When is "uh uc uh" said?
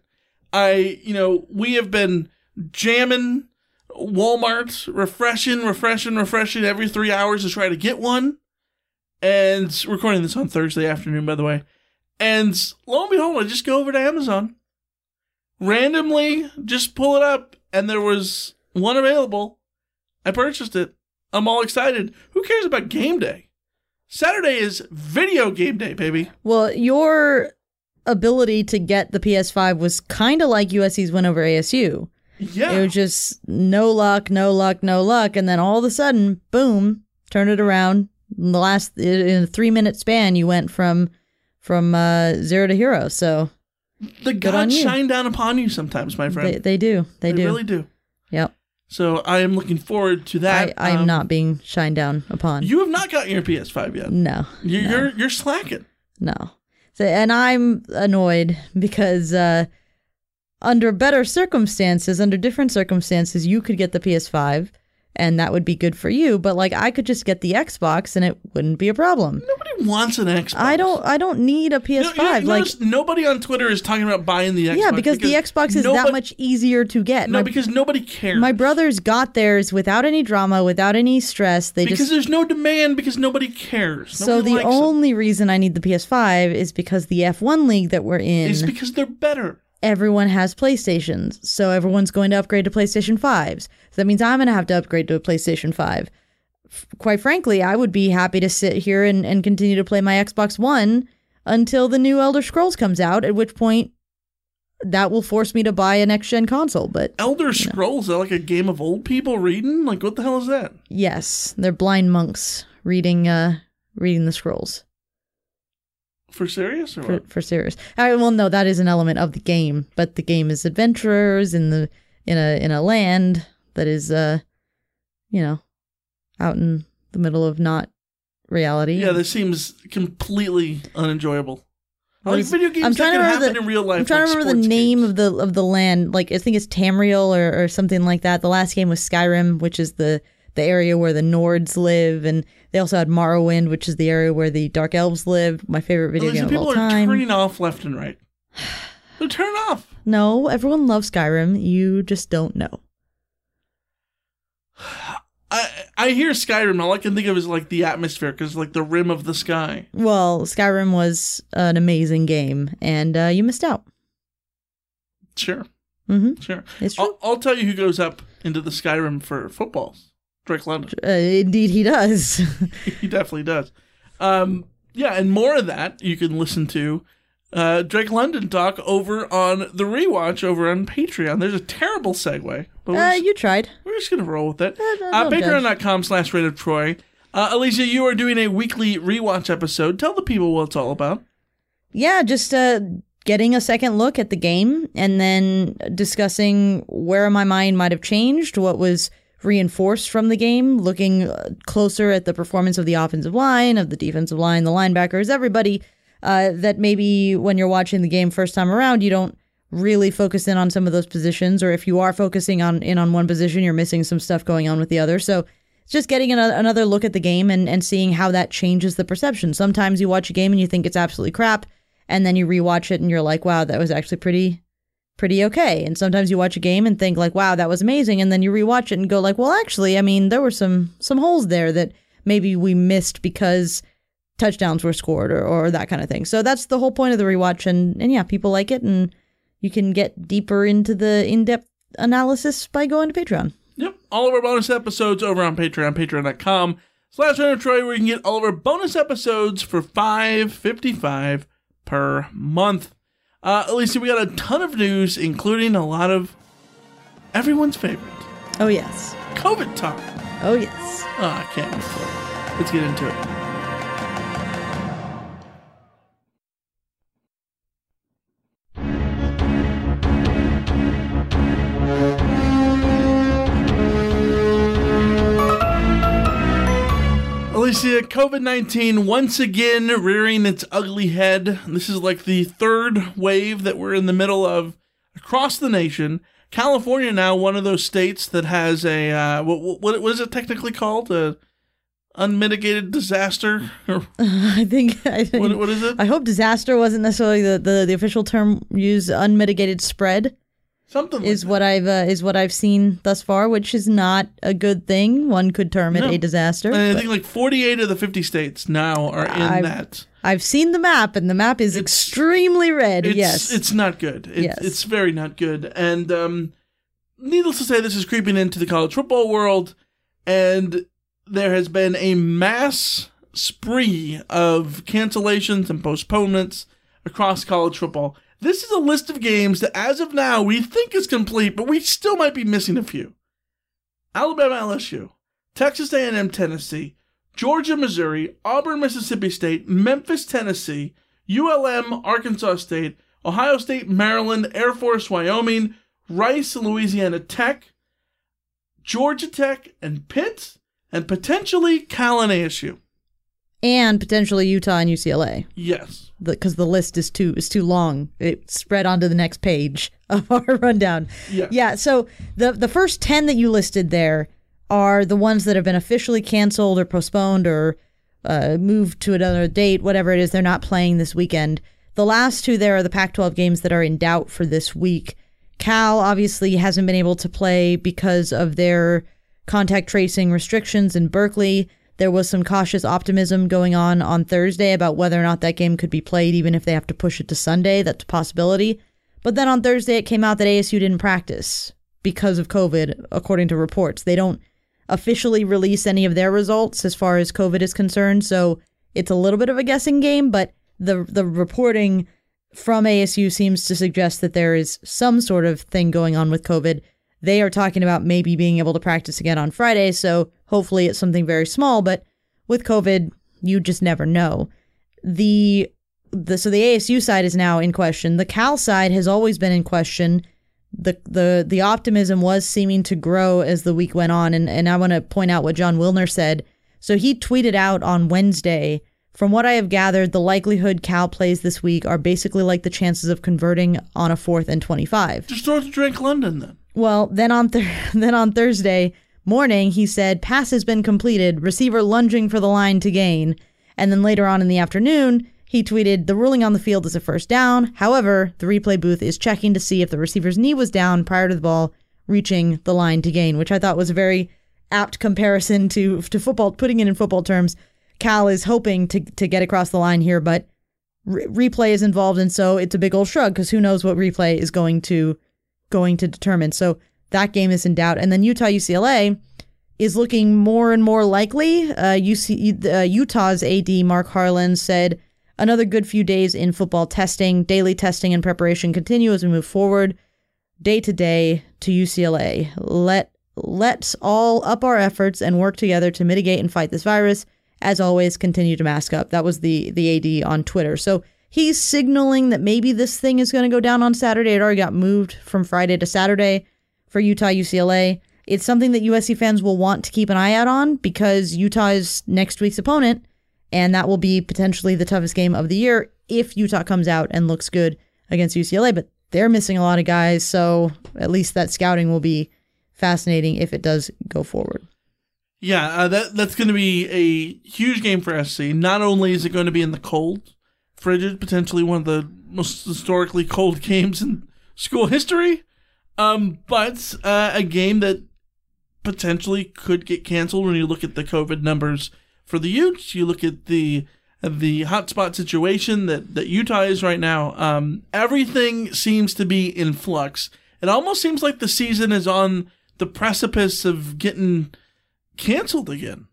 471.72-472.82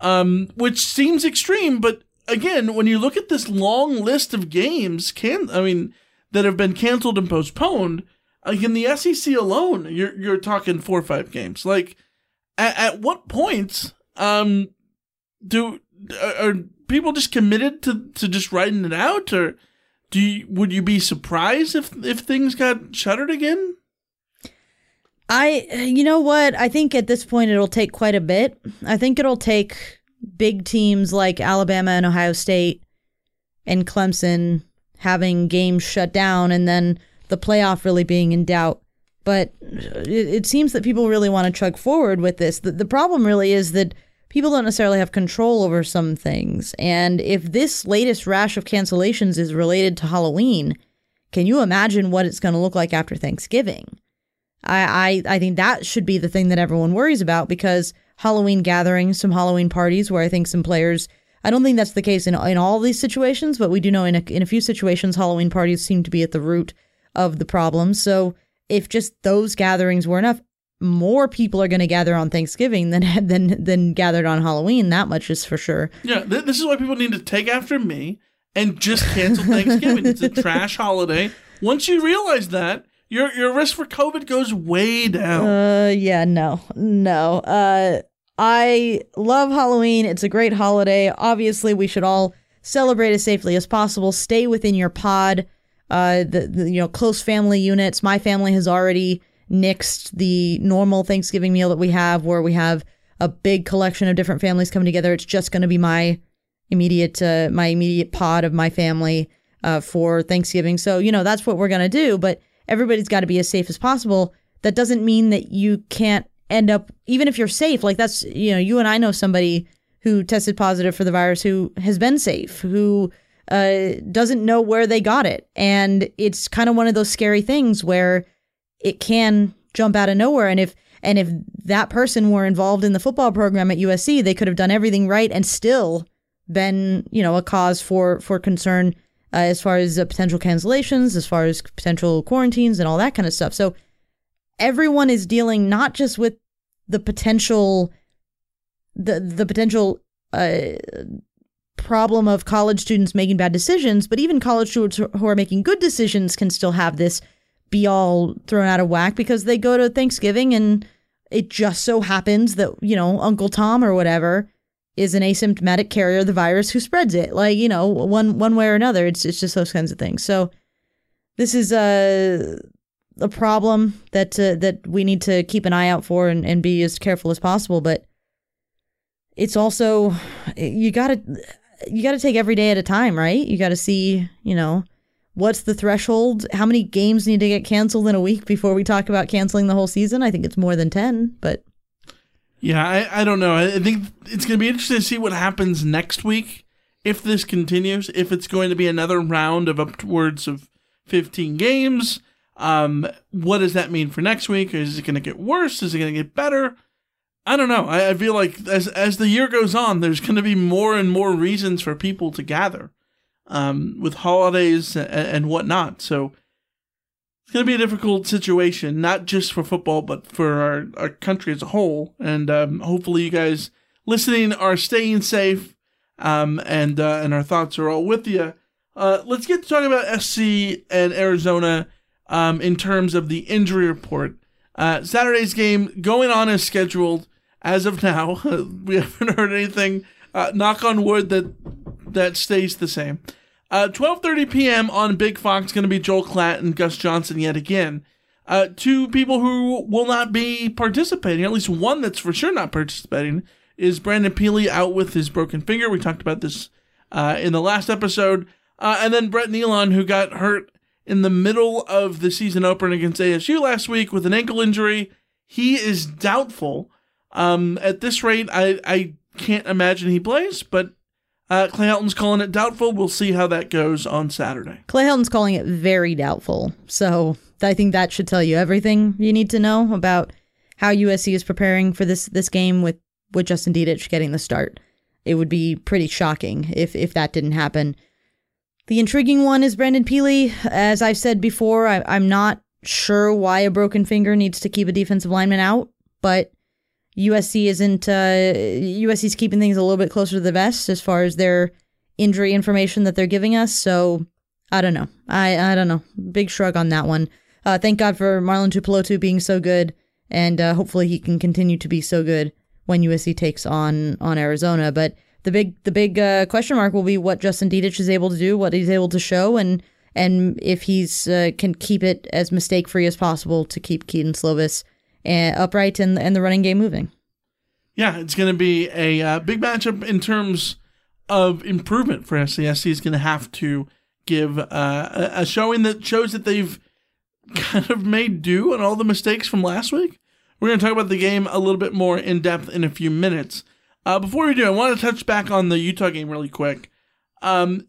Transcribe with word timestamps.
um, 0.00 0.50
which 0.56 0.80
seems 0.80 1.24
extreme. 1.24 1.80
But 1.80 2.02
again, 2.32 2.74
when 2.74 2.86
you 2.86 2.98
look 2.98 3.16
at 3.16 3.28
this 3.28 3.48
long 3.48 3.96
list 4.02 4.34
of 4.34 4.50
games, 4.50 5.12
can 5.12 5.50
I 5.50 5.60
mean 5.60 5.94
that 6.32 6.44
have 6.44 6.56
been 6.56 6.72
canceled 6.72 7.18
and 7.18 7.28
postponed, 7.28 8.02
like 8.44 8.62
in 8.62 8.72
the 8.72 8.96
SEC 8.96 9.34
alone, 9.36 9.86
you're 9.90 10.18
you're 10.18 10.38
talking 10.38 10.80
four 10.80 10.98
or 10.98 11.02
five 11.02 11.30
games. 11.30 11.64
Like, 11.64 11.96
at, 12.58 12.76
at 12.78 13.00
what 13.00 13.28
point 13.28 13.92
um, 14.16 14.68
do 15.46 15.80
are 16.20 16.54
people 16.88 17.12
just 17.12 17.32
committed 17.32 17.82
to, 17.82 18.10
to 18.14 18.28
just 18.28 18.52
writing 18.52 18.84
it 18.84 18.92
out, 18.92 19.32
or 19.32 19.56
do 20.10 20.20
you, 20.20 20.46
would 20.48 20.72
you 20.72 20.82
be 20.82 20.98
surprised 20.98 21.76
if 21.76 21.92
if 22.04 22.20
things 22.20 22.54
got 22.54 22.96
shuttered 22.96 23.30
again? 23.30 23.76
I, 25.28 25.66
you 25.72 26.04
know 26.04 26.20
what? 26.20 26.54
I 26.56 26.68
think 26.68 26.94
at 26.94 27.06
this 27.06 27.24
point 27.24 27.50
it'll 27.50 27.66
take 27.66 27.92
quite 27.92 28.14
a 28.14 28.20
bit. 28.20 28.60
I 28.84 28.98
think 28.98 29.18
it'll 29.18 29.38
take 29.38 30.01
big 30.36 30.64
teams 30.64 31.12
like 31.12 31.40
Alabama 31.40 31.92
and 31.92 32.06
Ohio 32.06 32.32
State 32.32 32.82
and 33.66 33.86
Clemson 33.86 34.62
having 34.98 35.48
games 35.48 35.82
shut 35.82 36.12
down 36.12 36.52
and 36.52 36.66
then 36.68 36.98
the 37.28 37.38
playoff 37.38 37.84
really 37.84 38.04
being 38.04 38.32
in 38.32 38.44
doubt. 38.44 38.80
But 39.24 39.52
it, 39.60 40.08
it 40.08 40.46
seems 40.46 40.72
that 40.72 40.84
people 40.84 41.08
really 41.08 41.28
want 41.28 41.46
to 41.46 41.58
chug 41.58 41.76
forward 41.76 42.20
with 42.20 42.38
this. 42.38 42.60
The, 42.60 42.72
the 42.72 42.84
problem 42.84 43.26
really 43.26 43.52
is 43.52 43.72
that 43.72 43.94
people 44.28 44.50
don't 44.50 44.64
necessarily 44.64 44.98
have 44.98 45.12
control 45.12 45.62
over 45.62 45.84
some 45.84 46.16
things. 46.16 46.74
And 46.78 47.20
if 47.20 47.52
this 47.52 47.86
latest 47.86 48.26
rash 48.26 48.56
of 48.56 48.64
cancellations 48.64 49.38
is 49.38 49.54
related 49.54 49.96
to 49.98 50.06
Halloween, 50.06 50.76
can 51.32 51.46
you 51.46 51.60
imagine 51.60 52.10
what 52.10 52.26
it's 52.26 52.40
going 52.40 52.54
to 52.54 52.58
look 52.58 52.74
like 52.74 52.92
after 52.92 53.16
Thanksgiving? 53.16 53.98
I, 54.64 55.22
I 55.26 55.34
I 55.34 55.38
think 55.38 55.56
that 55.56 55.84
should 55.84 56.06
be 56.06 56.18
the 56.18 56.28
thing 56.28 56.48
that 56.48 56.58
everyone 56.58 56.92
worries 56.92 57.20
about 57.20 57.48
because 57.48 57.92
Halloween 58.22 58.62
gatherings, 58.62 59.18
some 59.18 59.32
Halloween 59.32 59.68
parties 59.68 60.08
where 60.08 60.22
I 60.22 60.28
think 60.28 60.46
some 60.46 60.62
players 60.62 61.08
I 61.44 61.50
don't 61.50 61.64
think 61.64 61.76
that's 61.76 61.92
the 61.92 62.02
case 62.02 62.28
in 62.28 62.34
in 62.34 62.56
all 62.56 62.78
these 62.78 63.00
situations, 63.00 63.58
but 63.58 63.68
we 63.68 63.80
do 63.80 63.90
know 63.90 64.04
in 64.04 64.14
a, 64.14 64.20
in 64.28 64.42
a 64.42 64.46
few 64.46 64.60
situations 64.60 65.16
Halloween 65.16 65.50
parties 65.50 65.84
seem 65.84 66.04
to 66.04 66.10
be 66.10 66.22
at 66.22 66.30
the 66.30 66.40
root 66.40 66.72
of 67.16 67.40
the 67.40 67.44
problem. 67.44 67.94
So 67.94 68.36
if 68.68 68.88
just 68.88 69.20
those 69.22 69.56
gatherings 69.56 70.06
were 70.06 70.20
enough, 70.20 70.40
more 70.80 71.26
people 71.26 71.60
are 71.60 71.66
going 71.66 71.80
to 71.80 71.88
gather 71.88 72.14
on 72.14 72.30
Thanksgiving 72.30 72.90
than 72.90 73.02
than 73.26 73.62
than 73.62 73.92
gathered 73.92 74.26
on 74.26 74.42
Halloween. 74.42 74.90
That 74.90 75.08
much 75.08 75.30
is 75.30 75.44
for 75.44 75.56
sure. 75.56 75.90
Yeah, 76.04 76.20
th- 76.22 76.44
this 76.44 76.60
is 76.60 76.66
why 76.66 76.76
people 76.76 76.96
need 76.96 77.12
to 77.12 77.18
take 77.18 77.48
after 77.48 77.78
me 77.78 78.20
and 78.54 78.78
just 78.78 79.04
cancel 79.14 79.44
Thanksgiving. 79.44 80.06
it's 80.06 80.22
a 80.22 80.28
trash 80.42 80.76
holiday. 80.76 81.32
Once 81.60 81.88
you 81.88 82.00
realize 82.00 82.50
that, 82.50 82.84
your 83.08 83.32
your 83.32 83.52
risk 83.52 83.74
for 83.74 83.84
COVID 83.84 84.26
goes 84.26 84.54
way 84.54 85.08
down. 85.08 85.46
Uh, 85.46 85.88
yeah, 85.88 86.24
no, 86.24 86.60
no. 86.76 87.40
Uh, 87.40 88.02
I 88.38 89.02
love 89.16 89.50
Halloween. 89.50 90.06
It's 90.06 90.22
a 90.22 90.28
great 90.28 90.52
holiday. 90.52 91.10
Obviously, 91.10 91.74
we 91.74 91.86
should 91.86 92.04
all 92.04 92.34
celebrate 92.62 93.12
as 93.12 93.22
safely 93.22 93.56
as 93.56 93.66
possible. 93.66 94.12
Stay 94.12 94.46
within 94.46 94.74
your 94.74 94.88
pod. 94.88 95.46
Uh, 95.90 96.24
the, 96.24 96.48
the 96.50 96.70
you 96.70 96.80
know 96.80 96.88
close 96.88 97.20
family 97.20 97.60
units. 97.60 98.02
My 98.02 98.18
family 98.18 98.52
has 98.54 98.66
already 98.66 99.20
nixed 99.50 100.10
the 100.12 100.58
normal 100.60 101.04
Thanksgiving 101.04 101.52
meal 101.52 101.68
that 101.68 101.76
we 101.76 101.90
have, 101.90 102.24
where 102.24 102.40
we 102.40 102.54
have 102.54 102.84
a 103.20 103.28
big 103.28 103.66
collection 103.66 104.08
of 104.08 104.16
different 104.16 104.40
families 104.40 104.70
coming 104.70 104.86
together. 104.86 105.12
It's 105.12 105.24
just 105.24 105.52
going 105.52 105.62
to 105.62 105.68
be 105.68 105.78
my 105.78 106.18
immediate 106.70 107.20
uh, 107.20 107.50
my 107.52 107.66
immediate 107.66 108.12
pod 108.12 108.44
of 108.44 108.54
my 108.54 108.70
family 108.70 109.28
uh, 109.62 109.80
for 109.80 110.22
Thanksgiving. 110.22 110.78
So 110.78 110.98
you 110.98 111.12
know 111.12 111.22
that's 111.22 111.46
what 111.46 111.58
we're 111.58 111.68
going 111.68 111.82
to 111.82 111.88
do. 111.90 112.16
But 112.16 112.40
everybody's 112.68 113.08
got 113.08 113.20
to 113.20 113.26
be 113.26 113.38
as 113.38 113.48
safe 113.48 113.68
as 113.68 113.76
possible. 113.76 114.32
That 114.62 114.74
doesn't 114.74 115.04
mean 115.04 115.30
that 115.30 115.52
you 115.52 115.78
can't 115.90 116.26
end 116.52 116.70
up 116.70 116.92
even 117.06 117.26
if 117.26 117.38
you're 117.38 117.48
safe. 117.48 117.82
Like 117.82 117.96
that's 117.96 118.22
you 118.22 118.52
know 118.52 118.58
you 118.58 118.78
and 118.78 118.86
I 118.86 118.98
know 118.98 119.12
somebody 119.12 119.66
who 120.00 120.22
tested 120.22 120.56
positive 120.56 120.94
for 120.94 121.04
the 121.04 121.12
virus 121.12 121.42
who 121.42 121.72
has 121.78 121.98
been 121.98 122.18
safe 122.18 122.60
who 122.60 123.10
uh, 123.50 123.92
doesn't 124.10 124.44
know 124.44 124.60
where 124.60 124.86
they 124.86 125.00
got 125.00 125.26
it, 125.26 125.48
and 125.56 126.08
it's 126.18 126.48
kind 126.48 126.68
of 126.68 126.76
one 126.76 126.86
of 126.86 126.94
those 126.94 127.10
scary 127.10 127.42
things 127.42 127.82
where 127.82 128.24
it 128.80 129.00
can 129.00 129.54
jump 129.74 129.96
out 129.96 130.08
of 130.08 130.16
nowhere. 130.16 130.48
And 130.48 130.60
if 130.60 130.74
and 131.02 131.18
if 131.18 131.28
that 131.64 131.90
person 131.90 132.30
were 132.30 132.46
involved 132.46 132.84
in 132.84 132.92
the 132.92 133.00
football 133.00 133.32
program 133.32 133.70
at 133.70 133.78
USC, 133.78 134.22
they 134.22 134.34
could 134.34 134.48
have 134.48 134.56
done 134.56 134.70
everything 134.70 135.08
right 135.08 135.32
and 135.32 135.44
still 135.44 136.06
been, 136.50 137.06
you 137.10 137.22
know, 137.22 137.36
a 137.36 137.42
cause 137.42 137.80
for 137.80 138.20
for 138.20 138.38
concern 138.38 138.94
uh, 139.32 139.38
as 139.38 139.60
far 139.60 139.78
as 139.78 139.98
uh, 139.98 140.04
potential 140.04 140.38
cancellations, 140.38 141.16
as 141.16 141.26
far 141.26 141.46
as 141.46 141.62
potential 141.62 142.22
quarantines 142.22 142.78
and 142.78 142.86
all 142.86 142.98
that 142.98 143.14
kind 143.14 143.26
of 143.26 143.32
stuff. 143.32 143.54
So 143.54 143.74
everyone 144.58 145.10
is 145.10 145.26
dealing 145.26 145.68
not 145.68 145.94
just 145.94 146.18
with 146.18 146.36
the 146.92 147.00
potential 147.00 147.92
the 148.94 149.18
the 149.18 149.46
potential 149.46 150.00
uh, 150.32 150.74
problem 151.76 152.28
of 152.28 152.44
college 152.44 152.80
students 152.80 153.14
making 153.14 153.36
bad 153.36 153.52
decisions, 153.52 154.06
but 154.06 154.20
even 154.20 154.38
college 154.38 154.70
students 154.70 154.98
who 154.98 155.26
are 155.26 155.34
making 155.34 155.62
good 155.62 155.80
decisions 155.80 156.36
can 156.36 156.50
still 156.50 156.72
have 156.72 156.96
this 156.96 157.20
be 157.70 157.86
all 157.86 158.34
thrown 158.46 158.66
out 158.66 158.80
of 158.80 158.88
whack 158.88 159.16
because 159.16 159.44
they 159.44 159.58
go 159.58 159.76
to 159.76 159.88
Thanksgiving 159.88 160.54
and 160.54 160.86
it 161.30 161.48
just 161.48 161.82
so 161.82 162.02
happens 162.02 162.56
that, 162.56 162.70
you 162.82 162.94
know, 162.94 163.18
Uncle 163.20 163.48
Tom 163.48 163.82
or 163.82 163.94
whatever 163.94 164.50
is 164.96 165.14
an 165.14 165.22
asymptomatic 165.22 165.88
carrier 165.88 166.18
of 166.18 166.26
the 166.26 166.34
virus 166.34 166.70
who 166.70 166.78
spreads 166.78 167.14
it. 167.14 167.32
Like, 167.32 167.56
you 167.56 167.68
know, 167.68 167.86
one 167.86 168.38
one 168.38 168.54
way 168.54 168.68
or 168.68 168.74
another. 168.74 169.06
It's 169.06 169.24
it's 169.24 169.40
just 169.40 169.54
those 169.54 169.72
kinds 169.72 169.90
of 169.90 169.98
things. 169.98 170.22
So 170.22 170.50
this 171.38 171.54
is 171.54 171.72
a 171.72 172.58
a 173.20 173.28
problem 173.28 174.00
that 174.12 174.38
uh, 174.38 174.54
that 174.56 174.86
we 174.86 175.04
need 175.04 175.22
to 175.22 175.42
keep 175.44 175.66
an 175.66 175.72
eye 175.72 175.88
out 175.88 176.04
for 176.04 176.28
and, 176.28 176.46
and 176.46 176.62
be 176.62 176.82
as 176.82 176.98
careful 176.98 177.30
as 177.30 177.38
possible. 177.38 177.80
But 177.80 178.04
it's 179.36 179.56
also 179.56 180.14
you 180.56 180.90
gotta 180.90 181.20
you 181.88 182.02
gotta 182.02 182.18
take 182.18 182.36
every 182.36 182.54
day 182.54 182.70
at 182.70 182.78
a 182.78 182.82
time, 182.82 183.18
right? 183.18 183.46
You 183.46 183.58
gotta 183.58 183.76
see, 183.76 184.28
you 184.42 184.54
know, 184.54 184.84
what's 185.34 185.62
the 185.62 185.74
threshold? 185.74 186.46
How 186.52 186.66
many 186.66 186.82
games 186.82 187.26
need 187.26 187.40
to 187.40 187.48
get 187.48 187.64
canceled 187.64 188.08
in 188.08 188.14
a 188.14 188.20
week 188.20 188.44
before 188.44 188.74
we 188.74 188.84
talk 188.84 189.08
about 189.08 189.28
canceling 189.28 189.66
the 189.66 189.74
whole 189.74 189.86
season? 189.86 190.22
I 190.22 190.30
think 190.30 190.44
it's 190.44 190.56
more 190.56 190.76
than 190.76 190.90
ten, 190.90 191.36
but 191.40 191.64
yeah, 192.60 192.86
I, 192.86 193.22
I 193.22 193.24
don't 193.24 193.40
know. 193.40 193.56
I 193.56 193.80
think 193.80 194.04
it's 194.26 194.46
to 194.46 194.56
be 194.56 194.68
interesting 194.68 194.98
to 194.98 195.02
see 195.02 195.18
what 195.18 195.32
happens 195.32 195.84
next 195.84 196.22
week 196.22 196.64
if 197.04 197.20
this 197.20 197.44
continues. 197.44 198.08
If 198.14 198.30
it's 198.30 198.46
going 198.46 198.70
to 198.70 198.76
be 198.76 198.86
another 198.86 199.20
round 199.20 199.68
of 199.68 199.80
upwards 199.80 200.46
of 200.46 200.68
15 201.06 201.56
games. 201.56 202.20
Um, 202.56 203.06
what 203.30 203.58
does 203.58 203.72
that 203.72 203.90
mean 203.90 204.10
for 204.10 204.20
next 204.20 204.48
week? 204.48 204.74
Is 204.74 204.98
it 204.98 205.04
going 205.04 205.14
to 205.14 205.20
get 205.20 205.38
worse? 205.38 205.82
Is 205.82 205.94
it 205.94 205.98
going 205.98 206.14
to 206.14 206.22
get 206.22 206.34
better? 206.34 206.76
I 207.44 207.56
don't 207.56 207.68
know. 207.68 207.86
I, 207.86 208.10
I 208.10 208.14
feel 208.14 208.34
like 208.34 208.66
as 208.68 208.88
as 208.88 209.16
the 209.16 209.28
year 209.28 209.48
goes 209.48 209.74
on, 209.74 210.00
there's 210.00 210.20
going 210.20 210.36
to 210.36 210.42
be 210.42 210.54
more 210.54 210.96
and 210.96 211.10
more 211.10 211.34
reasons 211.34 211.82
for 211.82 211.94
people 211.94 212.30
to 212.32 212.42
gather, 212.42 212.90
um, 213.48 213.96
with 214.00 214.14
holidays 214.14 214.94
and, 214.94 215.08
and 215.08 215.48
whatnot. 215.48 216.00
So 216.00 216.32
it's 217.44 217.52
going 217.52 217.66
to 217.66 217.70
be 217.70 217.74
a 217.74 217.86
difficult 217.86 218.26
situation, 218.26 219.00
not 219.00 219.24
just 219.24 219.52
for 219.52 219.64
football, 219.64 220.02
but 220.02 220.26
for 220.26 220.60
our, 220.60 220.86
our 220.96 221.08
country 221.08 221.52
as 221.52 221.62
a 221.62 221.66
whole. 221.66 222.14
And 222.20 222.48
um, 222.48 222.80
hopefully, 222.80 223.22
you 223.22 223.30
guys 223.30 223.70
listening 224.06 224.52
are 224.52 224.76
staying 224.76 225.22
safe, 225.22 225.74
um, 226.18 226.60
and 226.64 227.00
uh, 227.00 227.20
and 227.24 227.34
our 227.34 227.42
thoughts 227.42 227.78
are 227.78 227.88
all 227.88 228.04
with 228.04 228.28
you. 228.28 228.54
Uh, 228.94 229.22
let's 229.24 229.46
get 229.46 229.62
to 229.62 229.68
talking 229.68 229.86
about 229.86 230.22
SC 230.22 230.84
and 230.90 231.12
Arizona 231.12 231.88
um, 232.32 232.60
in 232.60 232.74
terms 232.74 233.14
of 233.14 233.28
the 233.28 233.40
injury 233.40 233.86
report. 233.86 234.34
Uh, 234.74 235.04
Saturday's 235.04 235.54
game 235.54 235.92
going 236.00 236.30
on 236.30 236.48
as 236.48 236.64
scheduled 236.64 237.28
as 237.60 237.86
of 237.86 238.02
now. 238.02 238.40
we 238.84 238.96
haven't 238.96 239.38
heard 239.38 239.52
anything. 239.52 240.04
Uh, 240.34 240.50
knock 240.54 240.82
on 240.82 241.04
wood 241.04 241.28
that 241.28 241.54
that 242.10 242.36
stays 242.36 242.76
the 242.76 242.88
same. 242.88 243.20
Uh, 243.70 243.88
12:30 243.88 244.50
p.m. 244.50 244.90
on 244.90 245.16
Big 245.16 245.38
Fox 245.38 245.72
going 245.72 245.82
to 245.82 245.88
be 245.88 245.98
Joel 245.98 246.24
Klatt 246.24 246.58
and 246.58 246.74
Gus 246.74 246.96
Johnson 246.96 247.38
yet 247.38 247.56
again. 247.56 248.04
Uh, 248.46 248.68
two 248.74 249.08
people 249.08 249.40
who 249.40 249.86
will 249.88 250.06
not 250.06 250.32
be 250.32 250.68
participating, 250.68 251.44
at 251.44 251.52
least 251.52 251.68
one 251.68 252.00
that's 252.00 252.18
for 252.18 252.32
sure 252.32 252.52
not 252.52 252.72
participating, 252.72 253.42
is 253.76 254.00
Brandon 254.00 254.32
Pili 254.32 254.66
out 254.66 254.94
with 254.94 255.12
his 255.14 255.30
broken 255.30 255.60
finger. 255.60 255.88
We 255.88 255.98
talked 255.98 256.22
about 256.22 256.40
this 256.40 256.70
uh, 257.12 257.36
in 257.38 257.52
the 257.52 257.60
last 257.60 257.88
episode. 257.88 258.46
Uh, 258.78 258.98
and 259.00 259.14
then 259.14 259.28
Brett 259.28 259.48
Neilon, 259.48 259.92
who 259.92 260.04
got 260.04 260.32
hurt 260.32 260.71
in 261.06 261.22
the 261.22 261.30
middle 261.30 261.82
of 261.88 262.20
the 262.20 262.30
season 262.30 262.64
opener 262.64 262.94
against 262.94 263.20
ASU 263.20 263.60
last 263.60 263.88
week 263.88 264.12
with 264.12 264.26
an 264.26 264.34
ankle 264.34 264.60
injury. 264.60 265.10
He 265.46 265.74
is 265.74 266.06
doubtful. 266.06 266.90
Um, 267.32 267.78
at 267.80 268.00
this 268.00 268.22
rate, 268.22 268.48
I, 268.52 268.80
I 268.84 269.14
can't 269.36 269.66
imagine 269.66 270.10
he 270.10 270.20
plays, 270.20 270.62
but 270.62 270.92
uh, 271.50 271.68
Clay 271.70 271.86
Helton's 271.86 272.14
calling 272.14 272.40
it 272.40 272.52
doubtful. 272.52 272.92
We'll 272.92 273.08
see 273.08 273.32
how 273.32 273.46
that 273.48 273.68
goes 273.68 274.06
on 274.06 274.30
Saturday. 274.30 274.80
Clay 274.86 275.04
Helton's 275.04 275.28
calling 275.28 275.54
it 275.54 275.66
very 275.66 276.14
doubtful. 276.14 276.72
So 276.86 277.36
I 277.60 277.74
think 277.74 277.92
that 277.92 278.12
should 278.12 278.28
tell 278.28 278.42
you 278.42 278.56
everything 278.56 279.14
you 279.18 279.32
need 279.32 279.50
to 279.50 279.58
know 279.58 279.92
about 279.92 280.32
how 280.76 280.92
USC 280.92 281.34
is 281.34 281.44
preparing 281.44 281.92
for 281.92 282.04
this 282.04 282.26
this 282.26 282.48
game 282.48 282.82
with 282.82 282.96
with 283.32 283.46
Justin 283.46 283.72
Dedich 283.72 284.08
getting 284.08 284.32
the 284.32 284.38
start. 284.38 284.80
It 285.24 285.34
would 285.34 285.48
be 285.48 285.76
pretty 285.76 286.06
shocking 286.06 286.72
if 286.74 286.96
if 286.96 287.14
that 287.14 287.32
didn't 287.32 287.52
happen. 287.52 287.96
The 288.86 288.98
intriguing 288.98 289.44
one 289.44 289.62
is 289.62 289.76
Brandon 289.76 290.04
Pili. 290.04 290.52
As 290.66 291.02
I've 291.02 291.16
said 291.16 291.40
before, 291.40 291.86
I, 291.86 292.02
I'm 292.06 292.28
not 292.28 292.60
sure 292.82 293.32
why 293.32 293.60
a 293.60 293.70
broken 293.70 294.04
finger 294.04 294.34
needs 294.34 294.58
to 294.60 294.68
keep 294.68 294.88
a 294.88 294.92
defensive 294.92 295.30
lineman 295.30 295.60
out, 295.60 295.88
but 296.20 296.52
USC 297.16 297.66
isn't 297.66 298.08
uh, 298.08 298.52
USC's 298.52 299.34
keeping 299.34 299.60
things 299.60 299.76
a 299.76 299.82
little 299.82 299.96
bit 299.96 300.10
closer 300.10 300.36
to 300.36 300.40
the 300.40 300.52
vest 300.52 300.88
as 300.88 301.00
far 301.00 301.22
as 301.22 301.36
their 301.36 301.70
injury 302.18 302.52
information 302.52 303.04
that 303.04 303.14
they're 303.14 303.26
giving 303.26 303.54
us. 303.54 303.72
So 303.72 304.26
I 304.70 304.80
don't 304.80 304.94
know. 304.94 305.08
I 305.28 305.72
I 305.72 305.74
don't 305.74 305.88
know. 305.88 306.02
Big 306.32 306.50
shrug 306.50 306.76
on 306.76 306.88
that 306.88 307.06
one. 307.06 307.28
Uh, 307.64 307.78
thank 307.78 307.98
God 307.98 308.16
for 308.16 308.40
Marlon 308.40 308.70
Tuipulotu 308.70 309.20
being 309.20 309.38
so 309.38 309.60
good, 309.60 309.94
and 310.30 310.60
uh, 310.60 310.74
hopefully 310.74 311.06
he 311.06 311.20
can 311.20 311.38
continue 311.38 311.76
to 311.76 311.88
be 311.88 312.00
so 312.00 312.24
good 312.24 312.52
when 312.86 313.02
USC 313.02 313.36
takes 313.36 313.66
on 313.66 314.16
on 314.20 314.38
Arizona. 314.38 314.90
But 314.90 315.14
the 315.44 315.50
big 315.50 315.74
the 315.84 315.92
big 315.92 316.18
uh, 316.18 316.46
question 316.46 316.76
mark 316.76 316.92
will 316.92 317.02
be 317.02 317.18
what 317.18 317.40
Justin 317.40 317.68
Dedich 317.68 317.98
is 318.00 318.08
able 318.08 318.30
to 318.30 318.38
do, 318.38 318.56
what 318.56 318.72
he's 318.72 318.90
able 318.90 319.08
to 319.10 319.18
show, 319.18 319.56
and 319.56 319.82
and 320.14 320.58
if 320.62 320.82
he's 320.82 321.26
uh, 321.28 321.50
can 321.58 321.74
keep 321.74 322.02
it 322.02 322.26
as 322.32 322.52
mistake 322.52 322.88
free 322.88 323.06
as 323.06 323.16
possible 323.16 323.64
to 323.64 323.80
keep 323.80 324.06
Kedon 324.06 324.32
Slovis 324.32 324.84
and 325.24 325.56
upright 325.56 325.98
and 325.98 326.18
and 326.18 326.36
the 326.36 326.42
running 326.42 326.62
game 326.62 326.78
moving. 326.78 327.10
Yeah, 327.94 328.18
it's 328.18 328.34
going 328.34 328.52
to 328.52 328.56
be 328.56 328.88
a 328.90 329.20
uh, 329.20 329.38
big 329.40 329.60
matchup 329.60 330.02
in 330.02 330.18
terms 330.18 330.76
of 331.28 331.64
improvement 331.64 332.26
for 332.26 332.38
SCSC. 332.38 332.90
is 332.90 333.00
going 333.00 333.12
to 333.12 333.18
have 333.18 333.50
to 333.52 333.86
give 334.24 334.58
uh, 334.58 335.30
a 335.32 335.44
showing 335.44 335.82
that 335.82 336.04
shows 336.04 336.32
that 336.32 336.44
they've 336.44 336.78
kind 337.54 337.90
of 337.90 338.06
made 338.06 338.40
do 338.40 338.72
on 338.72 338.80
all 338.80 338.96
the 338.96 339.04
mistakes 339.04 339.48
from 339.48 339.62
last 339.62 339.92
week. 339.92 340.18
We're 340.60 340.68
going 340.68 340.78
to 340.78 340.84
talk 340.84 340.92
about 340.92 341.08
the 341.08 341.18
game 341.18 341.48
a 341.50 341.58
little 341.58 341.76
bit 341.76 341.92
more 341.92 342.18
in 342.18 342.40
depth 342.40 342.68
in 342.68 342.84
a 342.84 342.88
few 342.88 343.10
minutes. 343.10 343.64
Uh, 344.04 344.18
before 344.18 344.46
we 344.46 344.54
do, 344.54 344.66
I 344.66 344.70
want 344.70 344.98
to 344.98 345.06
touch 345.06 345.26
back 345.26 345.50
on 345.50 345.68
the 345.68 345.78
Utah 345.78 346.10
game 346.10 346.28
really 346.28 346.48
quick. 346.48 346.90
Um, 347.40 347.86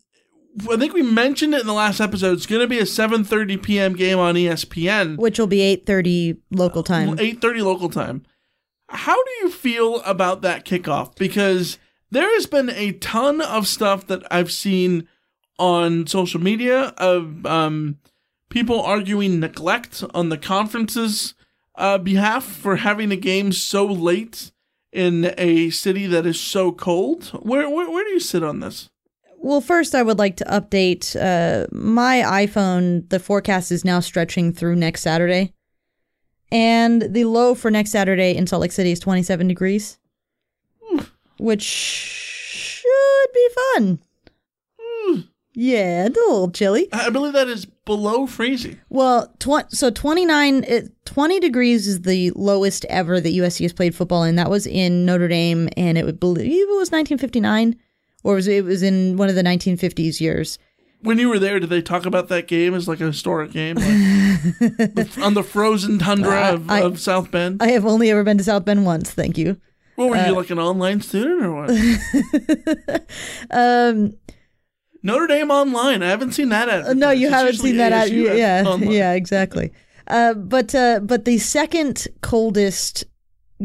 I 0.69 0.77
think 0.77 0.93
we 0.93 1.01
mentioned 1.01 1.55
it 1.55 1.61
in 1.61 1.67
the 1.67 1.73
last 1.73 1.99
episode. 1.99 2.33
It's 2.33 2.45
going 2.45 2.61
to 2.61 2.67
be 2.67 2.79
a 2.79 2.83
7:30 2.83 3.61
p.m. 3.61 3.95
game 3.95 4.19
on 4.19 4.35
ESPN, 4.35 5.17
which 5.17 5.39
will 5.39 5.47
be 5.47 5.59
8:30 5.59 6.37
local 6.51 6.83
time. 6.83 7.17
8:30 7.17 7.63
local 7.63 7.89
time. 7.89 8.23
How 8.89 9.15
do 9.15 9.31
you 9.41 9.49
feel 9.49 10.01
about 10.01 10.41
that 10.43 10.65
kickoff? 10.65 11.15
Because 11.15 11.79
there 12.11 12.31
has 12.35 12.45
been 12.45 12.69
a 12.69 12.91
ton 12.93 13.41
of 13.41 13.67
stuff 13.67 14.05
that 14.07 14.23
I've 14.31 14.51
seen 14.51 15.07
on 15.57 16.05
social 16.05 16.39
media 16.39 16.93
of 16.97 17.43
um, 17.47 17.97
people 18.49 18.79
arguing 18.81 19.39
neglect 19.39 20.03
on 20.13 20.29
the 20.29 20.37
conference's 20.37 21.33
uh, 21.75 21.97
behalf 21.97 22.43
for 22.43 22.77
having 22.77 23.11
a 23.11 23.15
game 23.15 23.51
so 23.51 23.85
late 23.85 24.51
in 24.93 25.33
a 25.37 25.69
city 25.71 26.07
that 26.07 26.25
is 26.25 26.39
so 26.39 26.71
cold. 26.71 27.25
Where 27.43 27.69
where, 27.69 27.89
where 27.89 28.03
do 28.03 28.11
you 28.11 28.19
sit 28.19 28.43
on 28.43 28.59
this? 28.59 28.89
Well, 29.37 29.59
first, 29.59 29.93
I 29.93 30.03
would 30.03 30.19
like 30.19 30.37
to 30.37 30.45
update 30.45 31.17
uh, 31.19 31.67
my 31.71 32.45
iPhone. 32.45 33.09
The 33.09 33.19
forecast 33.19 33.71
is 33.73 33.83
now 33.83 33.99
stretching 33.99 34.53
through 34.53 34.77
next 34.77 35.01
Saturday. 35.01 35.53
And 36.49 37.01
the 37.01 37.25
low 37.25 37.55
for 37.55 37.69
next 37.69 37.91
Saturday 37.91 38.35
in 38.37 38.47
Salt 38.47 38.61
Lake 38.61 38.71
City 38.71 38.91
is 38.91 38.99
27 38.99 39.47
degrees, 39.47 39.97
which 41.39 41.63
should 41.63 43.33
be 43.33 43.49
fun. 43.73 43.99
Yeah, 45.55 46.07
a 46.07 46.09
little 46.09 46.51
chilly. 46.51 46.87
I 46.91 47.09
believe 47.09 47.33
that 47.33 47.47
is 47.47 47.67
below 47.85 48.27
freezing. 48.27 48.79
Well, 48.89 49.33
tw- 49.39 49.69
so 49.69 49.89
29, 49.89 50.63
it, 50.67 51.05
20 51.05 51.39
degrees 51.39 51.87
is 51.87 52.01
the 52.01 52.31
lowest 52.31 52.85
ever 52.85 53.19
that 53.19 53.33
USC 53.33 53.61
has 53.61 53.73
played 53.73 53.95
football 53.95 54.23
in. 54.23 54.35
That 54.35 54.49
was 54.49 54.65
in 54.65 55.05
Notre 55.05 55.27
Dame, 55.27 55.69
and 55.77 55.97
it 55.97 56.05
would 56.05 56.19
believe 56.19 56.67
it 56.67 56.77
was 56.77 56.91
1959 56.91 57.75
or 58.23 58.35
was 58.35 58.47
it 58.47 58.63
was 58.63 58.81
in 58.81 59.17
one 59.17 59.29
of 59.29 59.35
the 59.35 59.43
1950s 59.43 60.19
years. 60.19 60.57
When 61.01 61.19
you 61.19 61.27
were 61.27 61.39
there, 61.39 61.59
did 61.59 61.69
they 61.69 61.81
talk 61.81 62.05
about 62.05 62.29
that 62.29 62.47
game 62.47 62.73
as 62.73 62.87
like 62.87 63.01
a 63.01 63.07
historic 63.07 63.51
game 63.51 63.75
like 63.75 65.17
on 65.17 65.33
the 65.33 65.43
frozen 65.43 65.99
tundra 65.99 66.53
of, 66.53 66.69
I, 66.69 66.81
of, 66.81 66.97
South 66.99 67.29
Bend? 67.29 67.61
I 67.61 67.71
have 67.71 67.85
only 67.85 68.09
ever 68.09 68.23
been 68.23 68.37
to 68.37 68.43
South 68.43 68.63
Bend 68.63 68.85
once. 68.85 69.11
Thank 69.11 69.37
you. 69.37 69.59
What 69.95 70.09
were 70.09 70.15
uh, 70.15 70.27
you 70.27 70.35
like 70.35 70.49
an 70.49 70.59
online 70.59 71.01
student 71.01 71.43
or 71.43 71.53
what? 71.53 71.69
um, 73.51 74.13
Notre 75.03 75.27
Dame 75.27 75.51
online. 75.51 76.01
I 76.01 76.09
haven't 76.09 76.31
seen 76.31 76.49
that. 76.49 76.69
At, 76.69 76.97
no, 76.97 77.11
you 77.11 77.29
haven't 77.29 77.57
seen 77.57 77.77
that. 77.77 77.91
At, 77.91 78.11
yeah, 78.11 78.63
online. 78.65 78.91
yeah, 78.91 79.13
exactly. 79.13 79.71
Uh, 80.07 80.33
but 80.33 80.73
uh, 80.73 80.99
but 81.01 81.25
the 81.25 81.37
second 81.37 82.07
coldest 82.21 83.03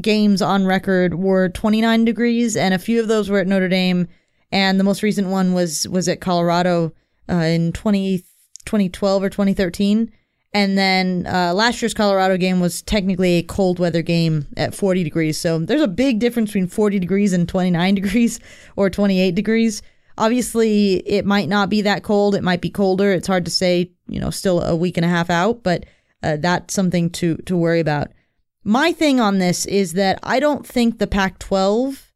games 0.01 0.42
on 0.42 0.66
record 0.66 1.14
were 1.14 1.48
29 1.48 2.05
degrees, 2.05 2.57
and 2.57 2.74
a 2.74 2.79
few 2.79 3.01
of 3.01 3.09
those 3.09 3.31
were 3.31 3.38
at 3.38 3.46
Notre 3.46 3.68
Dame 3.68 4.09
and 4.51 4.79
the 4.81 4.85
most 4.85 5.03
recent 5.03 5.29
one 5.29 5.53
was 5.53 5.87
was 5.88 6.09
at 6.09 6.20
Colorado 6.20 6.92
uh, 7.29 7.35
in 7.35 7.72
20, 7.72 8.18
2012 8.64 9.22
or 9.22 9.31
2013. 9.31 10.12
And 10.55 10.79
then 10.79 11.27
uh, 11.27 11.53
last 11.53 11.83
year's 11.83 11.92
Colorado 11.92 12.38
game 12.38 12.59
was 12.59 12.81
technically 12.81 13.35
a 13.35 13.42
cold 13.42 13.79
weather 13.79 14.01
game 14.01 14.46
at 14.57 14.74
40 14.74 15.05
degrees. 15.05 15.37
So 15.37 15.59
there's 15.59 15.83
a 15.83 15.88
big 15.88 16.20
difference 16.20 16.51
between 16.51 16.68
40 16.68 16.98
degrees 16.98 17.35
and 17.35 17.46
29 17.46 17.94
degrees 17.96 18.40
or 18.74 18.88
28 18.88 19.35
degrees. 19.35 19.83
Obviously, 20.18 20.94
it 21.09 21.24
might 21.24 21.48
not 21.48 21.70
be 21.70 21.83
that 21.83 22.02
cold. 22.02 22.35
It 22.35 22.42
might 22.44 22.61
be 22.61 22.70
colder. 22.70 23.12
It's 23.12 23.26
hard 23.28 23.44
to 23.46 23.50
say, 23.50 23.90
you 24.09 24.20
know, 24.20 24.31
still 24.31 24.61
a 24.62 24.76
week 24.76 24.96
and 24.96 25.07
a 25.07 25.09
half 25.09 25.31
out, 25.31 25.62
but 25.62 25.87
uh, 26.22 26.37
that's 26.37 26.74
something 26.74 27.09
to, 27.11 27.37
to 27.46 27.57
worry 27.57 27.81
about. 27.81 28.09
My 28.64 28.92
thing 28.92 29.20
on 29.20 29.38
this 29.38 29.64
is 29.66 29.92
that 29.94 30.18
I 30.22 30.40
don't 30.40 30.66
think 30.66 30.98
the 30.98 31.07
Pac 31.07 31.38
12 31.38 32.12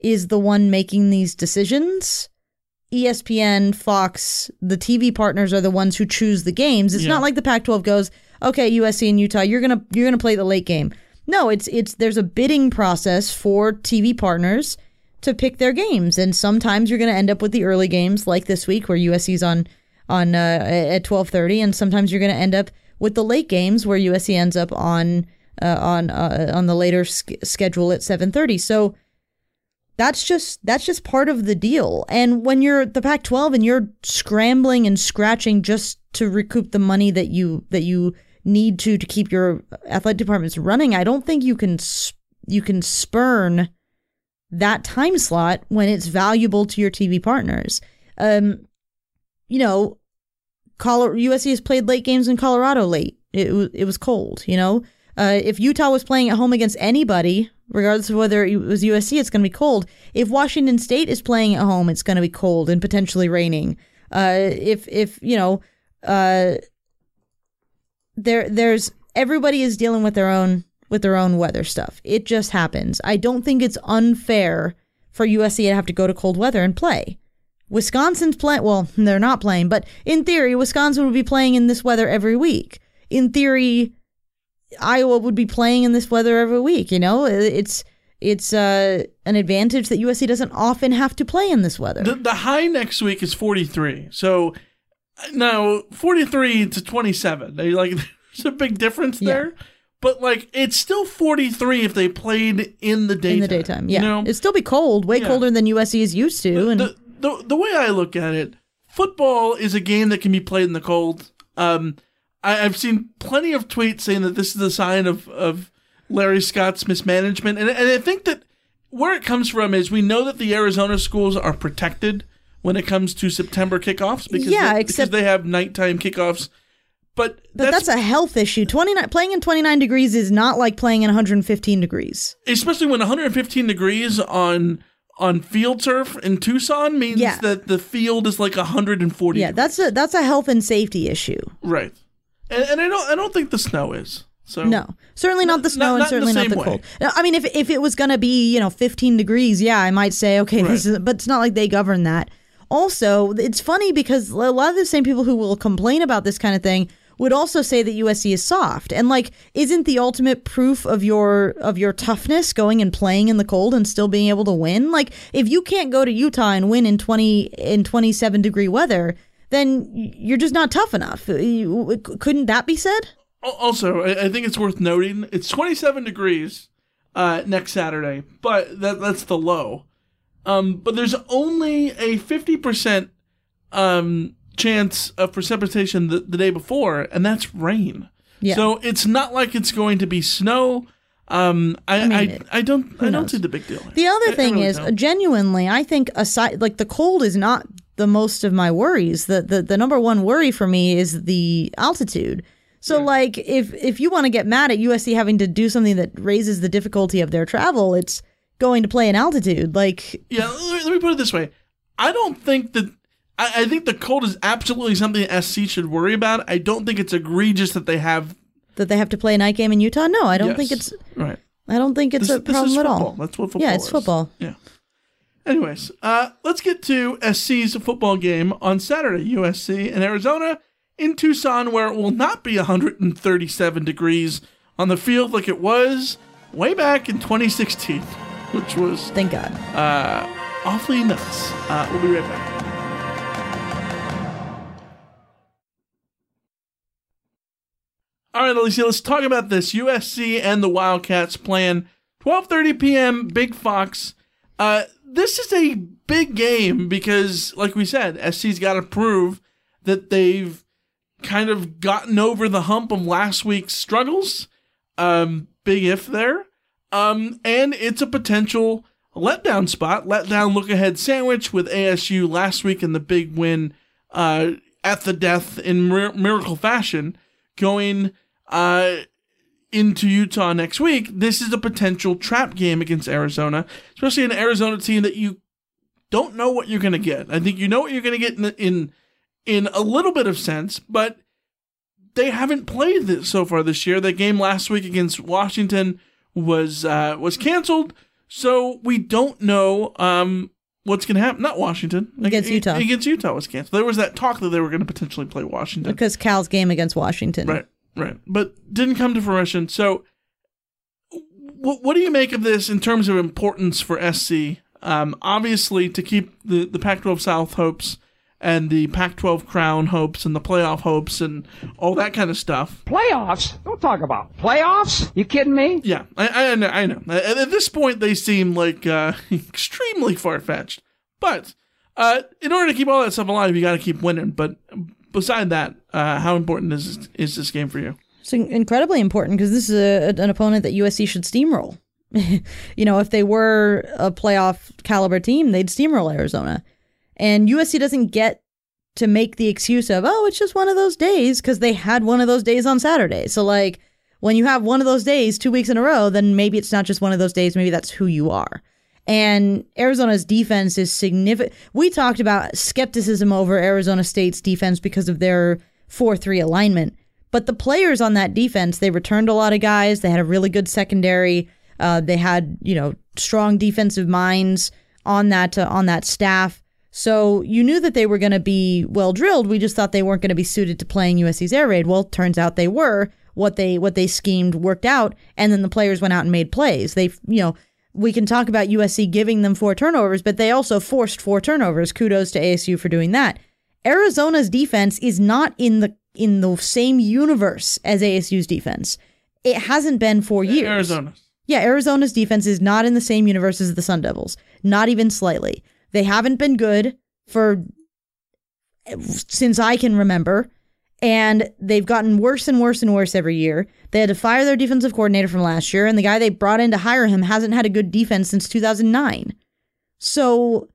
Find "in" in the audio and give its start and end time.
52.28-52.36, 80.06-80.24, 81.54-81.66, 83.10-83.30, 85.84-85.92, 91.50-91.62, 102.80-103.08, 103.34-103.40, 110.64-110.72, 129.32-129.40, 131.02-131.08, 136.22-136.36, 163.28-163.36, 166.86-166.98, 167.58-167.84, 209.08-209.16, 219.72-219.80, 230.98-231.16, 237.08-237.18, 272.84-272.92, 275.58-275.88, 288.38-288.44, 288.56-288.92, 289.44-289.68, 312.68-312.80, 332.40-332.52, 355.68-355.76, 395.58-395.80, 396.14-396.40, 402.84-402.94, 416.60-416.70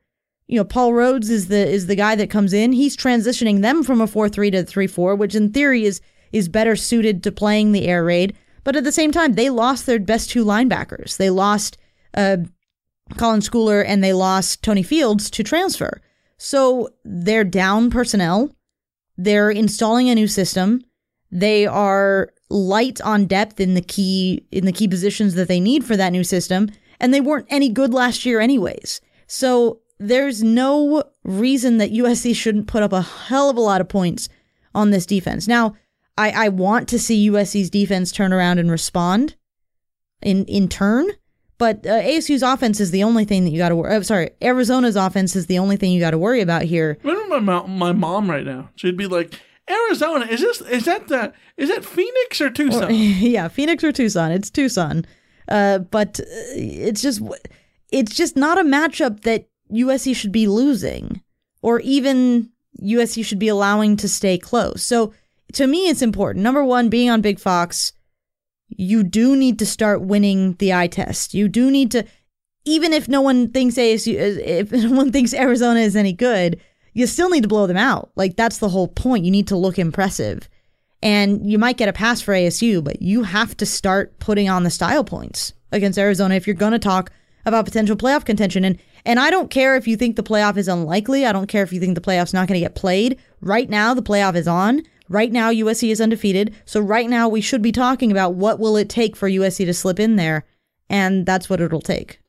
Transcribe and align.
you 0.47 0.57
know, 0.57 0.63
Paul 0.63 0.91
Rhoads 0.91 1.29
is 1.29 1.47
the 1.47 1.67
is 1.67 1.87
the 1.87 1.95
guy 1.95 2.15
that 2.15 2.29
comes 2.29 2.53
in. 2.53 2.71
He's 2.71 2.95
transitioning 2.95 3.61
them 3.61 3.83
from 3.83 4.01
a 4.01 4.07
4-3 4.07 4.51
to 4.51 4.63
3-4, 4.63 5.17
which 5.17 5.35
in 5.35 5.51
theory 5.51 5.85
is 5.85 6.01
is 6.31 6.49
better 6.49 6.75
suited 6.75 7.23
to 7.23 7.31
playing 7.31 7.71
the 7.71 7.87
air 7.87 8.03
raid. 8.03 8.35
But 8.63 8.75
at 8.75 8.83
the 8.83 8.91
same 8.91 9.11
time, 9.11 9.33
they 9.33 9.49
lost 9.49 9.85
their 9.85 9.99
best 9.99 10.29
two 10.29 10.43
linebackers. 10.43 11.17
They 11.17 11.29
lost 11.29 11.77
uh, 12.13 12.37
Colin 13.17 13.41
Schooler 13.41 13.83
and 13.85 14.03
they 14.03 14.13
lost 14.13 14.63
Tony 14.63 14.83
Fields 14.83 15.29
to 15.31 15.43
transfer. 15.43 16.01
So 16.37 16.89
they're 17.03 17.43
down 17.43 17.89
personnel. 17.89 18.55
They're 19.17 19.49
installing 19.49 20.09
a 20.09 20.15
new 20.15 20.27
system. 20.27 20.81
They 21.31 21.65
are 21.65 22.33
light 22.49 23.01
on 23.01 23.25
depth 23.25 23.59
in 23.59 23.73
the 23.73 23.81
key 23.81 24.45
in 24.51 24.65
the 24.65 24.71
key 24.71 24.87
positions 24.87 25.33
that 25.35 25.47
they 25.47 25.59
need 25.59 25.83
for 25.83 25.97
that 25.97 26.11
new 26.11 26.23
system, 26.23 26.69
and 26.99 27.13
they 27.13 27.21
weren't 27.21 27.47
any 27.49 27.69
good 27.69 27.93
last 27.93 28.25
year 28.25 28.39
anyways. 28.39 29.01
So 29.27 29.81
there's 29.99 30.43
no 30.43 31.03
reason 31.23 31.77
that 31.77 31.91
USC 31.91 32.35
shouldn't 32.35 32.67
put 32.67 32.83
up 32.83 32.93
a 32.93 33.01
hell 33.01 33.49
of 33.49 33.57
a 33.57 33.61
lot 33.61 33.81
of 33.81 33.89
points 33.89 34.29
on 34.75 34.91
this 34.91 35.05
defense. 35.05 35.47
Now, 35.47 35.75
I, 36.17 36.45
I 36.45 36.49
want 36.49 36.87
to 36.89 36.99
see 36.99 37.29
USC's 37.29 37.69
defense 37.69 38.11
turn 38.11 38.33
around 38.33 38.59
and 38.59 38.69
respond 38.69 39.35
in 40.21 40.45
in 40.45 40.67
turn. 40.67 41.07
But 41.57 41.85
uh, 41.85 42.01
ASU's 42.01 42.43
offense 42.43 42.79
is 42.79 42.91
the 42.91 43.03
only 43.03 43.25
thing 43.25 43.45
that 43.45 43.51
you 43.51 43.57
got 43.57 43.69
to 43.69 43.75
worry. 43.75 43.95
Uh, 43.95 44.01
sorry, 44.01 44.31
Arizona's 44.41 44.95
offense 44.95 45.35
is 45.35 45.45
the 45.45 45.59
only 45.59 45.77
thing 45.77 45.91
you 45.91 45.99
got 45.99 46.11
to 46.11 46.17
worry 46.17 46.41
about 46.41 46.63
here. 46.63 46.97
Remember 47.03 47.27
my 47.27 47.39
mom, 47.39 47.77
my 47.77 47.91
mom 47.91 48.29
right 48.29 48.45
now? 48.45 48.69
She'd 48.75 48.97
be 48.97 49.07
like, 49.07 49.39
"Arizona 49.69 50.25
is 50.25 50.41
this? 50.41 50.61
Is 50.61 50.85
that 50.85 51.07
the? 51.07 51.33
Is 51.57 51.69
that 51.69 51.85
Phoenix 51.85 52.41
or 52.41 52.49
Tucson? 52.49 52.85
Or, 52.85 52.91
yeah, 52.91 53.47
Phoenix 53.47 53.83
or 53.83 53.91
Tucson. 53.91 54.31
It's 54.31 54.49
Tucson. 54.49 55.05
Uh, 55.47 55.79
but 55.79 56.19
uh, 56.19 56.23
it's 56.55 57.01
just 57.01 57.21
it's 57.91 58.15
just 58.15 58.35
not 58.35 58.57
a 58.57 58.63
matchup 58.63 59.21
that 59.21 59.47
USC 59.71 60.15
should 60.15 60.31
be 60.31 60.47
losing, 60.47 61.21
or 61.61 61.79
even 61.81 62.49
USC 62.81 63.23
should 63.23 63.39
be 63.39 63.47
allowing 63.47 63.95
to 63.97 64.09
stay 64.09 64.37
close. 64.37 64.83
So 64.83 65.13
to 65.53 65.67
me, 65.67 65.87
it's 65.89 66.01
important. 66.01 66.43
Number 66.43 66.63
one, 66.63 66.89
being 66.89 67.09
on 67.09 67.21
Big 67.21 67.39
Fox 67.39 67.93
you 68.77 69.03
do 69.03 69.35
need 69.35 69.59
to 69.59 69.65
start 69.65 70.01
winning 70.01 70.53
the 70.55 70.73
eye 70.73 70.87
test. 70.87 71.33
You 71.33 71.47
do 71.47 71.69
need 71.71 71.91
to, 71.91 72.05
even 72.65 72.93
if 72.93 73.07
no 73.07 73.21
one 73.21 73.49
thinks 73.51 73.75
ASU, 73.75 74.15
if 74.15 74.71
no 74.71 74.91
one 74.91 75.11
thinks 75.11 75.33
Arizona 75.33 75.79
is 75.79 75.95
any 75.95 76.13
good, 76.13 76.59
you 76.93 77.07
still 77.07 77.29
need 77.29 77.43
to 77.43 77.49
blow 77.49 77.67
them 77.67 77.77
out. 77.77 78.11
Like 78.15 78.35
that's 78.35 78.59
the 78.59 78.69
whole 78.69 78.87
point. 78.87 79.25
You 79.25 79.31
need 79.31 79.47
to 79.47 79.57
look 79.57 79.79
impressive. 79.79 80.49
And 81.01 81.49
you 81.49 81.59
might 81.59 81.77
get 81.77 81.89
a 81.89 81.93
pass 81.93 82.21
for 82.21 82.33
ASU, 82.33 82.81
but 82.81 83.01
you 83.01 83.23
have 83.23 83.57
to 83.57 83.65
start 83.65 84.19
putting 84.19 84.49
on 84.49 84.63
the 84.63 84.69
style 84.69 85.03
points 85.03 85.53
against 85.71 85.99
Arizona 85.99 86.35
if 86.35 86.47
you're 86.47 86.53
going 86.53 86.71
to 86.71 86.79
talk 86.79 87.11
about 87.45 87.65
potential 87.65 87.97
playoff 87.97 88.23
contention. 88.23 88.63
And 88.63 88.79
and 89.05 89.19
I 89.19 89.29
don't 89.29 89.49
care 89.49 89.75
if 89.75 89.85
you 89.85 89.97
think 89.97 90.15
the 90.15 90.23
playoff 90.23 90.55
is 90.55 90.69
unlikely. 90.69 91.25
I 91.25 91.33
don't 91.33 91.47
care 91.47 91.63
if 91.63 91.73
you 91.73 91.79
think 91.79 91.95
the 91.95 92.01
playoff's 92.01 92.33
not 92.33 92.47
going 92.47 92.57
to 92.57 92.65
get 92.65 92.75
played. 92.75 93.19
Right 93.41 93.69
now, 93.69 93.93
the 93.93 94.01
playoff 94.01 94.35
is 94.35 94.47
on. 94.47 94.83
Right 95.09 95.31
now, 95.31 95.51
USC 95.51 95.91
is 95.91 96.01
undefeated. 96.01 96.55
So 96.65 96.79
right 96.79 97.09
now, 97.09 97.27
we 97.27 97.41
should 97.41 97.61
be 97.61 97.71
talking 97.71 98.11
about 98.11 98.35
what 98.35 98.59
will 98.59 98.77
it 98.77 98.89
take 98.89 99.15
for 99.15 99.29
USC 99.29 99.65
to 99.65 99.73
slip 99.73 99.99
in 99.99 100.15
there, 100.15 100.45
and 100.89 101.25
that's 101.25 101.49
what 101.49 101.61
it'll 101.61 101.81
take. 101.81 102.19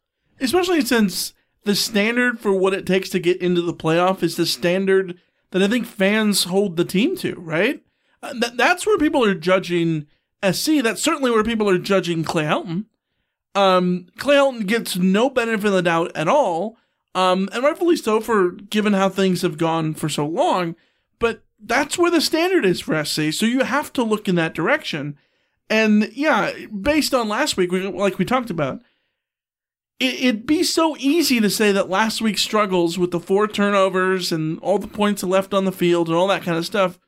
Especially 0.40 0.80
since 0.80 1.34
the 1.64 1.74
standard 1.74 2.38
for 2.38 2.52
what 2.52 2.74
it 2.74 2.86
takes 2.86 3.08
to 3.10 3.18
get 3.18 3.40
into 3.40 3.62
the 3.62 3.74
playoff 3.74 4.22
is 4.22 4.36
the 4.36 4.46
standard 4.46 5.18
that 5.50 5.62
I 5.62 5.68
think 5.68 5.86
fans 5.86 6.44
hold 6.44 6.76
the 6.76 6.84
team 6.84 7.16
to, 7.18 7.34
right? 7.36 7.82
Uh, 8.22 8.34
that's 8.54 8.86
where 8.86 8.98
people 8.98 9.24
are 9.24 9.34
judging 9.34 10.06
SC. 10.42 10.82
That's 10.82 11.02
certainly 11.02 11.30
where 11.30 11.44
people 11.44 11.68
are 11.70 11.78
judging 11.78 12.24
Clay 12.24 12.44
Helton. 12.44 12.86
Um, 13.54 14.06
Clay 14.18 14.36
Helton 14.36 14.66
gets 14.66 14.96
no 14.96 15.30
benefit 15.30 15.66
of 15.66 15.72
the 15.72 15.82
doubt 15.82 16.10
at 16.16 16.28
all, 16.28 16.76
um, 17.14 17.48
and 17.52 17.62
rightfully 17.62 17.96
so 17.96 18.20
for 18.20 18.50
given 18.50 18.94
how 18.94 19.08
things 19.08 19.42
have 19.42 19.58
gone 19.58 19.94
for 19.94 20.08
so 20.08 20.26
long. 20.26 20.74
That's 21.66 21.96
where 21.96 22.10
the 22.10 22.20
standard 22.20 22.64
is 22.64 22.80
for 22.80 23.02
SC. 23.04 23.32
So 23.32 23.46
you 23.46 23.64
have 23.64 23.92
to 23.94 24.02
look 24.02 24.28
in 24.28 24.34
that 24.34 24.54
direction. 24.54 25.16
And 25.70 26.10
yeah, 26.12 26.52
based 26.66 27.14
on 27.14 27.28
last 27.28 27.56
week, 27.56 27.72
like 27.72 28.18
we 28.18 28.24
talked 28.24 28.50
about, 28.50 28.82
it, 29.98 30.24
would 30.24 30.46
be 30.46 30.62
so 30.62 30.96
easy 30.98 31.40
to 31.40 31.48
say 31.48 31.72
that 31.72 31.88
last 31.88 32.20
week's 32.20 32.42
struggles 32.42 32.98
with 32.98 33.12
the 33.12 33.20
four 33.20 33.46
turnovers 33.46 34.32
and 34.32 34.58
all 34.60 34.78
the 34.78 34.88
points 34.88 35.22
left 35.22 35.54
on 35.54 35.64
the 35.64 35.72
field 35.72 36.08
and 36.08 36.16
all 36.16 36.28
that 36.28 36.42
kind 36.42 36.58
of 36.58 36.66
stuff 36.66 36.98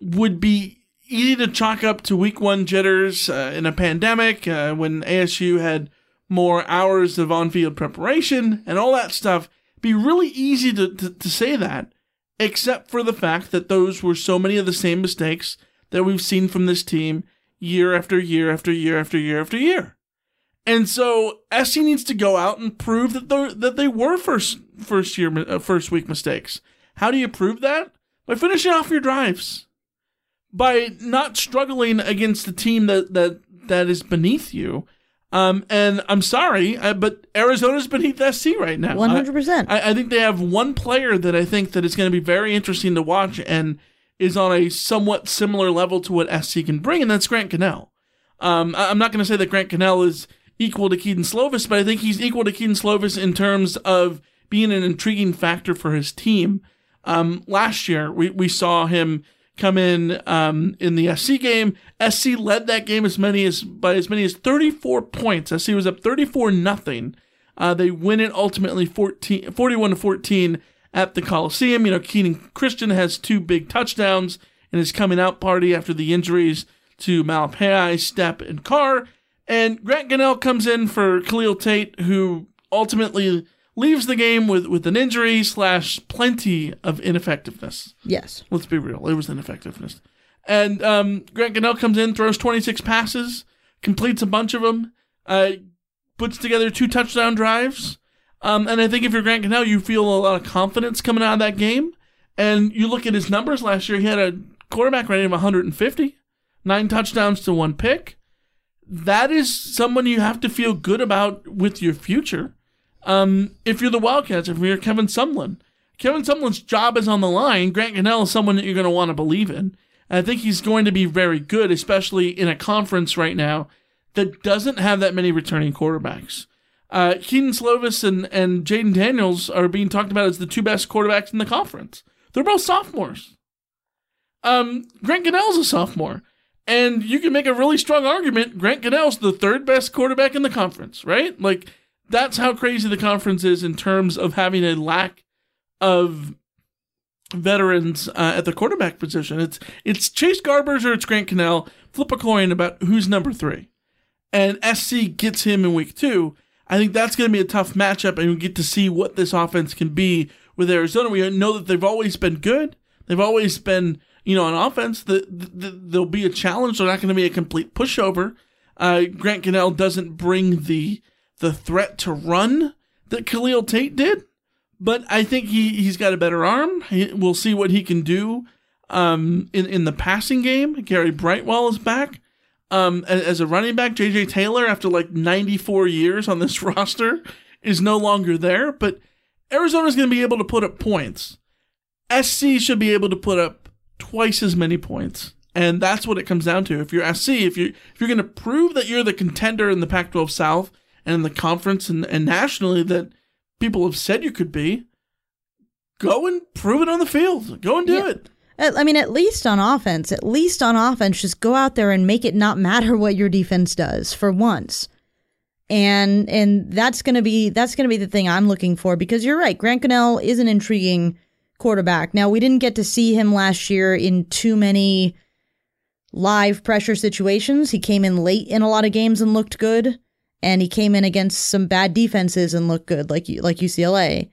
would 0.00 0.38
be 0.38 0.84
easy 1.08 1.34
to 1.36 1.48
chalk 1.48 1.82
up 1.82 2.02
to 2.02 2.16
week 2.16 2.40
one 2.40 2.66
jitters 2.66 3.28
uh, 3.28 3.52
in 3.54 3.66
a 3.66 3.72
pandemic 3.72 4.46
uh, 4.46 4.74
when 4.74 5.02
ASU 5.02 5.60
had 5.60 5.90
more 6.28 6.64
hours 6.68 7.18
of 7.18 7.32
on 7.32 7.50
field 7.50 7.76
preparation 7.76 8.62
and 8.66 8.78
all 8.78 8.92
that 8.92 9.10
stuff. 9.10 9.48
It'd 9.74 9.82
be 9.82 9.94
really 9.94 10.28
easy 10.28 10.72
to, 10.74 10.94
to, 10.94 11.10
to 11.10 11.28
say 11.28 11.56
that 11.56 11.92
except 12.40 12.90
for 12.90 13.02
the 13.02 13.12
fact 13.12 13.52
that 13.52 13.68
those 13.68 14.02
were 14.02 14.14
so 14.14 14.38
many 14.38 14.56
of 14.56 14.66
the 14.66 14.72
same 14.72 15.02
mistakes 15.02 15.58
that 15.90 16.04
we've 16.04 16.22
seen 16.22 16.48
from 16.48 16.66
this 16.66 16.82
team 16.82 17.22
year 17.60 17.94
after 17.94 18.18
year 18.18 18.50
after 18.50 18.72
year 18.72 18.98
after 18.98 19.18
year 19.18 19.40
after 19.40 19.58
year. 19.58 19.96
And 20.66 20.88
so 20.88 21.40
SC 21.52 21.78
needs 21.78 22.02
to 22.04 22.14
go 22.14 22.36
out 22.36 22.58
and 22.58 22.78
prove 22.78 23.12
that 23.12 23.28
they 23.28 23.52
that 23.54 23.76
they 23.76 23.88
were 23.88 24.16
first 24.16 24.58
first 24.78 25.18
year 25.18 25.36
uh, 25.38 25.58
first 25.58 25.90
week 25.90 26.08
mistakes. 26.08 26.60
How 26.96 27.10
do 27.10 27.18
you 27.18 27.28
prove 27.28 27.60
that? 27.60 27.92
By 28.26 28.34
finishing 28.34 28.72
off 28.72 28.90
your 28.90 29.00
drives. 29.00 29.66
By 30.52 30.90
not 31.00 31.36
struggling 31.36 32.00
against 32.00 32.46
the 32.46 32.52
team 32.52 32.86
that 32.86 33.12
that 33.14 33.40
that 33.68 33.88
is 33.88 34.02
beneath 34.02 34.54
you. 34.54 34.86
Um, 35.32 35.64
and 35.70 36.02
I'm 36.08 36.22
sorry, 36.22 36.76
uh, 36.76 36.94
but 36.94 37.26
Arizona's 37.36 37.86
beneath 37.86 38.18
SC 38.34 38.58
right 38.58 38.80
now. 38.80 38.94
100%. 38.96 39.66
I, 39.68 39.90
I 39.90 39.94
think 39.94 40.10
they 40.10 40.20
have 40.20 40.40
one 40.40 40.74
player 40.74 41.16
that 41.16 41.36
I 41.36 41.44
think 41.44 41.72
that 41.72 41.84
is 41.84 41.94
going 41.94 42.08
to 42.08 42.12
be 42.12 42.24
very 42.24 42.54
interesting 42.54 42.96
to 42.96 43.02
watch 43.02 43.40
and 43.46 43.78
is 44.18 44.36
on 44.36 44.52
a 44.52 44.68
somewhat 44.68 45.28
similar 45.28 45.70
level 45.70 46.00
to 46.00 46.12
what 46.12 46.44
SC 46.44 46.64
can 46.66 46.80
bring, 46.80 47.00
and 47.00 47.10
that's 47.10 47.28
Grant 47.28 47.52
Gunnell. 47.52 47.88
Um, 48.40 48.74
I'm 48.76 48.98
not 48.98 49.12
going 49.12 49.20
to 49.20 49.24
say 49.24 49.36
that 49.36 49.50
Grant 49.50 49.68
Gunnell 49.68 50.06
is 50.06 50.26
equal 50.58 50.90
to 50.90 50.96
Kedon 50.96 51.22
Slovis, 51.22 51.68
but 51.68 51.78
I 51.78 51.84
think 51.84 52.00
he's 52.00 52.20
equal 52.20 52.44
to 52.44 52.52
Kedon 52.52 52.74
Slovis 52.74 53.20
in 53.20 53.32
terms 53.32 53.76
of 53.78 54.20
being 54.50 54.72
an 54.72 54.82
intriguing 54.82 55.32
factor 55.32 55.74
for 55.74 55.94
his 55.94 56.12
team. 56.12 56.60
Um, 57.04 57.44
last 57.46 57.88
year, 57.88 58.12
we, 58.12 58.30
we 58.30 58.48
saw 58.48 58.86
him 58.86 59.22
come 59.60 59.78
in 59.78 60.20
um, 60.26 60.76
in 60.80 60.94
the 60.96 61.14
SC 61.14 61.40
game. 61.40 61.76
SC 62.08 62.38
led 62.38 62.66
that 62.66 62.86
game 62.86 63.04
as 63.04 63.18
many 63.18 63.44
as 63.44 63.62
by 63.62 63.94
as 63.94 64.10
many 64.10 64.24
as 64.24 64.34
34 64.34 65.02
points. 65.02 65.52
SC 65.62 65.68
was 65.68 65.86
up 65.86 66.00
34 66.00 66.50
nothing. 66.50 67.14
Uh, 67.56 67.74
they 67.74 67.90
win 67.90 68.20
it 68.20 68.32
ultimately 68.32 68.86
14, 68.86 69.52
41 69.52 69.90
to 69.90 69.96
14 69.96 70.62
at 70.94 71.14
the 71.14 71.22
Coliseum. 71.22 71.84
You 71.84 71.92
know, 71.92 72.00
Keenan 72.00 72.50
Christon 72.54 72.92
has 72.92 73.18
two 73.18 73.38
big 73.38 73.68
touchdowns 73.68 74.38
in 74.72 74.78
his 74.78 74.92
coming 74.92 75.20
out 75.20 75.40
party 75.40 75.74
after 75.74 75.92
the 75.92 76.14
injuries 76.14 76.64
to 76.98 77.22
Malepeai, 77.22 77.94
Stepp, 77.94 78.46
and 78.48 78.64
Carr. 78.64 79.08
And 79.46 79.84
Grant 79.84 80.08
Gunnell 80.08 80.40
comes 80.40 80.66
in 80.66 80.86
for 80.86 81.20
Khalil 81.20 81.56
Tate, 81.56 81.98
who 82.00 82.46
ultimately 82.70 83.46
leaves 83.76 84.06
the 84.06 84.16
game 84.16 84.48
with, 84.48 84.66
with 84.66 84.86
an 84.86 84.96
injury 84.96 85.42
slash 85.42 86.00
plenty 86.08 86.74
of 86.82 87.00
ineffectiveness. 87.00 87.94
Yes. 88.04 88.44
Let's 88.50 88.66
be 88.66 88.78
real. 88.78 89.06
It 89.06 89.14
was 89.14 89.28
ineffectiveness. 89.28 90.00
And 90.46 90.82
um, 90.82 91.24
Grant 91.32 91.54
Gunnell 91.54 91.78
comes 91.78 91.98
in, 91.98 92.14
throws 92.14 92.38
26 92.38 92.80
passes, 92.80 93.44
completes 93.82 94.22
a 94.22 94.26
bunch 94.26 94.54
of 94.54 94.62
them, 94.62 94.92
uh, 95.26 95.52
puts 96.18 96.38
together 96.38 96.70
two 96.70 96.88
touchdown 96.88 97.34
drives. 97.34 97.98
Um, 98.42 98.66
and 98.66 98.80
I 98.80 98.88
think 98.88 99.04
if 99.04 99.12
you're 99.12 99.22
Grant 99.22 99.44
Gunnell, 99.44 99.66
you 99.66 99.80
feel 99.80 100.04
a 100.04 100.18
lot 100.18 100.40
of 100.40 100.46
confidence 100.46 101.00
coming 101.00 101.22
out 101.22 101.34
of 101.34 101.38
that 101.40 101.56
game. 101.56 101.92
And 102.36 102.72
you 102.72 102.88
look 102.88 103.06
at 103.06 103.14
his 103.14 103.30
numbers 103.30 103.62
last 103.62 103.88
year, 103.88 104.00
he 104.00 104.06
had 104.06 104.18
a 104.18 104.38
quarterback 104.70 105.08
rating 105.08 105.26
of 105.26 105.32
150, 105.32 106.16
nine 106.64 106.88
touchdowns 106.88 107.40
to 107.42 107.52
one 107.52 107.74
pick. 107.74 108.16
That 108.86 109.30
is 109.30 109.54
someone 109.54 110.06
you 110.06 110.20
have 110.20 110.40
to 110.40 110.48
feel 110.48 110.72
good 110.74 111.00
about 111.00 111.46
with 111.46 111.82
your 111.82 111.94
future. 111.94 112.54
Um, 113.04 113.52
if 113.64 113.80
you're 113.80 113.90
the 113.90 113.98
Wildcats, 113.98 114.48
if 114.48 114.58
you're 114.58 114.76
Kevin 114.76 115.06
Sumlin, 115.06 115.56
Kevin 115.98 116.22
Sumlin's 116.22 116.60
job 116.60 116.96
is 116.96 117.08
on 117.08 117.20
the 117.20 117.28
line. 117.28 117.72
Grant 117.72 117.94
Gunnell 117.94 118.24
is 118.24 118.30
someone 118.30 118.56
that 118.56 118.64
you're 118.64 118.74
going 118.74 118.84
to 118.84 118.90
want 118.90 119.10
to 119.10 119.14
believe 119.14 119.50
in. 119.50 119.76
And 120.08 120.18
I 120.18 120.22
think 120.22 120.40
he's 120.40 120.60
going 120.60 120.84
to 120.86 120.92
be 120.92 121.04
very 121.04 121.38
good, 121.38 121.70
especially 121.70 122.28
in 122.28 122.48
a 122.48 122.56
conference 122.56 123.16
right 123.16 123.36
now 123.36 123.68
that 124.14 124.42
doesn't 124.42 124.78
have 124.78 125.00
that 125.00 125.14
many 125.14 125.30
returning 125.30 125.72
quarterbacks. 125.72 126.46
Uh, 126.88 127.14
Kedon 127.20 127.50
Slovis 127.50 128.02
and, 128.02 128.26
and 128.32 128.64
Jayden 128.64 128.94
Daniels 128.94 129.48
are 129.48 129.68
being 129.68 129.88
talked 129.88 130.10
about 130.10 130.26
as 130.26 130.38
the 130.38 130.46
two 130.46 130.62
best 130.62 130.88
quarterbacks 130.88 131.32
in 131.32 131.38
the 131.38 131.46
conference. 131.46 132.02
They're 132.32 132.42
both 132.42 132.62
sophomores. 132.62 133.36
Um, 134.42 134.88
Grant 135.04 135.26
Gunnell's 135.26 135.58
a 135.58 135.64
sophomore. 135.64 136.22
And 136.66 137.04
you 137.04 137.18
can 137.18 137.32
make 137.32 137.46
a 137.46 137.54
really 137.54 137.76
strong 137.76 138.06
argument 138.06 138.58
Grant 138.58 138.82
Gunnell's 138.82 139.18
the 139.18 139.32
third 139.32 139.66
best 139.66 139.92
quarterback 139.92 140.34
in 140.34 140.42
the 140.42 140.50
conference, 140.50 141.04
right? 141.04 141.40
Like, 141.40 141.66
that's 142.10 142.36
how 142.36 142.54
crazy 142.54 142.88
the 142.88 142.96
conference 142.96 143.44
is 143.44 143.62
in 143.62 143.74
terms 143.74 144.18
of 144.18 144.34
having 144.34 144.64
a 144.64 144.74
lack 144.74 145.24
of 145.80 146.34
veterans 147.32 148.08
uh, 148.08 148.34
at 148.36 148.44
the 148.44 148.52
quarterback 148.52 148.98
position. 148.98 149.40
It's 149.40 149.58
it's 149.84 150.10
Chase 150.10 150.40
Garbers 150.40 150.84
or 150.84 150.92
it's 150.92 151.04
Grant 151.04 151.28
Gunnell. 151.28 151.68
Flip 151.92 152.12
a 152.12 152.16
coin 152.16 152.52
about 152.52 152.82
who's 152.82 153.08
number 153.08 153.32
three, 153.32 153.68
and 154.32 154.58
SC 154.76 155.16
gets 155.16 155.44
him 155.44 155.64
in 155.64 155.72
week 155.72 155.94
two. 155.94 156.36
I 156.66 156.78
think 156.78 156.92
that's 156.92 157.16
going 157.16 157.28
to 157.28 157.32
be 157.32 157.40
a 157.40 157.44
tough 157.44 157.74
matchup, 157.74 158.18
and 158.18 158.30
we 158.30 158.36
get 158.36 158.54
to 158.56 158.62
see 158.62 158.88
what 158.88 159.16
this 159.16 159.32
offense 159.32 159.74
can 159.74 159.90
be 159.90 160.30
with 160.56 160.70
Arizona. 160.70 161.08
We 161.08 161.28
know 161.30 161.54
that 161.54 161.66
they've 161.66 161.82
always 161.82 162.16
been 162.16 162.36
good. 162.36 162.76
They've 163.06 163.18
always 163.18 163.58
been, 163.58 164.00
you 164.24 164.36
know, 164.36 164.44
on 164.44 164.54
offense. 164.54 165.02
That 165.04 165.26
the, 165.28 165.70
there'll 165.70 166.06
be 166.06 166.26
a 166.26 166.30
challenge. 166.30 166.78
They're 166.78 166.86
not 166.86 167.00
going 167.00 167.08
to 167.08 167.14
be 167.14 167.24
a 167.24 167.30
complete 167.30 167.74
pushover. 167.74 168.36
Uh, 168.76 169.04
Grant 169.04 169.44
Gunnell 169.44 169.76
doesn't 169.76 170.12
bring 170.12 170.62
the 170.62 171.02
the 171.40 171.52
threat 171.52 171.98
to 171.98 172.12
run 172.12 172.74
that 173.08 173.26
Khalil 173.26 173.64
Tate 173.64 173.96
did 173.96 174.24
but 174.80 175.04
I 175.10 175.22
think 175.22 175.48
he 175.48 175.68
he's 175.68 175.98
got 175.98 176.14
a 176.14 176.16
better 176.16 176.44
arm. 176.44 176.80
He, 176.88 177.12
we'll 177.12 177.34
see 177.34 177.52
what 177.52 177.70
he 177.70 177.82
can 177.82 178.00
do 178.00 178.46
um, 178.88 179.50
in 179.52 179.66
in 179.66 179.84
the 179.84 179.92
passing 179.92 180.42
game. 180.42 180.74
Gary 180.82 181.10
Brightwell 181.10 181.68
is 181.68 181.78
back 181.78 182.20
um, 182.70 183.04
as, 183.06 183.22
as, 183.22 183.40
a 183.40 183.46
running 183.46 183.76
back. 183.76 183.92
JJ 183.92 184.30
Taylor, 184.30 184.66
after 184.66 184.88
like 184.88 185.10
94 185.10 185.86
years 185.86 186.26
on 186.26 186.38
this 186.38 186.62
roster, 186.62 187.22
is 187.62 187.80
no 187.80 187.98
longer 187.98 188.38
there. 188.38 188.72
But 188.72 188.98
Arizona's 189.52 189.96
going 189.96 190.08
to 190.08 190.14
be 190.14 190.22
able 190.22 190.38
to 190.38 190.44
put 190.44 190.64
up 190.64 190.78
points. 190.78 191.36
SC 192.10 192.58
should 192.58 192.78
be 192.78 192.92
able 192.92 193.10
to 193.10 193.16
put 193.16 193.38
up 193.38 193.68
twice 193.98 194.42
as 194.42 194.56
many 194.56 194.78
points. 194.78 195.34
And 195.54 195.80
that's 195.80 196.06
what 196.06 196.16
it 196.16 196.26
comes 196.26 196.44
down 196.46 196.64
to. 196.66 196.80
If 196.80 196.92
you're 196.92 197.14
SC, 197.14 197.28
if 197.30 197.56
you 197.58 197.74
if 197.94 198.00
you're 198.00 198.08
going 198.08 198.18
to 198.18 198.24
prove 198.24 198.72
that 198.74 198.88
you're 198.88 199.04
the 199.04 199.12
contender 199.12 199.68
in 199.68 199.80
the 199.80 199.86
Pac-12 199.86 200.30
South 200.30 200.70
and 201.10 201.16
in 201.16 201.22
the 201.22 201.30
conference 201.30 201.88
and, 201.88 202.06
and 202.06 202.24
nationally 202.24 202.82
that 202.84 203.10
people 203.58 203.84
have 203.84 203.96
said 203.96 204.22
you 204.24 204.30
could 204.32 204.52
be, 204.52 204.84
go 205.98 206.26
and 206.26 206.40
prove 206.54 206.82
it 206.82 206.88
on 206.88 206.98
the 206.98 207.06
field. 207.06 207.60
Go 207.60 207.78
and 207.78 207.86
do 207.86 207.94
Yeah. 207.94 208.08
it. 208.10 208.28
I 208.58 208.84
mean, 208.84 208.96
at 208.96 209.10
least 209.10 209.46
on 209.46 209.58
offense, 209.58 210.12
at 210.12 210.22
least 210.22 210.62
on 210.62 210.76
offense, 210.76 211.20
just 211.22 211.40
go 211.40 211.54
out 211.54 211.76
there 211.76 211.90
and 211.92 212.06
make 212.06 212.24
it 212.26 212.34
not 212.34 212.58
matter 212.58 212.94
what 212.96 213.16
your 213.16 213.30
defense 213.30 213.74
does 213.74 214.12
for 214.12 214.30
once. 214.30 214.86
And 215.70 216.28
and 216.28 216.70
that's 216.72 217.00
gonna 217.00 217.22
be 217.22 217.48
that's 217.50 217.74
gonna 217.74 217.88
be 217.88 217.96
the 217.96 218.06
thing 218.08 218.28
I'm 218.28 218.48
looking 218.48 218.76
for 218.76 218.96
because 218.96 219.24
you're 219.24 219.38
right. 219.38 219.56
Grant 219.56 219.82
Gunnell 219.82 220.22
is 220.22 220.38
an 220.40 220.48
intriguing 220.48 221.16
quarterback. 221.58 222.12
Now 222.12 222.28
we 222.28 222.40
didn't 222.40 222.58
get 222.58 222.74
to 222.74 222.84
see 222.84 223.14
him 223.14 223.32
last 223.32 223.70
year 223.70 223.94
in 223.94 224.24
too 224.26 224.56
many 224.56 225.14
live 226.12 226.64
pressure 226.64 226.96
situations. 226.96 227.70
He 227.70 227.78
came 227.78 228.04
in 228.04 228.16
late 228.18 228.48
in 228.48 228.62
a 228.62 228.68
lot 228.68 228.84
of 228.84 228.92
games 228.92 229.20
and 229.20 229.32
looked 229.32 229.58
good, 229.58 229.98
and 230.42 230.62
he 230.62 230.68
came 230.68 230.94
in 230.94 231.04
against 231.04 231.48
some 231.48 231.66
bad 231.66 231.94
defenses 231.94 232.54
and 232.54 232.68
looked 232.68 232.86
good, 232.86 233.10
like 233.10 233.26
like 233.40 233.58
UCLA. 233.58 234.30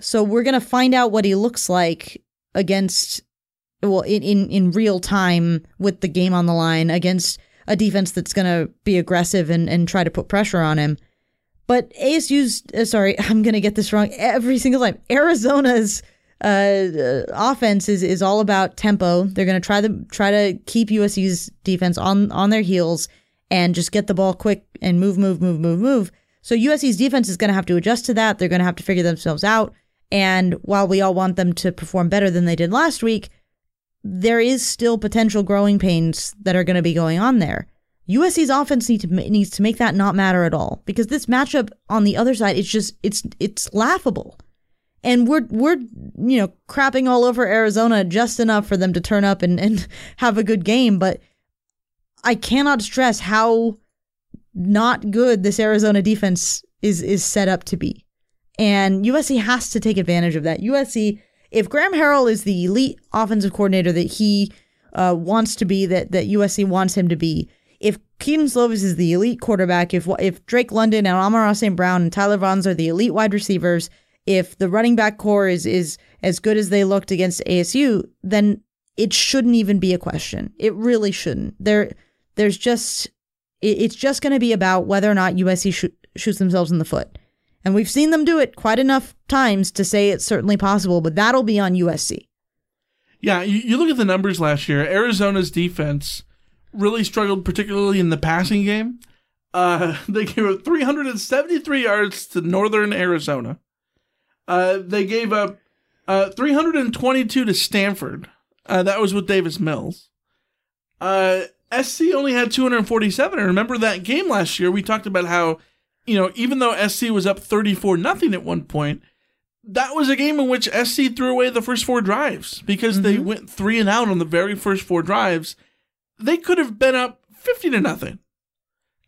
So 0.00 0.22
we're 0.22 0.42
gonna 0.42 0.60
find 0.60 0.94
out 0.94 1.12
what 1.12 1.24
he 1.24 1.34
looks 1.34 1.68
like 1.68 2.22
against 2.54 3.22
well 3.82 4.00
in, 4.02 4.22
in 4.22 4.48
in 4.50 4.70
real 4.70 5.00
time 5.00 5.66
with 5.78 6.00
the 6.00 6.08
game 6.08 6.34
on 6.34 6.46
the 6.46 6.54
line 6.54 6.90
against 6.90 7.38
a 7.66 7.76
defense 7.76 8.10
that's 8.10 8.32
going 8.32 8.46
to 8.46 8.72
be 8.84 8.98
aggressive 8.98 9.48
and 9.48 9.68
and 9.68 9.88
try 9.88 10.04
to 10.04 10.10
put 10.10 10.28
pressure 10.28 10.60
on 10.60 10.78
him. 10.78 10.98
But 11.66 11.92
ASU's 11.94 12.62
uh, 12.74 12.84
sorry 12.84 13.18
I'm 13.20 13.42
going 13.42 13.54
to 13.54 13.60
get 13.60 13.74
this 13.76 13.92
wrong 13.92 14.10
every 14.16 14.58
single 14.58 14.80
time. 14.80 14.98
Arizona's 15.08 16.02
uh, 16.42 16.46
uh, 16.46 17.22
offense 17.32 17.88
is 17.88 18.02
is 18.02 18.22
all 18.22 18.40
about 18.40 18.76
tempo. 18.76 19.24
They're 19.24 19.46
going 19.46 19.60
to 19.60 19.66
try 19.66 19.80
to 19.80 20.04
try 20.10 20.30
to 20.30 20.58
keep 20.66 20.88
USC's 20.88 21.50
defense 21.64 21.96
on 21.96 22.30
on 22.32 22.50
their 22.50 22.62
heels 22.62 23.08
and 23.50 23.74
just 23.74 23.92
get 23.92 24.06
the 24.06 24.14
ball 24.14 24.34
quick 24.34 24.64
and 24.80 25.00
move 25.00 25.18
move 25.18 25.40
move 25.40 25.60
move 25.60 25.80
move. 25.80 26.12
So 26.42 26.54
USC's 26.54 26.96
defense 26.96 27.28
is 27.28 27.36
going 27.36 27.48
to 27.48 27.54
have 27.54 27.66
to 27.66 27.76
adjust 27.76 28.06
to 28.06 28.14
that. 28.14 28.38
They're 28.38 28.48
going 28.48 28.60
to 28.60 28.64
have 28.64 28.76
to 28.76 28.82
figure 28.82 29.02
themselves 29.02 29.44
out. 29.44 29.74
And 30.10 30.54
while 30.62 30.88
we 30.88 31.00
all 31.00 31.14
want 31.14 31.36
them 31.36 31.52
to 31.54 31.70
perform 31.70 32.08
better 32.08 32.30
than 32.30 32.44
they 32.44 32.56
did 32.56 32.72
last 32.72 33.02
week, 33.02 33.28
there 34.02 34.40
is 34.40 34.66
still 34.66 34.98
potential 34.98 35.42
growing 35.42 35.78
pains 35.78 36.34
that 36.42 36.56
are 36.56 36.64
going 36.64 36.76
to 36.76 36.82
be 36.82 36.94
going 36.94 37.18
on 37.18 37.38
there. 37.38 37.66
USC's 38.08 38.50
offense 38.50 38.88
need 38.88 39.02
to, 39.02 39.06
needs 39.06 39.50
to 39.50 39.62
make 39.62 39.76
that 39.76 39.94
not 39.94 40.14
matter 40.14 40.44
at 40.44 40.54
all 40.54 40.82
because 40.84 41.06
this 41.08 41.26
matchup 41.26 41.70
on 41.88 42.04
the 42.04 42.16
other 42.16 42.34
side, 42.34 42.56
it's 42.56 42.68
just 42.68 42.94
it's 43.04 43.22
it's 43.38 43.72
laughable, 43.72 44.36
and 45.04 45.28
we're 45.28 45.46
we're 45.48 45.76
you 45.76 46.38
know 46.38 46.52
crapping 46.68 47.08
all 47.08 47.24
over 47.24 47.46
Arizona 47.46 48.02
just 48.02 48.40
enough 48.40 48.66
for 48.66 48.76
them 48.76 48.92
to 48.94 49.00
turn 49.00 49.24
up 49.24 49.42
and 49.42 49.60
and 49.60 49.86
have 50.16 50.38
a 50.38 50.42
good 50.42 50.64
game, 50.64 50.98
but 50.98 51.20
I 52.24 52.34
cannot 52.34 52.82
stress 52.82 53.20
how 53.20 53.78
not 54.54 55.10
good 55.10 55.42
this 55.42 55.60
Arizona 55.60 56.02
defense 56.02 56.64
is 56.82 57.02
is 57.02 57.24
set 57.24 57.48
up 57.48 57.64
to 57.64 57.76
be. 57.76 58.06
And 58.58 59.04
USC 59.04 59.40
has 59.40 59.70
to 59.70 59.80
take 59.80 59.96
advantage 59.96 60.36
of 60.36 60.42
that. 60.42 60.60
USC, 60.60 61.20
if 61.50 61.68
Graham 61.68 61.94
Harrell 61.94 62.30
is 62.30 62.44
the 62.44 62.64
elite 62.64 63.00
offensive 63.12 63.52
coordinator 63.52 63.92
that 63.92 64.12
he 64.12 64.52
uh, 64.92 65.14
wants 65.16 65.54
to 65.56 65.64
be, 65.64 65.86
that, 65.86 66.12
that 66.12 66.26
USC 66.26 66.68
wants 66.68 66.94
him 66.94 67.08
to 67.08 67.16
be, 67.16 67.48
if 67.80 67.98
Kedon 68.18 68.46
Slovis 68.46 68.84
is 68.84 68.96
the 68.96 69.14
elite 69.14 69.40
quarterback, 69.40 69.94
if 69.94 70.06
if 70.18 70.44
Drake 70.44 70.72
London 70.72 71.06
and 71.06 71.16
Amon-Ra 71.16 71.54
St. 71.54 71.74
Brown 71.74 72.02
and 72.02 72.12
Tyler 72.12 72.36
Vaughns 72.36 72.66
are 72.66 72.74
the 72.74 72.88
elite 72.88 73.14
wide 73.14 73.32
receivers, 73.32 73.88
if 74.26 74.58
the 74.58 74.68
running 74.68 74.94
back 74.94 75.16
core 75.16 75.48
is 75.48 75.64
is 75.64 75.96
as 76.22 76.38
good 76.38 76.58
as 76.58 76.68
they 76.68 76.84
looked 76.84 77.10
against 77.10 77.42
ASU, 77.46 78.02
then 78.22 78.60
it 78.98 79.14
shouldn't 79.14 79.54
even 79.54 79.78
be 79.78 79.94
a 79.94 79.98
question. 79.98 80.52
It 80.58 80.74
really 80.74 81.10
shouldn't. 81.12 81.54
There, 81.58 81.92
there's 82.36 82.56
just 82.56 83.06
it, 83.60 83.82
it's 83.82 83.94
just 83.94 84.22
going 84.22 84.32
to 84.32 84.40
be 84.40 84.52
about 84.52 84.86
whether 84.86 85.10
or 85.10 85.14
not 85.14 85.34
USC 85.34 85.72
sh- 85.72 85.94
shoots 86.16 86.38
themselves 86.38 86.70
in 86.70 86.78
the 86.78 86.84
foot. 86.84 87.18
And 87.64 87.74
we've 87.74 87.90
seen 87.90 88.10
them 88.10 88.24
do 88.24 88.38
it 88.38 88.56
quite 88.56 88.78
enough 88.78 89.14
times 89.28 89.70
to 89.72 89.84
say 89.84 90.10
it's 90.10 90.24
certainly 90.24 90.56
possible, 90.56 91.00
but 91.00 91.14
that'll 91.14 91.42
be 91.42 91.58
on 91.58 91.74
USC. 91.74 92.26
Yeah, 93.20 93.42
you, 93.42 93.58
you 93.58 93.76
look 93.76 93.90
at 93.90 93.98
the 93.98 94.04
numbers 94.04 94.40
last 94.40 94.68
year. 94.68 94.86
Arizona's 94.86 95.50
defense 95.50 96.22
really 96.72 97.04
struggled, 97.04 97.44
particularly 97.44 98.00
in 98.00 98.08
the 98.08 98.16
passing 98.16 98.64
game. 98.64 99.00
Uh, 99.52 99.98
they 100.08 100.24
gave 100.24 100.46
up 100.46 100.64
373 100.64 101.82
yards 101.82 102.26
to 102.28 102.40
Northern 102.40 102.92
Arizona. 102.92 103.58
Uh, 104.48 104.78
they 104.82 105.04
gave 105.04 105.32
up 105.32 105.58
uh, 106.08 106.30
322 106.30 107.44
to 107.44 107.54
Stanford. 107.54 108.28
Uh, 108.66 108.82
that 108.82 109.00
was 109.00 109.12
with 109.12 109.28
Davis 109.28 109.60
Mills. 109.60 110.08
Uh, 111.00 111.42
SC 111.72 112.12
only 112.14 112.32
had 112.32 112.50
247. 112.50 113.38
And 113.38 113.48
remember 113.48 113.78
that 113.78 114.02
game 114.02 114.28
last 114.28 114.58
year? 114.58 114.70
We 114.70 114.82
talked 114.82 115.06
about 115.06 115.26
how, 115.26 115.58
you 116.06 116.16
know, 116.16 116.30
even 116.34 116.58
though 116.58 116.86
SC 116.86 117.10
was 117.10 117.26
up 117.26 117.38
34 117.38 117.96
nothing 117.96 118.34
at 118.34 118.42
one 118.42 118.64
point, 118.64 119.02
that 119.64 119.94
was 119.94 120.08
a 120.08 120.16
game 120.16 120.40
in 120.40 120.48
which 120.48 120.68
SC 120.68 121.14
threw 121.14 121.30
away 121.30 121.50
the 121.50 121.62
first 121.62 121.84
four 121.84 122.00
drives 122.00 122.62
because 122.62 122.96
mm-hmm. 122.96 123.02
they 123.02 123.18
went 123.18 123.50
three 123.50 123.78
and 123.78 123.88
out 123.88 124.08
on 124.08 124.18
the 124.18 124.24
very 124.24 124.54
first 124.54 124.82
four 124.82 125.02
drives. 125.02 125.56
They 126.18 126.36
could 126.36 126.58
have 126.58 126.78
been 126.78 126.94
up 126.94 127.20
50 127.34 127.70
to 127.70 127.80
nothing 127.80 128.18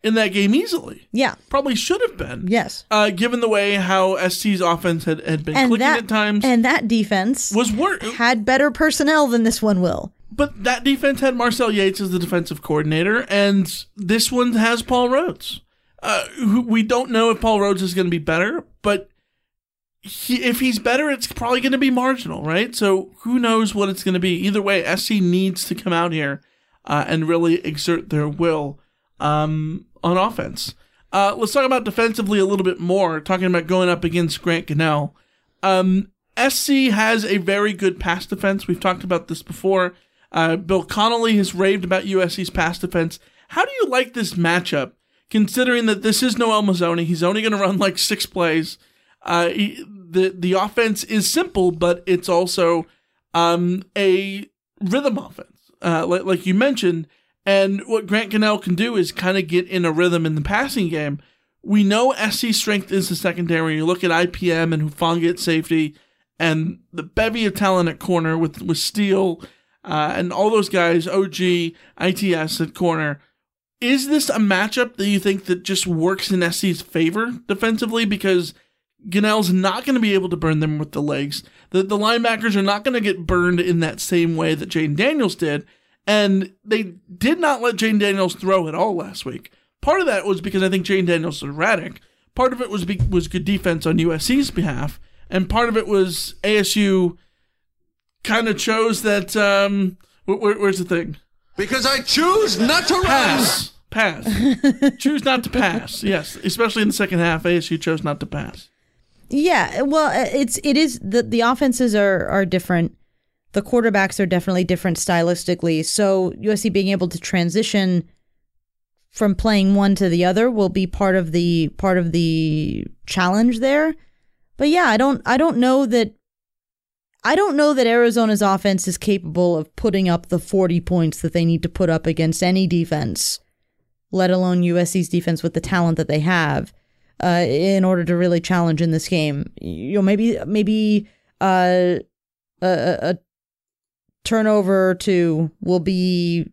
in 0.03 0.15
that 0.15 0.29
game 0.29 0.55
easily. 0.55 1.09
Yeah. 1.13 1.37
Probably 1.49 1.75
should 1.75 2.01
have 2.03 2.17
been. 2.17 2.47
Yes. 2.49 2.85
Uh, 2.91 3.11
given 3.11 3.41
the 3.41 3.49
way 3.49 3.75
how 3.75 4.17
SC's 4.29 4.61
offense 4.61 5.05
had, 5.05 5.21
had 5.21 5.45
been 5.45 5.57
and 5.57 5.69
clicking 5.69 5.87
that, 5.87 5.99
at 6.01 6.09
times. 6.09 6.45
And 6.45 6.65
that 6.65 6.89
defense 6.89 7.53
was 7.55 7.73
wor- 7.73 7.99
had 8.17 8.45
better 8.45 8.71
personnel 8.71 9.29
than 9.29 9.45
this 9.45 9.63
one 9.63 9.81
will. 9.81 10.13
But 10.31 10.65
that 10.65 10.83
defense 10.83 11.21
had 11.21 11.37
Marcel 11.37 11.71
Yates 11.71 12.01
as 12.01 12.11
the 12.11 12.19
defensive 12.19 12.63
coordinator, 12.63 13.27
and 13.29 13.85
this 13.97 14.33
one 14.33 14.55
has 14.55 14.83
Paul 14.83 15.11
Rhoads. 15.11 15.61
Uh, 16.03 16.25
we 16.67 16.83
don't 16.83 17.11
know 17.11 17.31
if 17.31 17.41
Paul 17.41 17.59
Rhoads 17.61 17.83
is 17.83 17.93
going 17.93 18.07
to 18.07 18.11
be 18.11 18.19
better, 18.19 18.65
but 18.81 19.11
he, 20.01 20.43
if 20.43 20.59
he's 20.59 20.79
better, 20.79 21.11
it's 21.11 21.27
probably 21.27 21.61
going 21.61 21.73
to 21.73 21.79
be 21.79 21.91
marginal, 21.91 22.43
right? 22.43 22.75
So 22.75 23.11
who 23.21 23.39
knows 23.39 23.75
what 23.75 23.91
it's 23.91 24.03
going 24.03 24.15
to 24.15 24.21
be? 24.21 24.35
Either 24.47 24.63
way, 24.63 24.83
SC 24.97 25.13
needs 25.13 25.67
to 25.67 25.75
come 25.75 25.93
out 25.93 26.13
here 26.13 26.41
uh, 26.87 27.05
and 27.07 27.29
really 27.29 27.65
exert 27.65 28.09
their 28.09 28.29
will 28.29 28.81
um, 29.21 29.87
on 30.03 30.17
offense. 30.17 30.75
Uh, 31.13 31.35
let's 31.37 31.53
talk 31.53 31.67
about 31.67 31.85
defensively 31.85 32.39
a 32.39 32.47
little 32.47 32.65
bit 32.65 32.81
more, 32.81 33.21
talking 33.21 33.47
about 33.47 33.67
going 33.67 33.89
up 33.89 34.03
against 34.03 34.43
Grant 34.43 34.67
Gunnell. 34.67 35.13
Um, 35.63 36.11
SC 36.39 36.91
has 36.91 37.25
a 37.25 37.37
very 37.37 37.73
good 37.73 38.01
pass 38.01 38.25
defense. 38.25 38.67
We've 38.67 38.81
talked 38.81 39.05
about 39.05 39.29
this 39.29 39.43
before. 39.43 39.95
Uh, 40.31 40.57
Bill 40.57 40.83
Connolly 40.83 41.37
has 41.37 41.55
raved 41.55 41.85
about 41.85 42.05
USC's 42.05 42.51
pass 42.51 42.79
defense. 42.79 43.19
How 43.49 43.65
do 43.65 43.73
you 43.83 43.89
like 43.89 44.15
this 44.15 44.33
matchup, 44.33 44.93
considering 45.29 45.85
that 45.87 46.03
this 46.03 46.23
is 46.23 46.39
Noel 46.39 46.63
Mazzone? 46.63 47.05
He's 47.05 47.23
only 47.23 47.43
going 47.43 47.53
to 47.53 47.59
run 47.59 47.77
like 47.77 47.99
six 47.99 48.25
plays. 48.25 48.79
Uh, 49.21 49.49
he, 49.49 49.85
the 49.87 50.35
the 50.37 50.55
offense 50.55 51.05
is 51.05 51.31
simple, 51.31 51.71
but 51.71 52.03
it's 52.07 52.31
also 52.31 52.87
um, 53.35 53.83
a 53.97 54.47
rhythm 54.81 55.19
offense, 55.19 55.71
uh, 55.83 56.07
like, 56.07 56.25
like 56.25 56.47
you 56.47 56.55
mentioned. 56.55 57.07
And 57.45 57.83
what 57.87 58.07
Grant 58.07 58.33
Gunnell 58.33 58.63
can 58.63 58.75
do 58.75 58.97
is 58.97 59.11
kind 59.11 59.37
of 59.37 59.49
get 59.49 59.67
in 59.69 59.85
a 59.85 59.93
rhythm 59.93 60.25
in 60.27 60.35
the 60.35 60.43
passing 60.43 60.89
game. 60.89 61.21
We 61.63 61.83
know 61.85 62.15
SC 62.15 62.53
strength 62.53 62.93
is 62.93 63.09
the 63.09 63.17
secondary. 63.17 63.77
You 63.77 63.87
look 63.87 64.05
at 64.05 64.11
IPM 64.11 64.73
and 64.73 64.91
Hufanga 64.91 65.31
at 65.31 65.39
safety, 65.39 65.95
and 66.39 66.81
the 66.93 67.03
bevy 67.03 67.47
of 67.47 67.55
talent 67.55 67.89
at 67.89 67.99
corner 67.99 68.37
with 68.37 68.63
with 68.63 68.79
Steele 68.79 69.41
uh, 69.85 70.13
and 70.17 70.33
all 70.33 70.51
those 70.51 70.69
guys, 70.69 71.09
OG, 71.09 71.41
ITS 72.01 72.61
at 72.61 72.75
corner. 72.75 73.21
Is 73.81 74.09
this 74.09 74.29
a 74.29 74.39
matchup 74.39 74.97
that 74.97 75.09
you 75.09 75.19
think 75.19 75.47
that 75.47 75.65
just 75.65 75.87
works 75.87 76.31
in 76.31 76.53
SC's 76.53 76.83
favor 76.83 77.33
defensively? 77.49 78.05
Because 78.05 78.55
Gunnell's 79.09 79.53
not 79.53 79.85
going 79.85 79.95
to 79.95 80.01
be 80.01 80.15
able 80.15 80.29
to 80.29 80.37
burn 80.37 80.61
them 80.61 80.79
with 80.79 80.93
the 80.93 81.03
legs. 81.03 81.43
The, 81.71 81.83
the 81.83 81.99
linebackers 81.99 82.55
are 82.55 82.63
not 82.63 82.85
going 82.85 82.95
to 82.95 83.01
get 83.01 83.27
burned 83.27 83.59
in 83.59 83.81
that 83.81 83.99
same 83.99 84.37
way 84.37 84.55
that 84.55 84.69
Jayden 84.69 84.97
Daniels 84.97 85.35
did. 85.35 85.67
And 86.07 86.53
they 86.65 86.95
did 87.17 87.39
not 87.39 87.61
let 87.61 87.77
Jayden 87.77 88.01
Daniels 88.01 88.35
throw 88.35 88.67
at 88.69 88.75
all 88.75 88.97
last 88.97 89.25
week. 89.25 89.53
Part 89.81 90.01
of 90.01 90.07
that 90.07 90.27
was 90.27 90.41
because 90.41 90.63
I 90.63 90.69
think 90.69 90.87
Jayden 90.87 91.07
Daniels 91.07 91.43
was 91.43 91.51
erratic. 91.51 92.01
Part 92.35 92.53
of 92.53 92.61
it 92.61 92.71
was 92.71 92.85
be, 92.85 93.01
was 93.11 93.29
good 93.29 93.45
defense 93.45 93.87
on 93.87 93.99
USC's 93.99 94.51
behalf, 94.51 94.99
and 95.29 95.51
part 95.51 95.69
of 95.69 95.77
it 95.77 95.87
was 95.87 96.35
ASU 96.43 97.19
kind 98.25 98.49
of 98.49 98.59
chose 98.59 99.03
that. 99.03 99.37
Um, 99.37 99.99
where, 100.25 100.59
where's 100.59 100.79
the 100.79 100.85
thing? 100.85 101.17
Because 101.57 101.85
I 101.85 102.01
choose 102.01 102.59
not 102.59 102.89
to 102.89 103.03
pass. 103.03 103.69
Run. 103.69 103.73
Pass. 103.91 104.97
choose 104.99 105.23
not 105.25 105.45
to 105.45 105.51
pass. 105.51 106.03
Yes, 106.03 106.37
especially 106.37 106.81
in 106.81 106.89
the 106.89 106.95
second 106.95 107.19
half, 107.19 107.43
ASU 107.43 107.79
chose 107.79 108.03
not 108.03 108.21
to 108.21 108.27
pass. 108.27 108.71
Yeah, 109.29 109.83
well, 109.83 110.11
it's 110.33 110.59
it 110.65 110.77
is 110.77 110.99
the 111.03 111.23
the 111.23 111.41
offenses 111.41 111.95
are 111.95 112.27
are 112.29 112.47
different 112.47 112.97
the 113.53 113.63
quarterbacks 113.63 114.19
are 114.19 114.27
definitely 114.27 114.65
different 114.65 114.97
stylistically. 114.97 115.85
So 115.85 116.33
USC 116.33 116.73
being 116.73 116.89
able 116.89 117.09
to 117.09 117.19
transition 117.19 118.09
from 119.11 119.35
playing 119.35 119.75
one 119.75 119.95
to 119.97 120.09
the 120.09 120.25
other 120.25 120.51
will 120.51 120.71
be 120.71 120.87
part 120.87 121.17
of 121.17 121.33
the 121.33 121.69
part 121.77 121.99
of 121.99 122.13
the 122.13 122.87
challenge 123.07 123.61
there. 123.61 123.95
But 124.57 124.71
yeah, 124.71 124.85
I 124.85 124.97
don't 124.97 125.21
I 125.27 125.37
don't 125.37 125.59
know 125.59 125.87
that 125.87 126.15
I 127.25 127.37
don't 127.37 127.57
know 127.57 127.75
that 127.75 127.87
Arizona's 127.87 128.43
offense 128.43 128.89
is 128.89 128.99
capable 128.99 129.57
of 129.57 129.75
putting 129.77 130.09
up 130.09 130.27
the 130.27 130.41
40 130.41 130.81
points 130.81 131.21
that 131.21 131.33
they 131.33 131.45
need 131.45 131.63
to 131.63 131.69
put 131.69 131.89
up 131.89 132.07
against 132.07 132.43
any 132.43 132.67
defense, 132.67 133.39
let 134.11 134.31
alone 134.31 134.63
USC's 134.63 135.09
defense 135.09 135.43
with 135.43 135.55
the 135.55 135.61
talent 135.61 135.99
that 135.99 136.09
they 136.09 136.19
have, 136.21 136.73
uh, 137.23 137.45
in 137.47 137.85
order 137.85 138.05
to 138.05 138.17
really 138.17 138.41
challenge 138.41 138.83
in 138.83 138.91
this 138.91 139.09
game. 139.09 139.53
You 139.61 139.95
know, 139.95 140.03
maybe 140.03 140.39
maybe 140.47 141.09
uh, 141.41 141.99
a, 142.63 142.99
a 143.03 143.19
turnover 144.25 144.95
to 144.95 145.51
will 145.61 145.81
be 145.81 146.51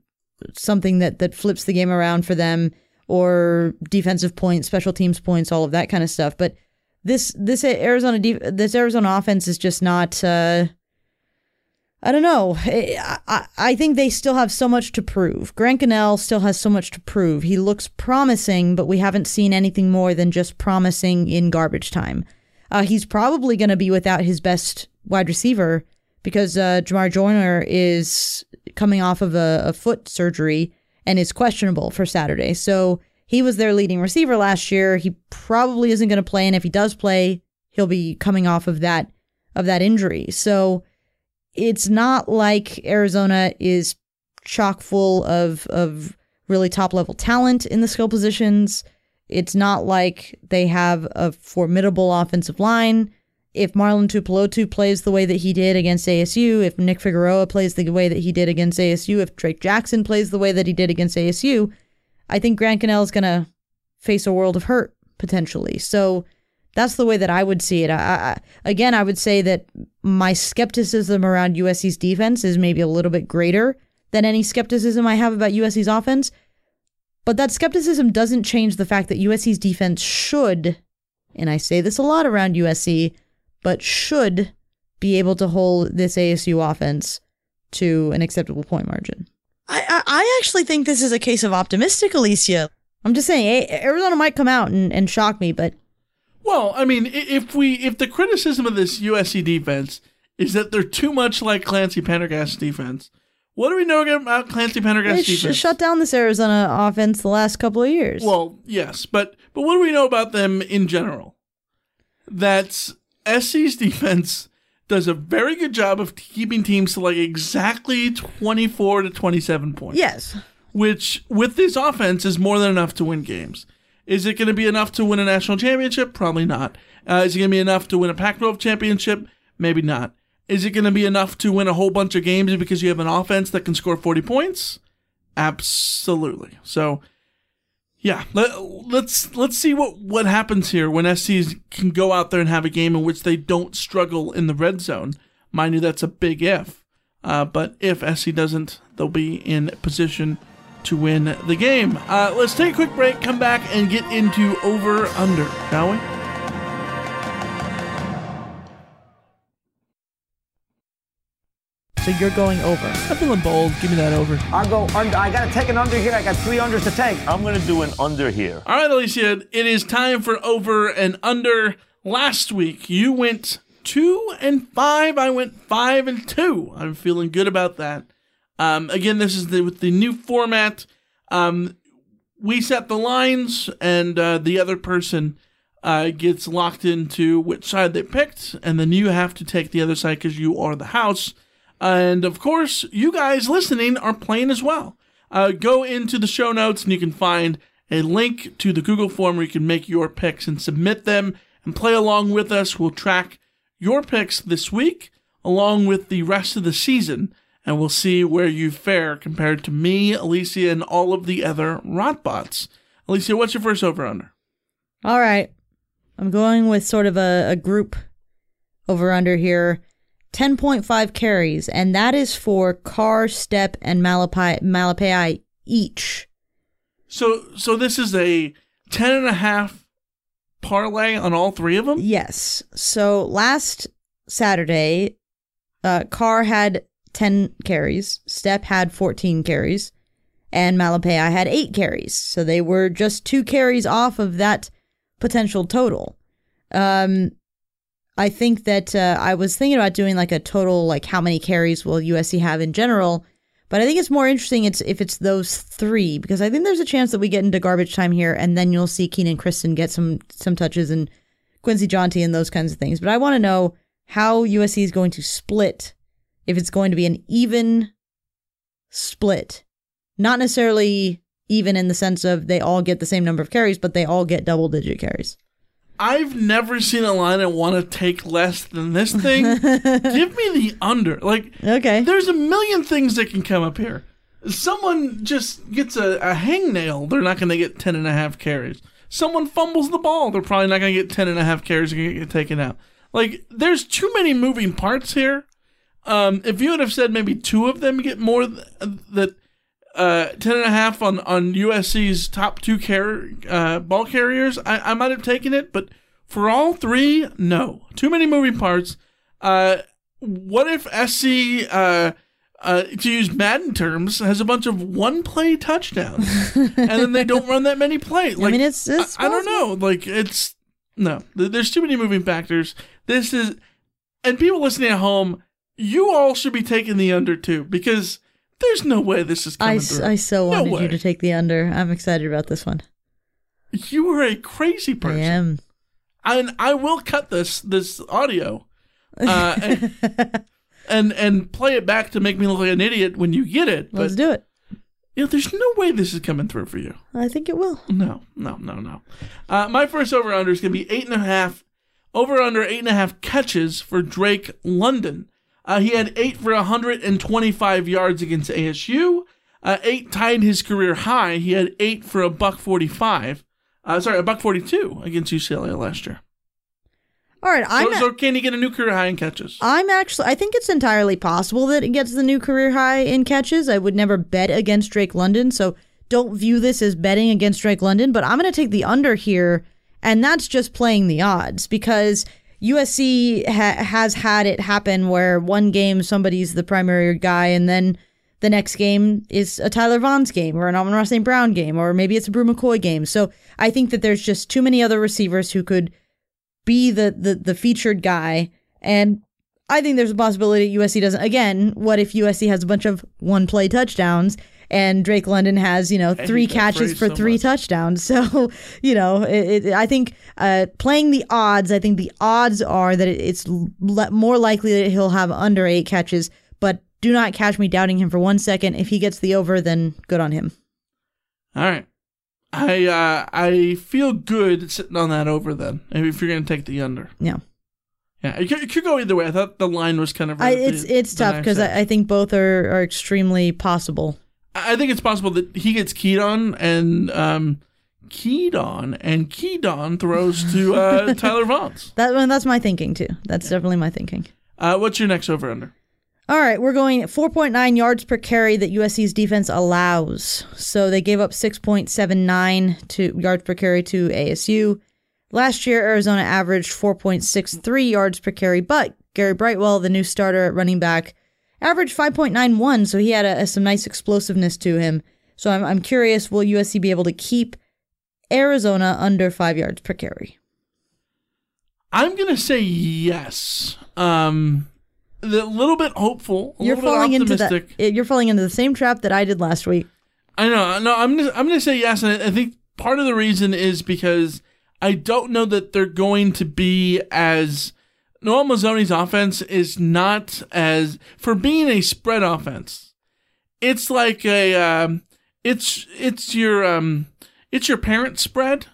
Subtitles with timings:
[0.53, 2.71] something that that flips the game around for them
[3.07, 6.37] or defensive points, special teams points, all of that kind of stuff.
[6.37, 6.55] But
[7.03, 8.19] this this Arizona
[8.51, 10.23] this Arizona offense is just not.
[10.23, 10.67] Uh,
[12.01, 12.55] I don't know.
[12.57, 15.53] I, I think they still have so much to prove.
[15.55, 17.43] Grant Gunnell still has so much to prove.
[17.43, 22.23] He looks promising, but we haven't seen anything more than just promising in garbage time.
[22.71, 25.83] Uh, he's probably going to be without his best wide receiver
[26.23, 28.45] because uh, Jamar Joiner is
[28.75, 30.73] coming off of a, a foot surgery
[31.05, 32.53] and is questionable for Saturday.
[32.53, 34.97] So he was their leading receiver last year.
[34.97, 38.67] He probably isn't going to play, and if he does play, he'll be coming off
[38.67, 39.11] of that
[39.55, 40.27] of that injury.
[40.29, 40.83] So
[41.53, 43.95] it's not like Arizona is
[44.45, 46.17] chock full of of
[46.47, 48.83] really top level talent in the skill positions.
[49.27, 53.13] It's not like they have a formidable offensive line
[53.59, 57.73] if Marlon Tuipulotu plays the way that he did against ASU, if Nick Figueroa plays
[57.73, 60.71] the way that he did against ASU, if Drake Jackson plays the way that he
[60.71, 61.69] did against ASU,
[62.29, 63.47] I think Grant Gunnell is going to
[63.97, 65.77] face a world of hurt potentially.
[65.77, 66.23] So
[66.73, 67.89] that's the way that I would see it.
[67.89, 69.65] I, I, again, I would say that
[70.03, 73.75] my skepticism around USC's defense is maybe a little bit greater
[74.11, 76.31] than any skepticism I have about USC's offense.
[77.25, 80.77] But that skepticism doesn't change the fact that USC's defense should,
[81.35, 83.13] and I say this a lot around USC,
[83.63, 84.53] but should
[84.99, 87.21] be able to hold this ASU offense
[87.71, 89.27] to an acceptable point margin.
[89.67, 92.69] I, I, I actually think this is a case of optimistic, Alicia.
[93.05, 95.73] I'm just saying, Arizona might come out and, and shock me, but
[96.43, 100.01] well, I mean, if we if the criticism of this USC defense
[100.37, 103.11] is that they're too much like Clancy Pendergast's defense,
[103.55, 105.55] what do we know about Clancy Pendergast's they defense?
[105.55, 108.23] Sh- shut down this Arizona offense the last couple of years.
[108.23, 111.35] Well, yes, but but what do we know about them in general?
[112.27, 112.95] That's
[113.29, 114.49] SC's defense
[114.87, 119.97] does a very good job of keeping teams to like exactly 24 to 27 points.
[119.97, 120.35] Yes.
[120.71, 123.65] Which, with this offense, is more than enough to win games.
[124.05, 126.13] Is it going to be enough to win a national championship?
[126.13, 126.77] Probably not.
[127.07, 129.27] Uh, is it going to be enough to win a Pac 12 championship?
[129.57, 130.15] Maybe not.
[130.47, 132.89] Is it going to be enough to win a whole bunch of games because you
[132.89, 134.79] have an offense that can score 40 points?
[135.37, 136.57] Absolutely.
[136.63, 137.01] So,
[138.01, 142.39] yeah, let, let's let's see what what happens here when SCs can go out there
[142.39, 145.13] and have a game in which they don't struggle in the red zone.
[145.51, 146.83] Mind you, that's a big if.
[147.23, 150.37] Uh, but if SC doesn't, they'll be in position
[150.83, 151.97] to win the game.
[152.07, 156.18] Uh, let's take a quick break, come back, and get into over under, shall we?
[162.03, 162.87] So you're going over.
[162.87, 163.73] I'm feeling bold.
[163.81, 164.39] Give me that over.
[164.53, 165.17] I'll go under.
[165.17, 166.13] I got to take an under here.
[166.13, 167.19] I got three unders to take.
[167.27, 168.63] I'm going to do an under here.
[168.65, 171.75] All right, Alicia, it is time for over and under.
[172.05, 175.17] Last week, you went two and five.
[175.17, 176.71] I went five and two.
[176.75, 178.05] I'm feeling good about that.
[178.57, 180.85] Um, again, this is the, with the new format.
[181.31, 181.75] Um,
[182.41, 185.37] we set the lines, and uh, the other person
[185.83, 189.81] uh, gets locked into which side they picked, and then you have to take the
[189.81, 191.33] other side because you are the house.
[191.79, 194.97] And of course, you guys listening are playing as well.
[195.31, 197.57] Uh, go into the show notes and you can find
[197.91, 201.37] a link to the Google form where you can make your picks and submit them
[201.63, 202.79] and play along with us.
[202.79, 203.39] We'll track
[203.79, 205.11] your picks this week
[205.43, 207.33] along with the rest of the season
[207.65, 211.79] and we'll see where you fare compared to me, Alicia, and all of the other
[211.85, 212.67] Rotbots.
[213.07, 214.33] Alicia, what's your first over under?
[215.03, 215.51] All right.
[216.17, 217.95] I'm going with sort of a, a group
[218.87, 219.81] over under here.
[220.33, 226.27] 10.5 carries, and that is for Carr, Stepp, and Malepeai, Malepeai each.
[227.07, 228.53] So, so this is a
[228.91, 229.85] 10 and a half
[230.61, 231.99] parlay on all three of them?
[231.99, 232.63] Yes.
[232.75, 233.87] So last
[234.27, 235.17] Saturday,
[235.83, 239.91] uh, Carr had 10 carries, Stepp had 14 carries,
[240.51, 242.13] and Malepeai had 8 carries.
[242.15, 244.69] So they were just two carries off of that
[245.19, 246.17] potential total.
[246.71, 247.31] Um,
[248.19, 251.39] I think that uh, I was thinking about doing like a total, like how many
[251.39, 253.25] carries will USC have in general.
[253.69, 256.81] But I think it's more interesting it's if it's those three because I think there's
[256.81, 259.73] a chance that we get into garbage time here, and then you'll see Keenan Christon
[259.73, 261.09] get some some touches and
[261.61, 262.99] Quincy Jountti and those kinds of things.
[262.99, 263.75] But I want to know
[264.07, 265.93] how USC is going to split
[266.45, 267.93] if it's going to be an even
[268.89, 269.63] split,
[270.17, 273.77] not necessarily even in the sense of they all get the same number of carries,
[273.77, 275.37] but they all get double digit carries.
[275.99, 279.43] I've never seen a line I want to take less than this thing.
[279.61, 281.19] Give me the under.
[281.19, 284.05] Like, okay, there's a million things that can come up here.
[284.47, 288.37] Someone just gets a, a hangnail, they're not going to get 10 and a half
[288.37, 288.81] carries.
[289.09, 291.91] Someone fumbles the ball, they're probably not going to get 10 and a half carries
[291.91, 292.77] and get taken out.
[293.11, 295.45] Like, there's too many moving parts here.
[296.05, 298.65] Um, if you would have said maybe two of them get more th-
[299.11, 299.35] that
[299.99, 304.91] uh, 10 and a half on, on USC's top two car- uh, ball carriers, I,
[304.91, 305.89] I might have taken it, but
[306.25, 307.81] for all three, no.
[307.95, 308.95] Too many moving parts.
[309.41, 309.79] Uh,
[310.19, 312.13] what if SC, uh,
[312.61, 317.25] uh, to use Madden terms, has a bunch of one play touchdowns and then they
[317.25, 318.37] don't run that many plays?
[318.37, 319.85] Like, I mean, it's, it's I, I don't know.
[319.85, 320.55] Like, it's
[320.95, 322.73] no, there's too many moving factors.
[323.05, 323.55] This is,
[324.23, 325.43] and people listening at home,
[325.75, 328.19] you all should be taking the under too because
[328.59, 330.05] there's no way this is coming I, through.
[330.05, 330.81] I so No wanted way.
[330.83, 331.71] you to take the under.
[331.73, 332.81] I'm excited about this one.
[333.71, 335.19] You are a crazy person.
[335.19, 335.59] I am.
[336.25, 338.65] And I will cut this this audio,
[339.19, 339.95] uh, and,
[340.89, 343.67] and and play it back to make me look like an idiot when you get
[343.69, 343.93] it.
[343.93, 344.45] Let's but, do it.
[345.15, 346.95] You know, there's no way this is coming through for you.
[347.13, 347.81] I think it will.
[347.89, 349.01] No, no, no, no.
[349.47, 351.63] Uh, my first over under is going to be eight and a half.
[352.13, 355.29] Over under eight and a half catches for Drake London.
[355.69, 359.21] Uh, he had eight for 125 yards against ASU.
[359.61, 361.37] Uh, eight tied his career high.
[361.37, 363.45] He had eight for a buck 45.
[363.85, 366.21] Uh, sorry, a buck 42 against UCLA last year.
[367.43, 369.59] All right, I'm So, so can he get a new career high in catches?
[369.61, 373.23] I'm actually I think it's entirely possible that it gets the new career high in
[373.23, 373.69] catches.
[373.69, 375.75] I would never bet against Drake London, so
[376.09, 379.13] don't view this as betting against Drake London, but I'm going to take the under
[379.13, 379.63] here
[380.01, 382.25] and that's just playing the odds because
[382.61, 387.97] USC ha- has had it happen where one game somebody's the primary guy and then
[388.41, 391.23] the next game is a Tyler Vaughn's game or an Amon St.
[391.23, 393.05] Brown game or maybe it's a Bru McCoy game.
[393.05, 395.91] So I think that there's just too many other receivers who could
[396.65, 398.49] be the, the, the featured guy.
[398.81, 399.21] And
[399.69, 401.21] I think there's a possibility USC doesn't.
[401.21, 404.37] Again, what if USC has a bunch of one play touchdowns
[404.71, 407.41] and Drake London has, you know, three catches for so three much.
[407.41, 408.03] touchdowns.
[408.09, 408.51] So,
[408.81, 412.95] you know, it, it, I think uh, playing the odds, I think the odds are
[412.95, 417.33] that it, it's le- more likely that he'll have under eight catches, but do not
[417.33, 418.75] catch me doubting him for one second.
[418.75, 420.51] If he gets the over, then good on him.
[421.55, 421.85] All right.
[422.51, 425.81] I uh, I feel good sitting on that over then.
[425.91, 427.37] If you're going to take the under, Yeah.
[428.23, 429.27] yeah, it could, it could go either way.
[429.27, 430.41] I thought the line was kind of.
[430.41, 431.59] I, it's the- it's the tough because.
[431.59, 434.17] I, I think both are, are extremely possible.
[434.55, 437.59] I think it's possible that he gets keyed on and um,
[438.09, 441.93] keyed on and keyed on throws to uh, Tyler Vaughns.
[441.95, 443.07] That one that's my thinking too.
[443.25, 444.27] That's definitely my thinking.
[444.57, 445.73] Uh, what's your next over under?
[446.27, 450.45] All right, we're going 4.9 yards per carry that USC's defense allows.
[450.55, 454.79] So they gave up 6.79 to yards per carry to ASU.
[455.31, 460.53] Last year, Arizona averaged 4.63 yards per carry, but Gary Brightwell, the new starter at
[460.53, 461.15] running back,
[461.61, 462.87] averaged 5.91.
[462.87, 465.01] So he had a, a- some nice explosiveness to him.
[465.35, 467.55] So I'm, I'm curious, will USC be able to keep
[468.31, 470.37] Arizona under five yards per carry?
[471.91, 473.77] I'm gonna say yes.
[473.97, 474.67] Um,
[475.23, 477.51] a little bit hopeful, a You're little falling bit into that.
[477.51, 477.95] optimistic.
[477.95, 479.87] You're falling into the same trap that I did last week.
[480.37, 480.79] I know.
[480.79, 483.53] No, I'm gonna, I'm gonna say yes, and I, I think part of the reason
[483.53, 484.41] is because
[484.81, 487.73] I don't know that they're going to be as
[488.21, 492.93] Noel Mazzone's offense is not as for being a spread offense.
[493.61, 495.03] It's like a um,
[495.43, 497.07] it's it's your um,
[497.51, 498.67] it's your parent spread.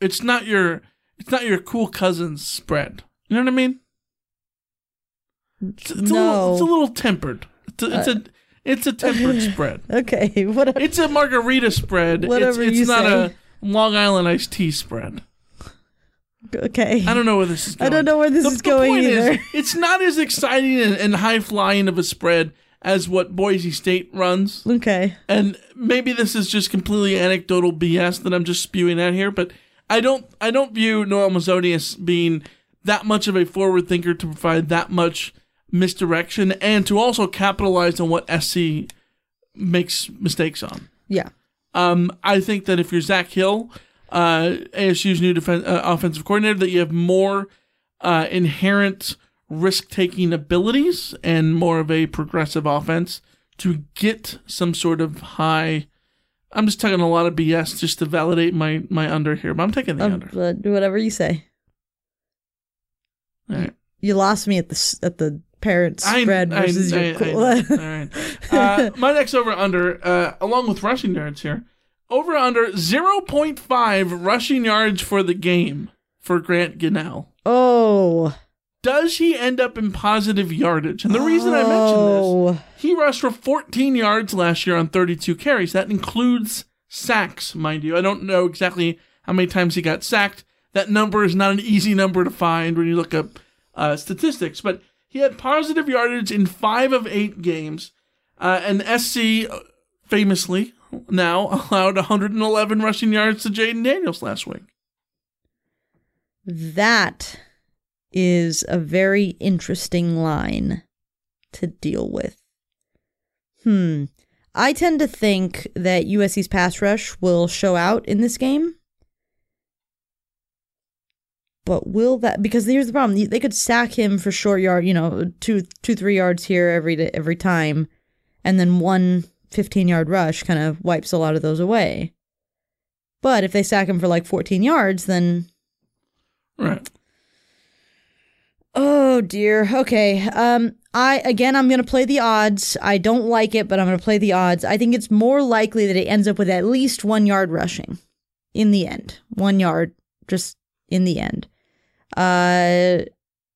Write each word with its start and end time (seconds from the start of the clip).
It's 0.00 0.22
not 0.22 0.44
your 0.46 0.82
it's 1.18 1.30
not 1.30 1.44
your 1.44 1.58
cool 1.58 1.88
cousin's 1.88 2.46
spread. 2.46 3.02
You 3.28 3.36
know 3.36 3.42
what 3.42 3.52
I 3.52 3.56
mean? 3.56 3.80
It's, 5.60 5.90
it's 5.90 6.00
a 6.10 6.14
little 6.14 6.14
No. 6.16 6.52
it's 6.52 6.60
a 6.60 6.64
little 6.64 6.88
tempered. 6.88 7.46
It's 7.68 7.82
a, 7.82 7.98
it's 7.98 8.08
a 8.08 8.22
it's 8.64 8.86
a 8.86 8.92
tempered 8.92 9.40
spread. 9.52 9.80
Okay, 9.90 10.46
whatever. 10.46 10.80
It's 10.80 10.98
a 10.98 11.08
margarita 11.08 11.70
spread. 11.70 12.26
Whatever 12.26 12.62
it's, 12.62 12.70
it's 12.72 12.80
you 12.80 12.86
not 12.86 13.02
say. 13.04 13.24
a 13.26 13.34
Long 13.66 13.94
Island 13.96 14.26
iced 14.28 14.52
tea 14.52 14.70
spread. 14.70 15.22
Okay. 16.54 17.04
I 17.06 17.14
don't 17.14 17.26
know 17.26 17.36
where 17.36 17.46
this 17.46 17.68
is 17.68 17.76
I 17.76 17.88
going. 17.88 17.92
don't 17.92 18.04
know 18.04 18.18
where 18.18 18.30
this 18.30 18.44
The- 18.44 18.50
is 18.50 18.56
the 18.58 18.62
going 18.70 18.92
point 18.92 19.04
is, 19.06 19.26
either. 19.26 19.38
it's 19.54 19.74
not 19.74 20.02
as 20.02 20.18
exciting 20.18 20.80
and, 20.80 20.94
and 20.94 21.16
high 21.16 21.40
flying 21.40 21.88
of 21.88 21.98
a 21.98 22.02
spread 22.02 22.52
as 22.82 23.08
what 23.08 23.34
Boise 23.34 23.70
State 23.70 24.10
runs. 24.12 24.66
Okay. 24.66 25.16
And 25.28 25.56
maybe 25.74 26.12
this 26.12 26.34
is 26.34 26.48
just 26.50 26.70
completely 26.70 27.18
anecdotal 27.18 27.72
BS 27.72 28.22
that 28.22 28.34
I'm 28.34 28.44
just 28.44 28.62
spewing 28.62 29.00
out 29.00 29.14
here, 29.14 29.30
but 29.30 29.52
I 29.88 30.00
don't 30.00 30.26
I 30.40 30.50
don't 30.50 30.72
view 30.74 31.04
Noel 31.06 31.30
Mazzone 31.30 31.74
as 31.74 31.94
being 31.94 32.42
that 32.84 33.06
much 33.06 33.26
of 33.26 33.36
a 33.36 33.44
forward 33.46 33.88
thinker 33.88 34.12
to 34.14 34.26
provide 34.26 34.68
that 34.68 34.90
much 34.90 35.32
misdirection 35.72 36.52
and 36.52 36.86
to 36.86 36.98
also 36.98 37.26
capitalize 37.26 37.98
on 37.98 38.08
what 38.08 38.28
SC 38.42 38.90
makes 39.54 40.10
mistakes 40.20 40.62
on. 40.62 40.88
Yeah. 41.08 41.30
Um, 41.74 42.10
I 42.22 42.40
think 42.40 42.66
that 42.66 42.78
if 42.78 42.92
you're 42.92 43.00
Zak 43.00 43.28
Hill, 43.30 43.70
uh, 44.14 44.56
ASU's 44.72 45.20
new 45.20 45.34
defen 45.34 45.66
uh, 45.66 45.82
offensive 45.84 46.24
coordinator, 46.24 46.58
that 46.60 46.70
you 46.70 46.78
have 46.78 46.92
more 46.92 47.48
uh, 48.00 48.26
inherent 48.30 49.16
risk 49.50 49.90
taking 49.90 50.32
abilities 50.32 51.14
and 51.22 51.54
more 51.54 51.78
of 51.80 51.90
a 51.90 52.06
progressive 52.06 52.64
offense 52.66 53.20
to 53.58 53.84
get 53.94 54.38
some 54.46 54.72
sort 54.74 55.00
of 55.00 55.20
high. 55.20 55.86
I'm 56.52 56.66
just 56.66 56.80
talking 56.80 57.00
a 57.00 57.08
lot 57.08 57.26
of 57.26 57.34
BS 57.34 57.78
just 57.80 57.98
to 57.98 58.04
validate 58.06 58.54
my 58.54 58.84
my 58.88 59.12
under 59.12 59.34
here, 59.34 59.52
but 59.54 59.62
I'm 59.64 59.72
taking 59.72 59.96
the 59.96 60.04
Um, 60.06 60.12
under. 60.14 60.52
do 60.54 60.72
whatever 60.72 60.96
you 60.96 61.10
say. 61.10 61.44
All 63.50 63.56
right. 63.56 63.74
You 64.00 64.14
lost 64.14 64.46
me 64.46 64.58
at 64.58 64.68
the 64.68 64.98
at 65.02 65.18
the 65.18 65.40
parent 65.60 66.00
spread 66.00 66.52
I- 66.52 66.62
versus 66.66 66.92
I- 66.92 67.00
your 67.04 67.14
I- 67.14 67.18
cool. 67.18 67.36
all 67.38 67.44
right. 67.78 68.08
Uh, 68.52 68.90
my 68.96 69.12
next 69.12 69.34
over 69.34 69.50
under, 69.50 69.98
uh, 70.06 70.34
along 70.40 70.68
with 70.68 70.82
rushing 70.84 71.12
yards 71.14 71.42
here, 71.42 71.64
over 72.10 72.36
under 72.36 72.66
0.5 72.68 74.24
rushing 74.24 74.64
yards 74.64 75.02
for 75.02 75.22
the 75.22 75.34
game 75.34 75.90
for 76.20 76.40
Grant 76.40 76.78
Gunnell. 76.78 77.26
oh. 77.46 78.36
Does 78.82 79.16
he 79.16 79.34
end 79.34 79.60
up 79.60 79.78
in 79.78 79.92
positive 79.92 80.52
yardage? 80.52 81.06
And 81.06 81.14
the 81.14 81.20
reason 81.22 81.54
I 81.54 81.60
mention 81.62 81.70
Oh. 81.96 82.52
this, 82.52 82.60
he 82.76 82.94
rushed 82.94 83.22
for 83.22 83.30
14 83.30 83.96
yards 83.96 84.34
last 84.34 84.66
year 84.66 84.76
on 84.76 84.88
32 84.88 85.34
carries. 85.36 85.72
That 85.72 85.90
includes 85.90 86.66
sacks, 86.86 87.54
mind 87.54 87.82
you. 87.82 87.96
I 87.96 88.02
don't 88.02 88.24
know 88.24 88.44
exactly 88.44 88.98
how 89.22 89.32
many 89.32 89.46
times 89.46 89.74
he 89.74 89.80
got 89.80 90.04
sacked. 90.04 90.44
That 90.74 90.90
number 90.90 91.24
is 91.24 91.34
not 91.34 91.52
an 91.52 91.60
easy 91.60 91.94
number 91.94 92.24
to 92.24 92.30
find 92.30 92.76
when 92.76 92.86
you 92.86 92.94
look 92.94 93.14
up 93.14 93.40
uh, 93.74 93.96
statistics, 93.96 94.60
but 94.60 94.82
he 95.08 95.20
had 95.20 95.38
positive 95.38 95.88
yardage 95.88 96.30
in 96.30 96.44
five 96.44 96.92
of 96.92 97.06
eight 97.06 97.40
games. 97.40 97.92
Uh, 98.36 98.60
and 98.62 98.82
SC 99.00 99.48
uh, 99.50 99.60
famously 100.06 100.74
now 101.08 101.66
allowed 101.70 101.96
111 101.96 102.80
rushing 102.80 103.12
yards 103.12 103.42
to 103.42 103.50
Jayden 103.50 103.84
Daniels 103.84 104.22
last 104.22 104.46
week. 104.46 104.62
That 106.44 107.40
is 108.12 108.64
a 108.68 108.78
very 108.78 109.36
interesting 109.40 110.16
line 110.16 110.82
to 111.52 111.66
deal 111.66 112.10
with. 112.10 112.36
Hmm. 113.62 114.04
I 114.54 114.72
tend 114.72 115.00
to 115.00 115.08
think 115.08 115.66
that 115.74 116.04
USC's 116.04 116.46
pass 116.46 116.80
rush 116.80 117.16
will 117.20 117.48
show 117.48 117.74
out 117.74 118.06
in 118.06 118.20
this 118.20 118.38
game. 118.38 118.76
But 121.64 121.88
will 121.88 122.18
that 122.18 122.42
because 122.42 122.66
here's 122.66 122.86
the 122.86 122.92
problem. 122.92 123.28
They 123.28 123.40
could 123.40 123.54
sack 123.54 123.98
him 123.98 124.18
for 124.18 124.30
short 124.30 124.60
yard, 124.60 124.86
you 124.86 124.92
know, 124.92 125.32
two 125.40 125.62
two 125.82 125.94
three 125.94 126.16
yards 126.16 126.44
here 126.44 126.68
every 126.68 126.96
every 127.14 127.36
time 127.36 127.88
and 128.44 128.60
then 128.60 128.78
one 128.78 129.24
15 129.54 129.88
yard 129.88 130.08
rush 130.08 130.42
kind 130.42 130.60
of 130.60 130.82
wipes 130.82 131.12
a 131.12 131.18
lot 131.18 131.36
of 131.36 131.42
those 131.42 131.60
away. 131.60 132.12
But 133.22 133.44
if 133.44 133.52
they 133.52 133.62
sack 133.62 133.88
him 133.88 133.98
for 133.98 134.08
like 134.08 134.26
14 134.26 134.62
yards, 134.62 135.06
then 135.06 135.46
Right. 136.58 136.88
Oh 138.74 139.20
dear. 139.20 139.68
Okay. 139.72 140.22
Um 140.28 140.74
I 140.92 141.20
again 141.24 141.56
I'm 141.56 141.68
going 141.68 141.82
to 141.82 141.90
play 141.90 142.04
the 142.04 142.20
odds. 142.20 142.76
I 142.82 142.98
don't 142.98 143.26
like 143.26 143.54
it, 143.54 143.66
but 143.68 143.80
I'm 143.80 143.86
going 143.86 143.98
to 143.98 144.04
play 144.04 144.18
the 144.18 144.32
odds. 144.32 144.64
I 144.64 144.76
think 144.76 144.94
it's 144.94 145.10
more 145.10 145.42
likely 145.42 145.86
that 145.86 145.96
it 145.96 146.06
ends 146.06 146.28
up 146.28 146.38
with 146.38 146.48
at 146.50 146.64
least 146.64 147.04
1 147.04 147.26
yard 147.26 147.50
rushing 147.50 147.98
in 148.52 148.70
the 148.70 148.86
end. 148.86 149.18
1 149.30 149.58
yard 149.60 149.94
just 150.28 150.56
in 150.88 151.04
the 151.04 151.18
end. 151.18 151.48
Uh 152.16 153.04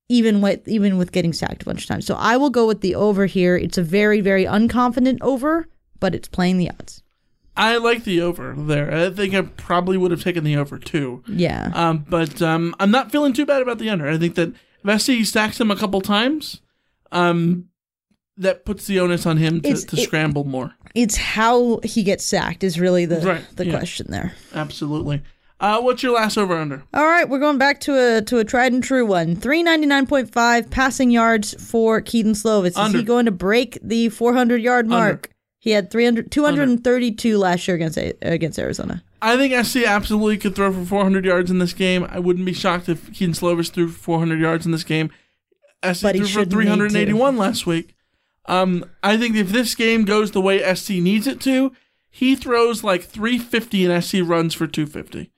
even 0.09 0.41
with 0.41 0.67
even 0.67 0.97
with 0.97 1.13
getting 1.13 1.33
sacked 1.33 1.63
a 1.63 1.67
bunch 1.67 1.83
of 1.83 1.89
times. 1.89 2.07
So 2.07 2.15
I 2.15 2.37
will 2.37 2.51
go 2.51 2.67
with 2.67 2.81
the 2.81 2.95
over 2.95 3.27
here. 3.27 3.57
It's 3.57 3.79
a 3.79 3.83
very 3.83 4.21
very 4.21 4.45
unconfident 4.45 5.19
over, 5.21 5.69
but 6.01 6.15
it's 6.15 6.29
playing 6.29 6.59
the 6.59 6.71
odds. 6.71 7.03
I 7.57 7.77
like 7.79 8.05
the 8.05 8.21
over 8.21 8.55
there. 8.57 8.95
I 8.95 9.11
think 9.11 9.35
I 9.35 9.43
probably 9.43 9.97
would 9.97 10.13
have 10.13 10.23
taken 10.23 10.45
the 10.45 10.57
over 10.57 10.79
too. 10.79 11.25
Yeah. 11.27 11.71
Um, 11.75 12.05
but 12.09 12.41
um, 12.41 12.75
I'm 12.79 12.93
not 12.93 13.11
feeling 13.11 13.33
too 13.33 13.45
bad 13.47 13.63
about 13.63 13.79
the 13.79 13.91
under. 13.91 14.09
I 14.09 14.17
think 14.17 14.37
that 14.37 14.53
if 14.85 15.03
SC 15.03 15.25
stacks 15.27 15.61
him 15.61 15.71
a 15.73 15.77
couple 15.77 16.01
times, 16.01 16.61
um, 17.11 17.69
that 18.37 18.65
puts 18.65 18.87
the 18.87 19.01
onus 19.01 19.27
on 19.27 19.39
him 19.39 19.61
to, 19.63 19.75
to 19.75 19.97
it- 19.97 20.05
scramble 20.05 20.45
more. 20.45 20.75
It's 20.95 21.17
how 21.17 21.81
he 21.85 22.03
gets 22.03 22.25
sacked 22.25 22.65
is 22.65 22.79
really 22.81 23.05
the 23.07 23.21
Right, 23.21 23.45
the 23.57 23.67
yeah. 23.67 23.79
question 23.79 24.07
there. 24.11 24.33
Absolutely. 24.55 25.23
Uh, 25.61 25.81
what's 25.81 26.03
your 26.05 26.15
last 26.15 26.39
over 26.39 26.57
under? 26.57 26.85
All 26.95 27.05
right, 27.05 27.29
we're 27.29 27.41
going 27.41 27.59
back 27.59 27.81
to 27.81 28.17
a 28.19 28.23
to 28.23 28.39
a 28.39 28.45
tried 28.45 28.73
and 28.73 28.83
true 28.83 29.05
one. 29.05 29.35
Three 29.35 29.63
ninety 29.65 29.87
nine 29.87 30.07
point 30.07 30.33
five 30.33 30.71
passing 30.71 31.11
yards 31.11 31.53
for 31.71 32.01
Kedon 32.01 32.33
Slovis. 32.35 32.79
Is 32.87 32.93
he 32.93 33.03
going 33.03 33.25
to 33.27 33.33
break 33.33 33.77
the 33.83 34.09
four 34.11 34.33
hundred 34.35 34.63
yard 34.63 34.87
mark? 34.89 35.31
He 35.69 35.75
had 35.75 35.91
300, 35.91 36.31
232 36.31 37.37
last 37.37 37.69
year 37.69 37.75
against 37.75 37.99
against 38.23 38.59
Arizona. 38.59 39.05
I 39.21 39.37
think 39.37 39.53
SC 39.67 39.83
absolutely 39.83 40.39
could 40.39 40.55
throw 40.55 40.73
for 40.73 40.83
400 40.83 41.27
yards 41.27 41.51
in 41.51 41.59
this 41.59 41.75
game. 41.75 42.07
I 42.09 42.19
wouldn't 42.19 42.47
be 42.47 42.55
shocked 42.55 42.89
if 42.89 43.13
Kedon 43.13 43.35
Slovis 43.35 43.71
threw 43.71 43.91
400 43.91 44.41
yards 44.41 44.65
in 44.65 44.73
this 44.73 44.83
game. 44.83 45.11
SC 45.85 46.05
But 46.05 46.17
threw 46.17 46.25
for 46.25 46.31
shouldn't 46.31 46.59
need 46.59 46.65
to. 46.65 46.89
381 46.89 47.37
last 47.37 47.67
week. 47.67 47.95
Um, 48.47 48.83
I 49.03 49.19
think 49.19 49.37
if 49.37 49.51
this 49.51 49.75
game 49.75 50.07
goes 50.07 50.31
the 50.31 50.41
way 50.41 50.75
SC 50.75 50.93
needs 50.93 51.27
it 51.27 51.39
to, 51.43 51.73
he 52.09 52.35
throws 52.35 52.83
like 52.83 53.03
350 53.03 53.85
and 53.85 54.03
SC 54.03 54.21
runs 54.23 54.55
for 54.55 54.67
250. 54.67 55.31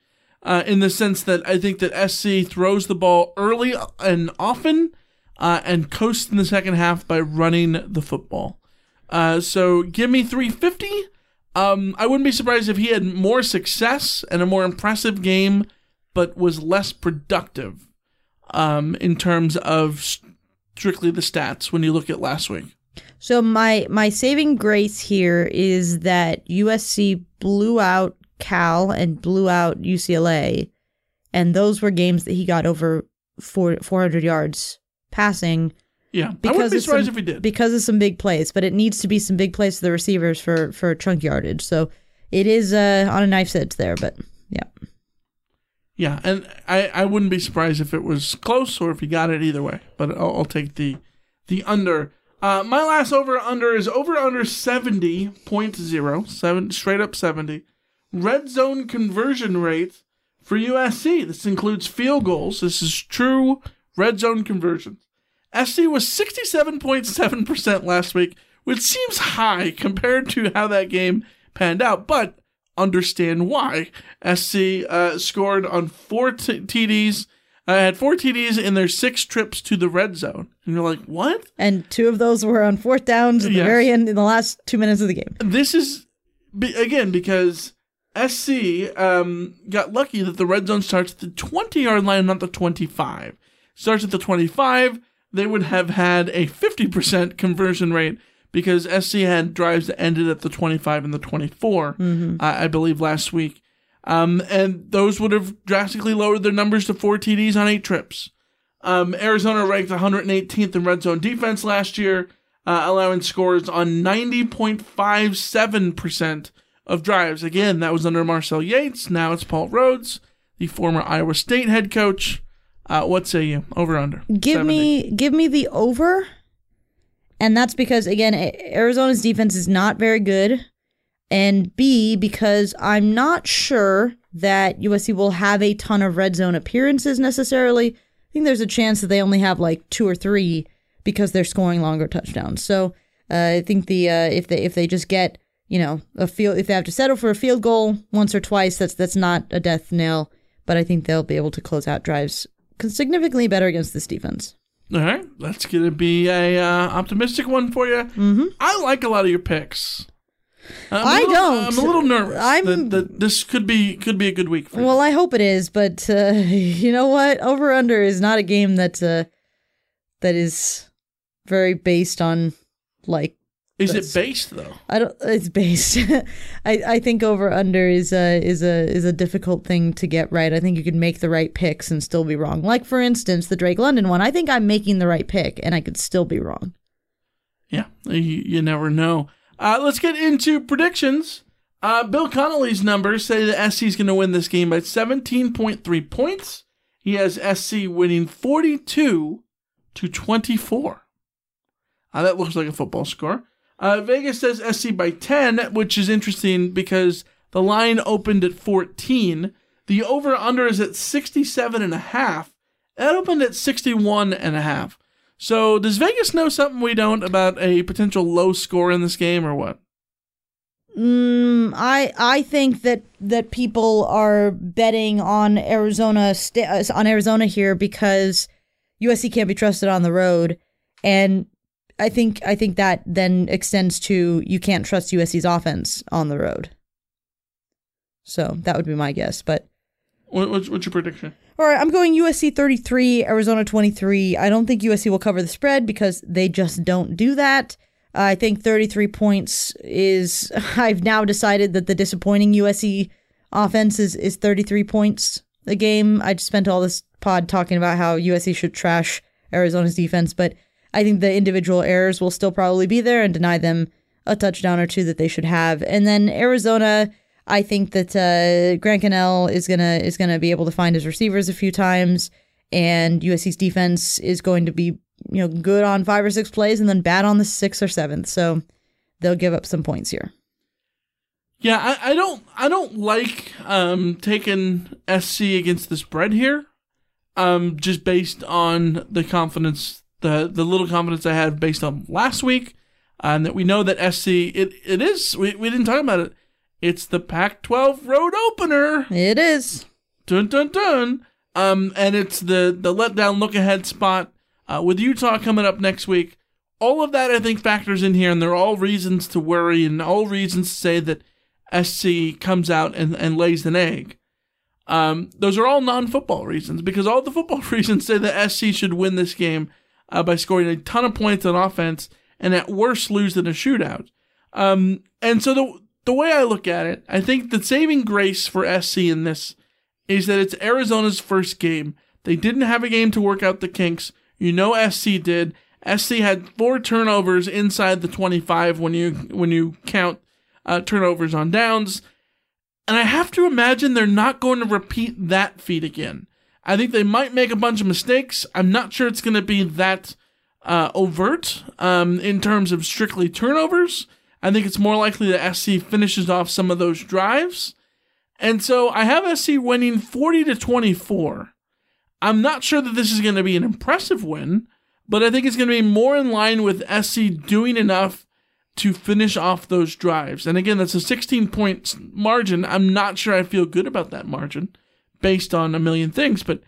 Uh, 0.43 0.63
in 0.65 0.79
the 0.79 0.89
sense 0.89 1.23
that 1.23 1.45
I 1.45 1.57
think 1.57 1.79
that 1.79 2.09
SC 2.09 2.49
throws 2.49 2.87
the 2.87 2.95
ball 2.95 3.33
early 3.35 3.75
and 3.99 4.31
often 4.39 4.91
uh, 5.39 5.59
and 5.65 5.91
coasts 5.91 6.31
in 6.31 6.37
the 6.37 6.45
second 6.45 6.75
half 6.75 7.05
by 7.05 7.19
running 7.19 7.73
the 7.85 8.01
football. 8.01 8.60
Uh, 9.11 9.41
so 9.41 9.83
give 9.83 10.09
me 10.09 10.23
350. 10.23 10.89
Um, 11.53 11.95
I 11.97 12.07
wouldn't 12.07 12.23
be 12.23 12.31
surprised 12.31 12.69
if 12.69 12.77
he 12.77 12.87
had 12.87 13.03
more 13.03 13.43
success 13.43 14.23
and 14.31 14.41
a 14.41 14.45
more 14.45 14.63
impressive 14.63 15.21
game, 15.21 15.65
but 16.13 16.37
was 16.37 16.61
less 16.61 16.93
productive 16.93 17.89
um, 18.53 18.95
in 18.95 19.15
terms 19.17 19.57
of 19.57 20.17
strictly 20.75 21.11
the 21.11 21.21
stats 21.21 21.71
when 21.71 21.83
you 21.83 21.91
look 21.91 22.09
at 22.09 22.21
last 22.21 22.49
week. 22.49 22.75
So 23.19 23.41
my 23.41 23.85
my 23.89 24.09
saving 24.09 24.55
grace 24.55 24.99
here 24.99 25.49
is 25.51 25.99
that 25.99 26.47
USC 26.47 27.23
blew 27.39 27.79
out 27.79 28.17
Cal 28.39 28.91
and 28.91 29.21
blew 29.21 29.47
out 29.47 29.81
UCLA, 29.81 30.69
and 31.31 31.53
those 31.53 31.81
were 31.81 31.91
games 31.91 32.23
that 32.25 32.33
he 32.33 32.45
got 32.45 32.65
over 32.65 33.05
four, 33.39 33.77
400 33.81 34.23
yards 34.23 34.79
passing. 35.11 35.71
Yeah, 36.11 36.33
I 36.43 36.51
wouldn't 36.51 36.71
be 36.71 36.79
surprised 36.79 37.05
some, 37.05 37.13
if 37.13 37.19
he 37.19 37.21
did. 37.21 37.41
because 37.41 37.73
of 37.73 37.81
some 37.81 37.97
big 37.97 38.19
plays, 38.19 38.51
but 38.51 38.63
it 38.65 38.73
needs 38.73 38.99
to 38.99 39.07
be 39.07 39.17
some 39.17 39.37
big 39.37 39.53
plays 39.53 39.77
to 39.77 39.81
the 39.81 39.91
receivers 39.91 40.41
for 40.41 40.71
for 40.73 40.93
chunk 40.93 41.23
yardage. 41.23 41.61
So 41.63 41.89
it 42.31 42.47
is 42.47 42.73
uh, 42.73 43.07
on 43.09 43.23
a 43.23 43.27
knife's 43.27 43.55
edge 43.55 43.75
there, 43.77 43.95
but 43.95 44.17
yeah. 44.49 44.63
Yeah, 45.95 46.19
and 46.23 46.47
I, 46.67 46.87
I 46.87 47.05
wouldn't 47.05 47.31
be 47.31 47.39
surprised 47.39 47.79
if 47.79 47.93
it 47.93 48.03
was 48.03 48.35
close 48.35 48.81
or 48.81 48.91
if 48.91 48.99
he 48.99 49.07
got 49.07 49.29
it 49.29 49.41
either 49.41 49.63
way. 49.63 49.79
But 49.97 50.11
I'll, 50.17 50.37
I'll 50.37 50.45
take 50.45 50.75
the 50.75 50.97
the 51.47 51.63
under. 51.63 52.11
Uh, 52.41 52.63
my 52.65 52.83
last 52.83 53.13
over 53.13 53.37
under 53.37 53.75
is 53.75 53.87
over 53.87 54.17
under 54.17 54.41
70.0, 54.41 56.27
seven, 56.27 56.71
straight 56.71 56.99
up 56.99 57.15
70. 57.15 57.61
Red 58.11 58.49
zone 58.49 58.87
conversion 58.87 59.57
rate 59.57 60.01
for 60.41 60.57
USC. 60.57 61.27
This 61.27 61.45
includes 61.45 61.85
field 61.85 62.25
goals. 62.25 62.61
This 62.61 62.81
is 62.81 62.99
true 62.99 63.61
red 63.95 64.19
zone 64.19 64.43
conversions. 64.43 65.07
SC 65.53 65.79
was 65.87 66.05
67.7% 66.05 67.83
last 67.83 68.15
week, 68.15 68.35
which 68.63 68.81
seems 68.81 69.17
high 69.17 69.71
compared 69.71 70.29
to 70.29 70.51
how 70.53 70.67
that 70.67 70.89
game 70.89 71.25
panned 71.53 71.81
out, 71.81 72.07
but 72.07 72.39
understand 72.77 73.47
why. 73.49 73.91
SC 74.23 74.85
uh, 74.89 75.17
scored 75.17 75.65
on 75.65 75.87
four 75.87 76.31
t- 76.31 76.61
TDs, 76.61 77.27
uh, 77.67 77.73
had 77.73 77.97
four 77.97 78.15
TDs 78.15 78.57
in 78.61 78.73
their 78.73 78.87
six 78.87 79.23
trips 79.25 79.61
to 79.61 79.75
the 79.75 79.89
red 79.89 80.15
zone. 80.17 80.47
And 80.65 80.75
you're 80.75 80.83
like, 80.89 81.03
what? 81.05 81.45
And 81.57 81.89
two 81.89 82.07
of 82.07 82.17
those 82.17 82.45
were 82.45 82.63
on 82.63 82.77
fourth 82.77 83.05
downs 83.05 83.45
at 83.45 83.49
the 83.49 83.57
Yes. 83.57 83.65
very 83.67 83.89
end 83.89 84.07
in 84.09 84.15
the 84.15 84.23
last 84.23 84.59
two 84.65 84.77
minutes 84.77 85.01
of 85.01 85.07
the 85.07 85.13
game. 85.13 85.35
This 85.39 85.73
is, 85.75 86.07
be- 86.57 86.73
again, 86.75 87.11
because 87.11 87.73
SC 88.15 88.89
um, 88.97 89.55
got 89.69 89.93
lucky 89.93 90.21
that 90.21 90.37
the 90.37 90.45
red 90.45 90.67
zone 90.67 90.81
starts 90.81 91.13
at 91.13 91.19
the 91.19 91.27
20 91.27 91.81
yard 91.81 92.03
line, 92.05 92.25
not 92.25 92.39
the 92.39 92.47
25. 92.47 93.35
Starts 93.75 94.03
at 94.03 94.11
the 94.11 94.17
25, 94.17 94.99
they 95.33 95.47
would 95.47 95.63
have 95.63 95.91
had 95.91 96.29
a 96.29 96.47
50% 96.47 97.37
conversion 97.37 97.93
rate 97.93 98.17
because 98.51 98.85
SC 98.85 99.19
had 99.19 99.53
drives 99.53 99.87
that 99.87 99.99
ended 99.99 100.27
at 100.27 100.41
the 100.41 100.49
25 100.49 101.05
and 101.05 101.13
the 101.13 101.19
24, 101.19 101.95
Mhm. 101.99 102.41
uh, 102.41 102.55
I 102.59 102.67
believe, 102.67 102.99
last 102.99 103.31
week. 103.31 103.61
Um, 104.03 104.41
and 104.49 104.85
those 104.89 105.19
would 105.19 105.31
have 105.31 105.63
drastically 105.65 106.13
lowered 106.13 106.43
their 106.43 106.51
numbers 106.51 106.85
to 106.85 106.93
four 106.93 107.17
TDs 107.17 107.55
on 107.55 107.67
eight 107.67 107.83
trips. 107.83 108.29
Um, 108.83 109.13
Arizona 109.15 109.65
ranked 109.65 109.91
118th 109.91 110.75
in 110.75 110.83
red 110.83 111.03
zone 111.03 111.19
defense 111.19 111.63
last 111.63 111.97
year, 111.99 112.27
uh, 112.65 112.81
allowing 112.85 113.21
scores 113.21 113.69
on 113.69 114.01
90.57% 114.03 116.51
of 116.87 117.03
drives. 117.03 117.43
Again, 117.43 117.79
that 117.79 117.93
was 117.93 118.05
under 118.05 118.23
Marcel 118.23 118.61
Yates. 118.61 119.09
Now 119.09 119.33
it's 119.33 119.43
Paul 119.43 119.67
Rhodes, 119.69 120.19
the 120.57 120.67
former 120.67 121.01
Iowa 121.03 121.35
State 121.35 121.69
head 121.69 121.91
coach. 121.91 122.41
Uh, 122.91 123.05
what 123.05 123.25
say 123.25 123.45
you? 123.45 123.63
Over 123.77 123.97
under? 123.97 124.21
Give 124.37 124.57
70. 124.57 124.67
me 124.67 125.11
give 125.11 125.31
me 125.31 125.47
the 125.47 125.69
over. 125.69 126.27
And 127.39 127.55
that's 127.55 127.73
because 127.73 128.05
again, 128.05 128.35
Arizona's 128.35 129.21
defense 129.21 129.55
is 129.55 129.69
not 129.69 129.95
very 129.95 130.19
good. 130.19 130.65
And 131.31 131.73
B, 131.77 132.17
because 132.17 132.75
I'm 132.79 133.13
not 133.13 133.47
sure 133.47 134.13
that 134.33 134.81
USC 134.81 135.15
will 135.15 135.31
have 135.31 135.61
a 135.61 135.73
ton 135.73 136.01
of 136.01 136.17
red 136.17 136.35
zone 136.35 136.53
appearances 136.53 137.17
necessarily. 137.17 137.93
I 137.93 138.29
think 138.33 138.43
there's 138.43 138.59
a 138.59 138.67
chance 138.67 138.99
that 138.99 139.07
they 139.07 139.21
only 139.21 139.39
have 139.39 139.57
like 139.57 139.89
two 139.89 140.05
or 140.05 140.13
three 140.13 140.67
because 141.05 141.31
they're 141.31 141.45
scoring 141.45 141.81
longer 141.81 142.09
touchdowns. 142.09 142.61
So 142.61 142.93
uh, 143.29 143.53
I 143.55 143.63
think 143.65 143.85
the 143.85 144.09
uh, 144.09 144.29
if 144.29 144.47
they 144.47 144.63
if 144.63 144.75
they 144.75 144.85
just 144.85 145.07
get 145.07 145.37
you 145.69 145.79
know 145.79 146.01
a 146.17 146.27
field 146.27 146.57
if 146.57 146.67
they 146.67 146.73
have 146.73 146.83
to 146.83 146.91
settle 146.91 147.15
for 147.15 147.29
a 147.29 147.35
field 147.35 147.61
goal 147.61 147.99
once 148.11 148.35
or 148.35 148.41
twice, 148.41 148.77
that's 148.77 148.95
that's 148.95 149.15
not 149.15 149.45
a 149.49 149.61
death 149.61 149.93
nail. 149.93 150.29
But 150.65 150.75
I 150.75 150.83
think 150.83 151.05
they'll 151.05 151.23
be 151.23 151.37
able 151.37 151.51
to 151.51 151.61
close 151.61 151.87
out 151.87 152.03
drives 152.03 152.47
significantly 152.89 153.47
better 153.47 153.67
against 153.67 153.93
this 153.93 154.07
defense. 154.07 154.55
All 154.93 154.99
right, 154.99 155.25
that's 155.39 155.65
gonna 155.65 155.91
be 155.91 156.27
a 156.27 156.59
uh, 156.59 156.87
optimistic 156.89 157.47
one 157.47 157.71
for 157.71 157.87
you. 157.87 158.03
Mm-hmm. 158.03 158.45
I 158.59 158.81
like 158.81 159.03
a 159.03 159.09
lot 159.09 159.23
of 159.23 159.29
your 159.31 159.39
picks. 159.39 160.05
I'm 160.91 161.07
I 161.07 161.19
little- 161.19 161.33
don't. 161.33 161.63
I'm 161.65 161.77
a 161.77 161.81
little 161.81 162.01
nervous. 162.01 162.37
I'm- 162.37 162.65
that, 162.65 162.89
that 162.91 163.19
this 163.19 163.43
could 163.43 163.65
be 163.65 163.95
could 163.95 164.17
be 164.17 164.27
a 164.27 164.31
good 164.33 164.49
week 164.49 164.67
for 164.69 164.79
you. 164.81 164.85
Well, 164.85 164.99
I 164.99 165.11
hope 165.11 165.33
it 165.33 165.41
is, 165.41 165.69
but 165.69 166.09
uh, 166.09 166.31
you 166.35 166.91
know 166.91 167.07
what? 167.07 167.39
Over 167.41 167.71
under 167.71 168.01
is 168.01 168.19
not 168.19 168.37
a 168.37 168.43
game 168.43 168.75
that 168.75 169.01
uh, 169.01 169.23
that 170.19 170.35
is 170.35 170.89
very 171.47 171.73
based 171.73 172.21
on 172.21 172.53
like. 173.07 173.37
Is 173.81 173.93
it 173.95 174.13
based 174.13 174.51
though? 174.51 174.73
I 174.89 174.99
don't. 174.99 175.15
It's 175.21 175.49
based. 175.49 175.97
I, 176.65 176.81
I 176.87 176.99
think 176.99 177.23
over 177.23 177.51
under 177.51 177.87
is 177.87 178.13
a 178.13 178.41
is 178.41 178.61
a 178.61 178.89
is 178.89 179.05
a 179.05 179.13
difficult 179.13 179.65
thing 179.65 179.93
to 179.93 180.07
get 180.07 180.31
right. 180.31 180.53
I 180.53 180.59
think 180.59 180.77
you 180.77 180.83
could 180.83 180.95
make 180.95 181.19
the 181.19 181.29
right 181.29 181.53
picks 181.53 181.91
and 181.91 182.03
still 182.03 182.23
be 182.23 182.35
wrong. 182.35 182.61
Like 182.61 182.85
for 182.85 183.01
instance, 183.01 183.47
the 183.47 183.55
Drake 183.55 183.79
London 183.79 184.07
one. 184.09 184.21
I 184.21 184.31
think 184.31 184.49
I'm 184.49 184.67
making 184.67 184.99
the 184.99 185.07
right 185.07 185.27
pick 185.27 185.59
and 185.63 185.75
I 185.75 185.81
could 185.81 185.97
still 185.97 186.25
be 186.25 186.39
wrong. 186.39 186.73
Yeah, 187.69 187.85
you, 188.05 188.19
you 188.19 188.61
never 188.61 188.89
know. 188.89 189.29
Uh, 189.57 189.79
let's 189.81 189.99
get 189.99 190.15
into 190.15 190.59
predictions. 190.59 191.43
Uh, 191.81 192.03
Bill 192.03 192.29
Connolly's 192.29 192.83
numbers 192.83 193.25
say 193.25 193.45
that 193.45 193.71
SC 193.71 193.83
is 193.83 193.95
going 193.95 194.07
to 194.07 194.13
win 194.13 194.33
this 194.33 194.47
game 194.47 194.69
by 194.69 194.79
17.3 194.79 196.09
points. 196.09 196.63
He 196.99 197.15
has 197.15 197.39
SC 197.57 197.87
winning 197.87 198.27
42 198.27 199.43
to 199.95 200.07
24. 200.07 201.01
Uh, 202.13 202.23
that 202.23 202.37
looks 202.37 202.55
like 202.55 202.67
a 202.67 202.71
football 202.71 203.05
score. 203.05 203.43
Uh, 203.81 203.99
Vegas 203.99 204.39
says 204.39 204.61
SC 204.77 204.95
by 204.95 205.09
10, 205.09 205.73
which 205.73 205.97
is 205.97 206.07
interesting 206.07 206.71
because 206.71 207.25
the 207.49 207.63
line 207.63 207.99
opened 208.05 208.43
at 208.43 208.53
14. 208.53 209.53
The 209.87 210.03
over 210.03 210.35
under 210.35 210.67
is 210.67 210.79
at 210.79 210.95
67 210.95 211.81
and 211.81 211.93
a 211.93 211.97
half. 211.97 212.53
That 212.95 213.15
opened 213.15 213.41
at 213.41 213.55
61 213.55 214.33
and 214.33 214.55
a 214.55 214.61
half. 214.61 214.99
So 215.37 215.79
does 215.79 215.97
Vegas 215.97 216.35
know 216.35 216.49
something 216.49 216.79
we 216.81 216.93
don't 216.93 217.23
about 217.23 217.57
a 217.59 217.81
potential 217.81 218.23
low 218.23 218.53
score 218.53 218.91
in 218.91 219.01
this 219.01 219.15
game 219.15 219.43
or 219.43 219.55
what? 219.55 219.79
Mm, 220.95 221.73
I 221.75 222.13
I 222.17 222.41
think 222.43 222.83
that 222.83 223.03
that 223.19 223.49
people 223.49 224.05
are 224.05 224.51
betting 224.51 225.19
on 225.19 225.57
Arizona 225.57 226.35
uh, 226.57 226.83
on 226.93 227.07
Arizona 227.07 227.45
here 227.45 227.75
because 227.75 228.47
USC 229.01 229.31
can't 229.33 229.47
be 229.47 229.55
trusted 229.55 229.87
on 229.89 230.03
the 230.03 230.11
road, 230.11 230.59
and 231.03 231.45
I 232.01 232.09
think 232.09 232.41
I 232.45 232.55
think 232.55 232.77
that 232.77 233.03
then 233.05 233.47
extends 233.47 233.99
to 234.01 234.43
you 234.45 234.59
can't 234.59 234.85
trust 234.85 235.13
USC's 235.13 235.45
offense 235.45 236.03
on 236.11 236.29
the 236.29 236.39
road. 236.39 236.71
So 238.23 238.55
that 238.63 238.75
would 238.75 238.85
be 238.85 238.95
my 238.95 239.11
guess, 239.11 239.41
but 239.41 239.67
What, 240.25 240.49
what's, 240.49 240.67
what's 240.67 240.85
your 240.85 240.91
prediction? 240.91 241.35
all 241.59 241.67
right, 241.67 241.79
I'm 241.79 241.91
going 241.91 242.15
USC 242.15 242.55
33, 242.55 243.25
Arizona 243.25 243.63
23. 243.63 244.35
I 244.35 244.49
don't 244.49 244.65
think 244.65 244.81
USC 244.81 245.11
will 245.11 245.19
cover 245.19 245.43
the 245.43 245.47
spread 245.47 245.85
because 245.85 246.23
they 246.27 246.49
just 246.49 246.83
don't 246.83 247.15
do 247.15 247.35
that. 247.35 247.77
I 248.15 248.33
think 248.33 248.63
33 248.63 249.07
points 249.07 249.75
is. 249.83 250.51
I've 250.77 251.03
now 251.03 251.23
decided 251.23 251.73
that 251.73 251.85
the 251.85 251.93
disappointing 251.93 252.53
USC 252.53 253.11
offense 253.51 253.99
is, 253.99 254.15
is 254.15 254.37
33 254.37 254.83
points 254.85 255.43
a 255.67 255.75
game. 255.75 256.19
I 256.23 256.33
just 256.33 256.47
spent 256.47 256.67
all 256.67 256.81
this 256.81 257.03
pod 257.19 257.47
talking 257.47 257.77
about 257.77 257.97
how 257.97 258.17
USC 258.17 258.55
should 258.55 258.73
trash 258.73 259.21
Arizona's 259.53 259.95
defense, 259.95 260.33
but 260.33 260.55
I 260.93 261.03
think 261.03 261.19
the 261.19 261.33
individual 261.33 261.81
errors 261.81 262.19
will 262.19 262.31
still 262.31 262.51
probably 262.51 262.87
be 262.87 263.01
there 263.01 263.23
and 263.23 263.33
deny 263.33 263.57
them 263.57 263.87
a 264.25 264.35
touchdown 264.35 264.79
or 264.79 264.87
two 264.87 265.03
that 265.05 265.17
they 265.17 265.27
should 265.27 265.45
have. 265.45 265.81
And 265.83 266.05
then 266.05 266.29
Arizona, 266.29 267.11
I 267.47 267.61
think 267.61 267.91
that 267.91 268.15
uh, 268.15 268.77
Grant 268.77 269.03
Gunnell 269.03 269.51
is 269.51 269.67
gonna 269.67 269.99
is 270.03 270.17
gonna 270.17 270.39
be 270.39 270.51
able 270.51 270.65
to 270.65 270.71
find 270.71 270.95
his 270.95 271.05
receivers 271.05 271.49
a 271.49 271.53
few 271.53 271.71
times, 271.71 272.29
and 272.71 273.21
USC's 273.21 273.55
defense 273.55 274.19
is 274.19 274.41
going 274.41 274.65
to 274.65 274.71
be 274.71 274.97
you 275.29 275.47
know 275.47 275.47
good 275.47 275.83
on 275.83 276.03
five 276.03 276.25
or 276.25 276.29
six 276.29 276.49
plays 276.49 276.79
and 276.79 276.89
then 276.89 277.01
bad 277.01 277.25
on 277.25 277.37
the 277.37 277.45
sixth 277.45 277.81
or 277.81 277.87
seventh. 277.87 278.27
So 278.27 278.61
they'll 279.19 279.35
give 279.35 279.53
up 279.53 279.65
some 279.65 279.83
points 279.83 280.11
here. 280.11 280.31
Yeah, 281.59 281.77
I, 281.77 282.11
I 282.11 282.13
don't 282.15 282.43
I 282.57 282.69
don't 282.69 282.97
like 282.97 283.53
um 283.65 284.15
taking 284.15 284.89
SC 285.07 285.41
against 285.41 285.89
the 285.89 285.97
spread 285.97 286.33
here. 286.33 286.65
Um 287.37 287.77
just 287.79 288.03
based 288.03 288.43
on 288.43 289.05
the 289.09 289.23
confidence 289.23 290.00
the 290.21 290.49
the 290.51 290.63
little 290.63 290.87
confidence 290.87 291.25
I 291.25 291.33
had 291.33 291.59
based 291.59 291.83
on 291.83 292.05
last 292.07 292.43
week. 292.43 292.75
And 293.23 293.45
that 293.45 293.53
we 293.53 293.63
know 293.63 293.83
that 293.83 294.13
SC 294.13 294.27
it, 294.27 294.73
it 294.83 294.99
is 295.01 295.37
we, 295.37 295.55
we 295.55 295.69
didn't 295.69 295.85
talk 295.85 296.01
about 296.01 296.19
it. 296.21 296.33
It's 296.81 297.05
the 297.05 297.19
Pac 297.19 297.61
twelve 297.61 298.07
road 298.07 298.33
opener. 298.47 299.05
It 299.11 299.37
is. 299.37 299.85
Dun 300.25 300.47
dun 300.47 300.69
dun. 300.69 301.25
Um 301.53 301.93
and 301.95 302.15
it's 302.15 302.39
the 302.39 302.75
the 302.75 302.93
letdown 302.93 303.39
look 303.39 303.53
ahead 303.53 303.85
spot 303.85 304.33
uh, 304.67 304.81
with 304.83 304.99
Utah 304.99 305.37
coming 305.37 305.65
up 305.65 305.79
next 305.79 306.07
week. 306.07 306.37
All 306.79 307.03
of 307.03 307.11
that 307.11 307.29
I 307.29 307.39
think 307.39 307.59
factors 307.61 308.01
in 308.01 308.15
here 308.15 308.31
and 308.31 308.41
they're 308.41 308.55
all 308.55 308.77
reasons 308.77 309.27
to 309.29 309.39
worry 309.39 309.85
and 309.85 310.01
all 310.01 310.25
reasons 310.25 310.69
to 310.69 310.75
say 310.75 310.99
that 310.99 311.21
SC 311.71 312.39
comes 312.39 312.69
out 312.69 312.95
and, 312.95 313.15
and 313.15 313.37
lays 313.37 313.65
an 313.65 313.75
egg. 313.75 314.17
Um, 314.87 315.29
those 315.37 315.57
are 315.57 315.67
all 315.67 315.81
non 315.81 316.07
football 316.07 316.45
reasons 316.45 316.81
because 316.81 317.07
all 317.07 317.21
the 317.21 317.31
football 317.31 317.61
reasons 317.71 318.05
say 318.05 318.17
that 318.17 318.51
SC 318.51 318.73
should 318.73 318.93
win 318.93 319.15
this 319.15 319.33
game 319.33 319.71
uh, 320.11 320.23
by 320.23 320.35
scoring 320.35 320.67
a 320.67 320.75
ton 320.75 321.05
of 321.05 321.15
points 321.15 321.45
on 321.45 321.55
offense 321.55 322.09
and 322.39 322.53
at 322.53 322.69
worst 322.69 323.11
lose 323.11 323.37
in 323.37 323.47
a 323.47 323.51
shootout. 323.51 324.09
Um, 324.53 325.03
and 325.21 325.41
so 325.41 325.53
the, 325.53 325.79
the 326.05 326.13
way 326.13 326.33
I 326.33 326.43
look 326.43 326.67
at 326.67 326.85
it, 326.85 327.03
I 327.07 327.21
think 327.21 327.51
the 327.51 327.63
saving 327.63 328.03
grace 328.03 328.47
for 328.47 328.81
SC 328.81 328.99
in 328.99 329.23
this 329.23 329.55
is 330.07 330.27
that 330.27 330.39
it's 330.39 330.55
Arizona's 330.55 331.19
first 331.19 331.59
game. 331.59 331.95
They 332.23 332.35
didn't 332.35 332.61
have 332.61 332.83
a 332.83 332.89
game 332.89 333.11
to 333.11 333.21
work 333.21 333.41
out 333.41 333.61
the 333.61 333.67
kinks. 333.67 334.11
You 334.37 334.51
know 334.51 334.89
SC 334.89 335.21
did. 335.21 335.53
SC 335.85 336.15
had 336.15 336.49
four 336.49 336.79
turnovers 336.79 337.47
inside 337.47 338.01
the 338.01 338.07
25 338.07 338.79
when 338.79 338.93
you 338.93 339.11
when 339.31 339.51
you 339.51 339.77
count 339.85 340.19
uh, 340.65 340.81
turnovers 340.81 341.33
on 341.33 341.49
downs. 341.49 342.01
And 342.87 342.97
I 342.97 343.03
have 343.03 343.31
to 343.31 343.45
imagine 343.45 343.93
they're 343.93 344.07
not 344.07 344.39
going 344.39 344.59
to 344.59 344.65
repeat 344.65 345.15
that 345.29 345.61
feat 345.61 345.83
again. 345.83 346.27
I 346.63 346.77
think 346.77 346.91
they 346.91 347.03
might 347.03 347.33
make 347.33 347.51
a 347.51 347.55
bunch 347.55 347.81
of 347.81 347.87
mistakes. 347.87 348.45
I'm 348.53 348.71
not 348.71 348.93
sure 348.93 349.07
it's 349.07 349.21
going 349.21 349.33
to 349.33 349.41
be 349.41 349.63
that 349.63 350.15
uh, 350.63 350.91
overt 350.93 351.63
um, 351.79 352.19
in 352.19 352.39
terms 352.39 352.71
of 352.71 352.85
strictly 352.85 353.29
turnovers. 353.29 354.07
I 354.43 354.51
think 354.51 354.65
it's 354.65 354.79
more 354.79 354.95
likely 354.95 355.31
that 355.31 355.55
SC 355.55 355.81
finishes 355.81 356.29
off 356.29 356.49
some 356.49 356.69
of 356.69 356.79
those 356.79 357.03
drives. 357.03 357.75
And 358.39 358.63
so 358.63 358.89
I 358.89 359.03
have 359.03 359.37
SC 359.37 359.53
winning 359.57 359.99
40 359.99 360.45
to 360.45 360.55
24. 360.55 361.53
I'm 362.21 362.41
not 362.41 362.63
sure 362.63 362.81
that 362.81 362.95
this 362.95 363.11
is 363.11 363.21
going 363.21 363.35
to 363.35 363.43
be 363.43 363.55
an 363.55 363.63
impressive 363.63 364.23
win, 364.23 364.67
but 365.07 365.23
I 365.23 365.31
think 365.31 365.45
it's 365.45 365.55
going 365.55 365.69
to 365.69 365.81
be 365.81 365.81
more 365.81 366.15
in 366.15 366.31
line 366.31 366.63
with 366.63 366.87
SC 367.03 367.45
doing 367.45 367.77
enough 367.77 368.25
to 368.77 368.93
finish 368.93 369.35
off 369.35 369.67
those 369.67 369.95
drives. 369.95 370.47
And 370.47 370.57
again, 370.57 370.77
that's 370.77 370.95
a 370.95 371.01
16 371.01 371.49
point 371.49 371.95
margin. 371.99 372.65
I'm 372.65 372.93
not 372.93 373.17
sure 373.17 373.33
I 373.33 373.43
feel 373.43 373.65
good 373.65 373.87
about 373.87 374.11
that 374.11 374.27
margin 374.27 374.75
based 375.21 375.53
on 375.53 375.75
a 375.75 375.79
million 375.79 376.11
things, 376.11 376.43
but 376.43 376.61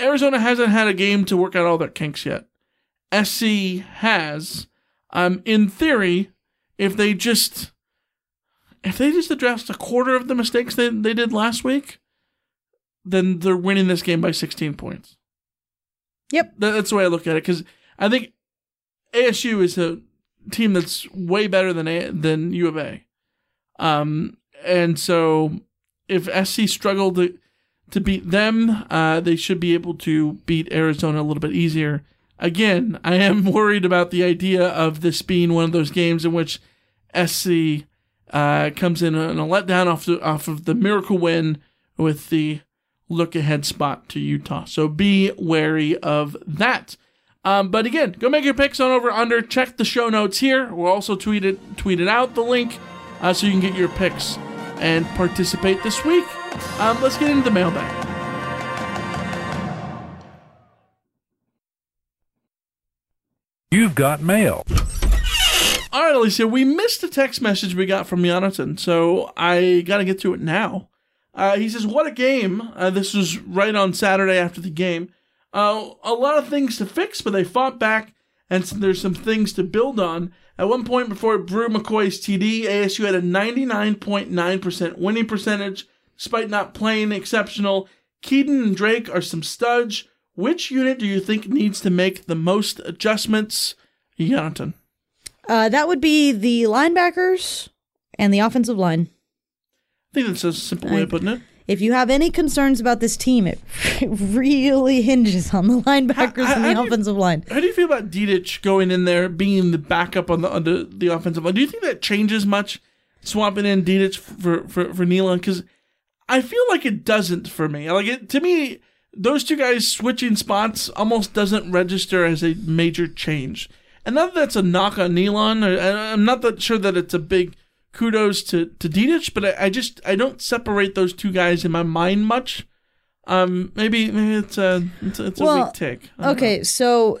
Arizona 0.00 0.40
hasn't 0.40 0.70
had 0.70 0.88
a 0.88 0.94
game 0.94 1.24
to 1.26 1.36
work 1.36 1.54
out 1.54 1.66
all 1.66 1.78
their 1.78 1.88
kinks 1.88 2.26
yet. 2.26 2.46
SC 3.12 3.82
has. 3.96 4.66
Um, 5.10 5.42
in 5.44 5.68
theory, 5.68 6.30
if 6.78 6.96
they 6.96 7.14
just 7.14 7.70
if 8.82 8.98
they 8.98 9.12
just 9.12 9.30
addressed 9.30 9.70
a 9.70 9.74
quarter 9.74 10.14
of 10.14 10.28
the 10.28 10.34
mistakes 10.34 10.74
that 10.74 11.02
they 11.02 11.14
did 11.14 11.32
last 11.32 11.64
week, 11.64 12.00
then 13.04 13.38
they're 13.38 13.56
winning 13.56 13.88
this 13.88 14.02
game 14.02 14.20
by 14.20 14.30
16 14.30 14.74
points. 14.74 15.16
Yep. 16.32 16.54
That's 16.58 16.90
the 16.90 16.96
way 16.96 17.04
I 17.04 17.08
look 17.08 17.26
at 17.26 17.36
it 17.36 17.42
because 17.44 17.64
I 17.98 18.08
think 18.08 18.32
ASU 19.12 19.62
is 19.62 19.78
a 19.78 20.00
team 20.50 20.72
that's 20.72 21.08
way 21.12 21.46
better 21.46 21.72
than 21.72 21.88
a- 21.88 22.10
than 22.10 22.52
U 22.52 22.68
of 22.68 22.76
A. 22.76 23.04
Um, 23.78 24.36
and 24.64 24.98
so 24.98 25.60
if 26.08 26.28
SC 26.46 26.68
struggled 26.68 27.16
to 27.16 27.38
to 27.94 28.00
beat 28.00 28.28
them, 28.32 28.84
uh, 28.90 29.20
they 29.20 29.36
should 29.36 29.60
be 29.60 29.72
able 29.72 29.94
to 29.94 30.32
beat 30.46 30.72
Arizona 30.72 31.20
a 31.20 31.22
little 31.22 31.40
bit 31.40 31.52
easier. 31.52 32.02
Again, 32.40 32.98
I 33.04 33.14
am 33.14 33.44
worried 33.52 33.84
about 33.84 34.10
the 34.10 34.24
idea 34.24 34.66
of 34.66 35.00
this 35.00 35.22
being 35.22 35.52
one 35.52 35.62
of 35.62 35.70
those 35.70 35.92
games 35.92 36.24
in 36.24 36.32
which 36.32 36.60
SC 37.14 37.84
uh, 38.32 38.70
comes 38.74 39.00
in 39.00 39.14
on 39.14 39.38
a 39.38 39.46
letdown 39.46 39.86
off 39.86 40.06
the, 40.06 40.20
off 40.22 40.48
of 40.48 40.64
the 40.64 40.74
miracle 40.74 41.18
win 41.18 41.58
with 41.96 42.30
the 42.30 42.62
look 43.08 43.36
ahead 43.36 43.64
spot 43.64 44.08
to 44.08 44.18
Utah. 44.18 44.64
So 44.64 44.88
be 44.88 45.30
wary 45.38 45.96
of 45.98 46.36
that. 46.48 46.96
Um, 47.44 47.68
but 47.68 47.86
again, 47.86 48.16
go 48.18 48.28
make 48.28 48.44
your 48.44 48.54
picks 48.54 48.80
on 48.80 48.90
over 48.90 49.12
under. 49.12 49.40
Check 49.40 49.76
the 49.76 49.84
show 49.84 50.08
notes 50.08 50.38
here. 50.38 50.74
We'll 50.74 50.90
also 50.90 51.14
tweet 51.14 51.44
it 51.44 51.76
tweet 51.76 52.00
it 52.00 52.08
out 52.08 52.34
the 52.34 52.42
link 52.42 52.76
uh, 53.20 53.32
so 53.32 53.46
you 53.46 53.52
can 53.52 53.60
get 53.60 53.76
your 53.76 53.90
picks 53.90 54.36
and 54.78 55.06
participate 55.10 55.80
this 55.84 56.04
week. 56.04 56.24
Um, 56.78 57.00
let's 57.02 57.16
get 57.16 57.30
into 57.30 57.44
the 57.44 57.50
mailbag. 57.50 58.04
You've 63.70 63.94
got 63.94 64.22
mail. 64.22 64.64
All 65.92 66.02
right, 66.02 66.14
Alicia, 66.14 66.46
we 66.46 66.64
missed 66.64 67.02
a 67.02 67.08
text 67.08 67.40
message 67.40 67.74
we 67.74 67.86
got 67.86 68.06
from 68.06 68.24
Jonathan, 68.24 68.76
so 68.78 69.32
I 69.36 69.82
got 69.86 69.98
to 69.98 70.04
get 70.04 70.20
to 70.20 70.34
it 70.34 70.40
now. 70.40 70.88
Uh, 71.34 71.56
he 71.56 71.68
says, 71.68 71.86
What 71.86 72.06
a 72.06 72.12
game. 72.12 72.70
Uh, 72.74 72.90
this 72.90 73.14
was 73.14 73.38
right 73.38 73.74
on 73.74 73.92
Saturday 73.92 74.38
after 74.38 74.60
the 74.60 74.70
game. 74.70 75.12
Uh, 75.52 75.90
a 76.02 76.12
lot 76.12 76.38
of 76.38 76.48
things 76.48 76.78
to 76.78 76.86
fix, 76.86 77.20
but 77.20 77.32
they 77.32 77.44
fought 77.44 77.78
back, 77.78 78.14
and 78.50 78.62
there's 78.64 79.00
some 79.00 79.14
things 79.14 79.52
to 79.54 79.62
build 79.62 79.98
on. 79.98 80.32
At 80.58 80.68
one 80.68 80.84
point 80.84 81.08
before 81.08 81.38
Bru 81.38 81.68
McCoy's 81.68 82.20
TD, 82.20 82.62
ASU 82.64 83.04
had 83.04 83.14
a 83.14 83.22
99.9% 83.22 84.98
winning 84.98 85.26
percentage, 85.26 85.86
despite 86.16 86.50
not 86.50 86.74
playing 86.74 87.12
exceptional. 87.12 87.88
Kedon 88.22 88.62
and 88.62 88.76
Drake 88.76 89.08
are 89.14 89.20
some 89.22 89.42
studs. 89.42 90.04
Which 90.34 90.70
unit 90.70 90.98
do 90.98 91.06
you 91.06 91.20
think 91.20 91.48
needs 91.48 91.80
to 91.82 91.90
make 91.90 92.26
the 92.26 92.34
most 92.34 92.80
adjustments? 92.84 93.74
Jonathan. 94.18 94.74
Uh, 95.48 95.68
that 95.68 95.86
would 95.88 96.00
be 96.00 96.32
the 96.32 96.62
linebackers 96.64 97.68
and 98.18 98.32
the 98.32 98.38
offensive 98.40 98.78
line. 98.78 99.10
I 100.12 100.14
think 100.14 100.26
that's 100.28 100.44
a 100.44 100.52
simple 100.52 100.90
way 100.90 101.02
of 101.02 101.10
putting 101.10 101.28
it. 101.28 101.40
If 101.66 101.80
you 101.80 101.92
have 101.92 102.10
any 102.10 102.30
concerns 102.30 102.78
about 102.80 103.00
this 103.00 103.16
team, 103.16 103.46
it 103.46 103.58
really 104.06 105.02
hinges 105.02 105.52
on 105.54 105.66
the 105.66 105.80
linebackers 105.80 106.44
How- 106.46 106.54
and 106.56 106.64
the 106.64 106.74
do 106.74 106.80
you- 106.80 106.86
offensive 106.86 107.16
line. 107.16 107.44
How 107.50 107.60
do 107.60 107.66
you 107.66 107.72
feel 107.72 107.86
about 107.86 108.10
Dedich 108.10 108.60
going 108.62 108.90
in 108.90 109.04
there, 109.04 109.28
being 109.28 109.70
the 109.70 109.78
backup 109.78 110.30
on 110.30 110.42
the 110.42 110.50
on 110.50 110.64
the, 110.64 110.88
the 110.90 111.08
offensive 111.08 111.44
line? 111.44 111.54
Do 111.54 111.60
you 111.60 111.66
think 111.66 111.82
that 111.82 112.00
changes 112.02 112.44
much, 112.46 112.80
swapping 113.22 113.66
in 113.66 113.84
Dedich 113.84 114.18
for 114.18 114.68
for 114.68 114.92
for 114.94 115.04
Neilon? 115.06 115.36
Because 115.38 115.62
I 116.28 116.42
feel 116.42 116.62
like 116.68 116.86
it 116.86 117.04
doesn't 117.04 117.48
for 117.48 117.68
me. 117.68 117.90
Like 117.90 118.06
it 118.06 118.28
to 118.30 118.40
me, 118.40 118.78
those 119.12 119.44
two 119.44 119.56
guys 119.56 119.88
switching 119.88 120.36
spots 120.36 120.88
almost 120.90 121.34
doesn't 121.34 121.70
register 121.70 122.24
as 122.24 122.42
a 122.42 122.54
major 122.54 123.06
change. 123.06 123.68
And 124.04 124.14
not 124.14 124.34
that 124.34 124.40
that's 124.40 124.56
a 124.56 124.62
knock 124.62 124.98
on 124.98 125.12
Neilon. 125.12 125.64
Or, 125.64 125.80
I'm 125.80 126.24
not 126.24 126.42
that 126.42 126.60
sure 126.62 126.78
that 126.78 126.96
it's 126.96 127.14
a 127.14 127.18
big 127.18 127.56
kudos 127.92 128.42
to 128.44 128.66
to 128.66 128.88
Dedich, 128.88 129.32
but 129.34 129.44
I, 129.44 129.66
I 129.66 129.70
just 129.70 130.00
I 130.04 130.16
don't 130.16 130.42
separate 130.42 130.94
those 130.94 131.12
two 131.12 131.32
guys 131.32 131.64
in 131.64 131.72
my 131.72 131.82
mind 131.82 132.26
much. 132.26 132.66
Um, 133.26 133.72
maybe 133.74 134.10
maybe 134.10 134.34
it's 134.34 134.58
a 134.58 134.86
it's 135.00 135.18
a, 135.18 135.26
it's 135.26 135.40
a 135.40 135.44
weak 135.44 135.72
don't 135.72 136.28
Okay, 136.32 136.62
so 136.62 137.20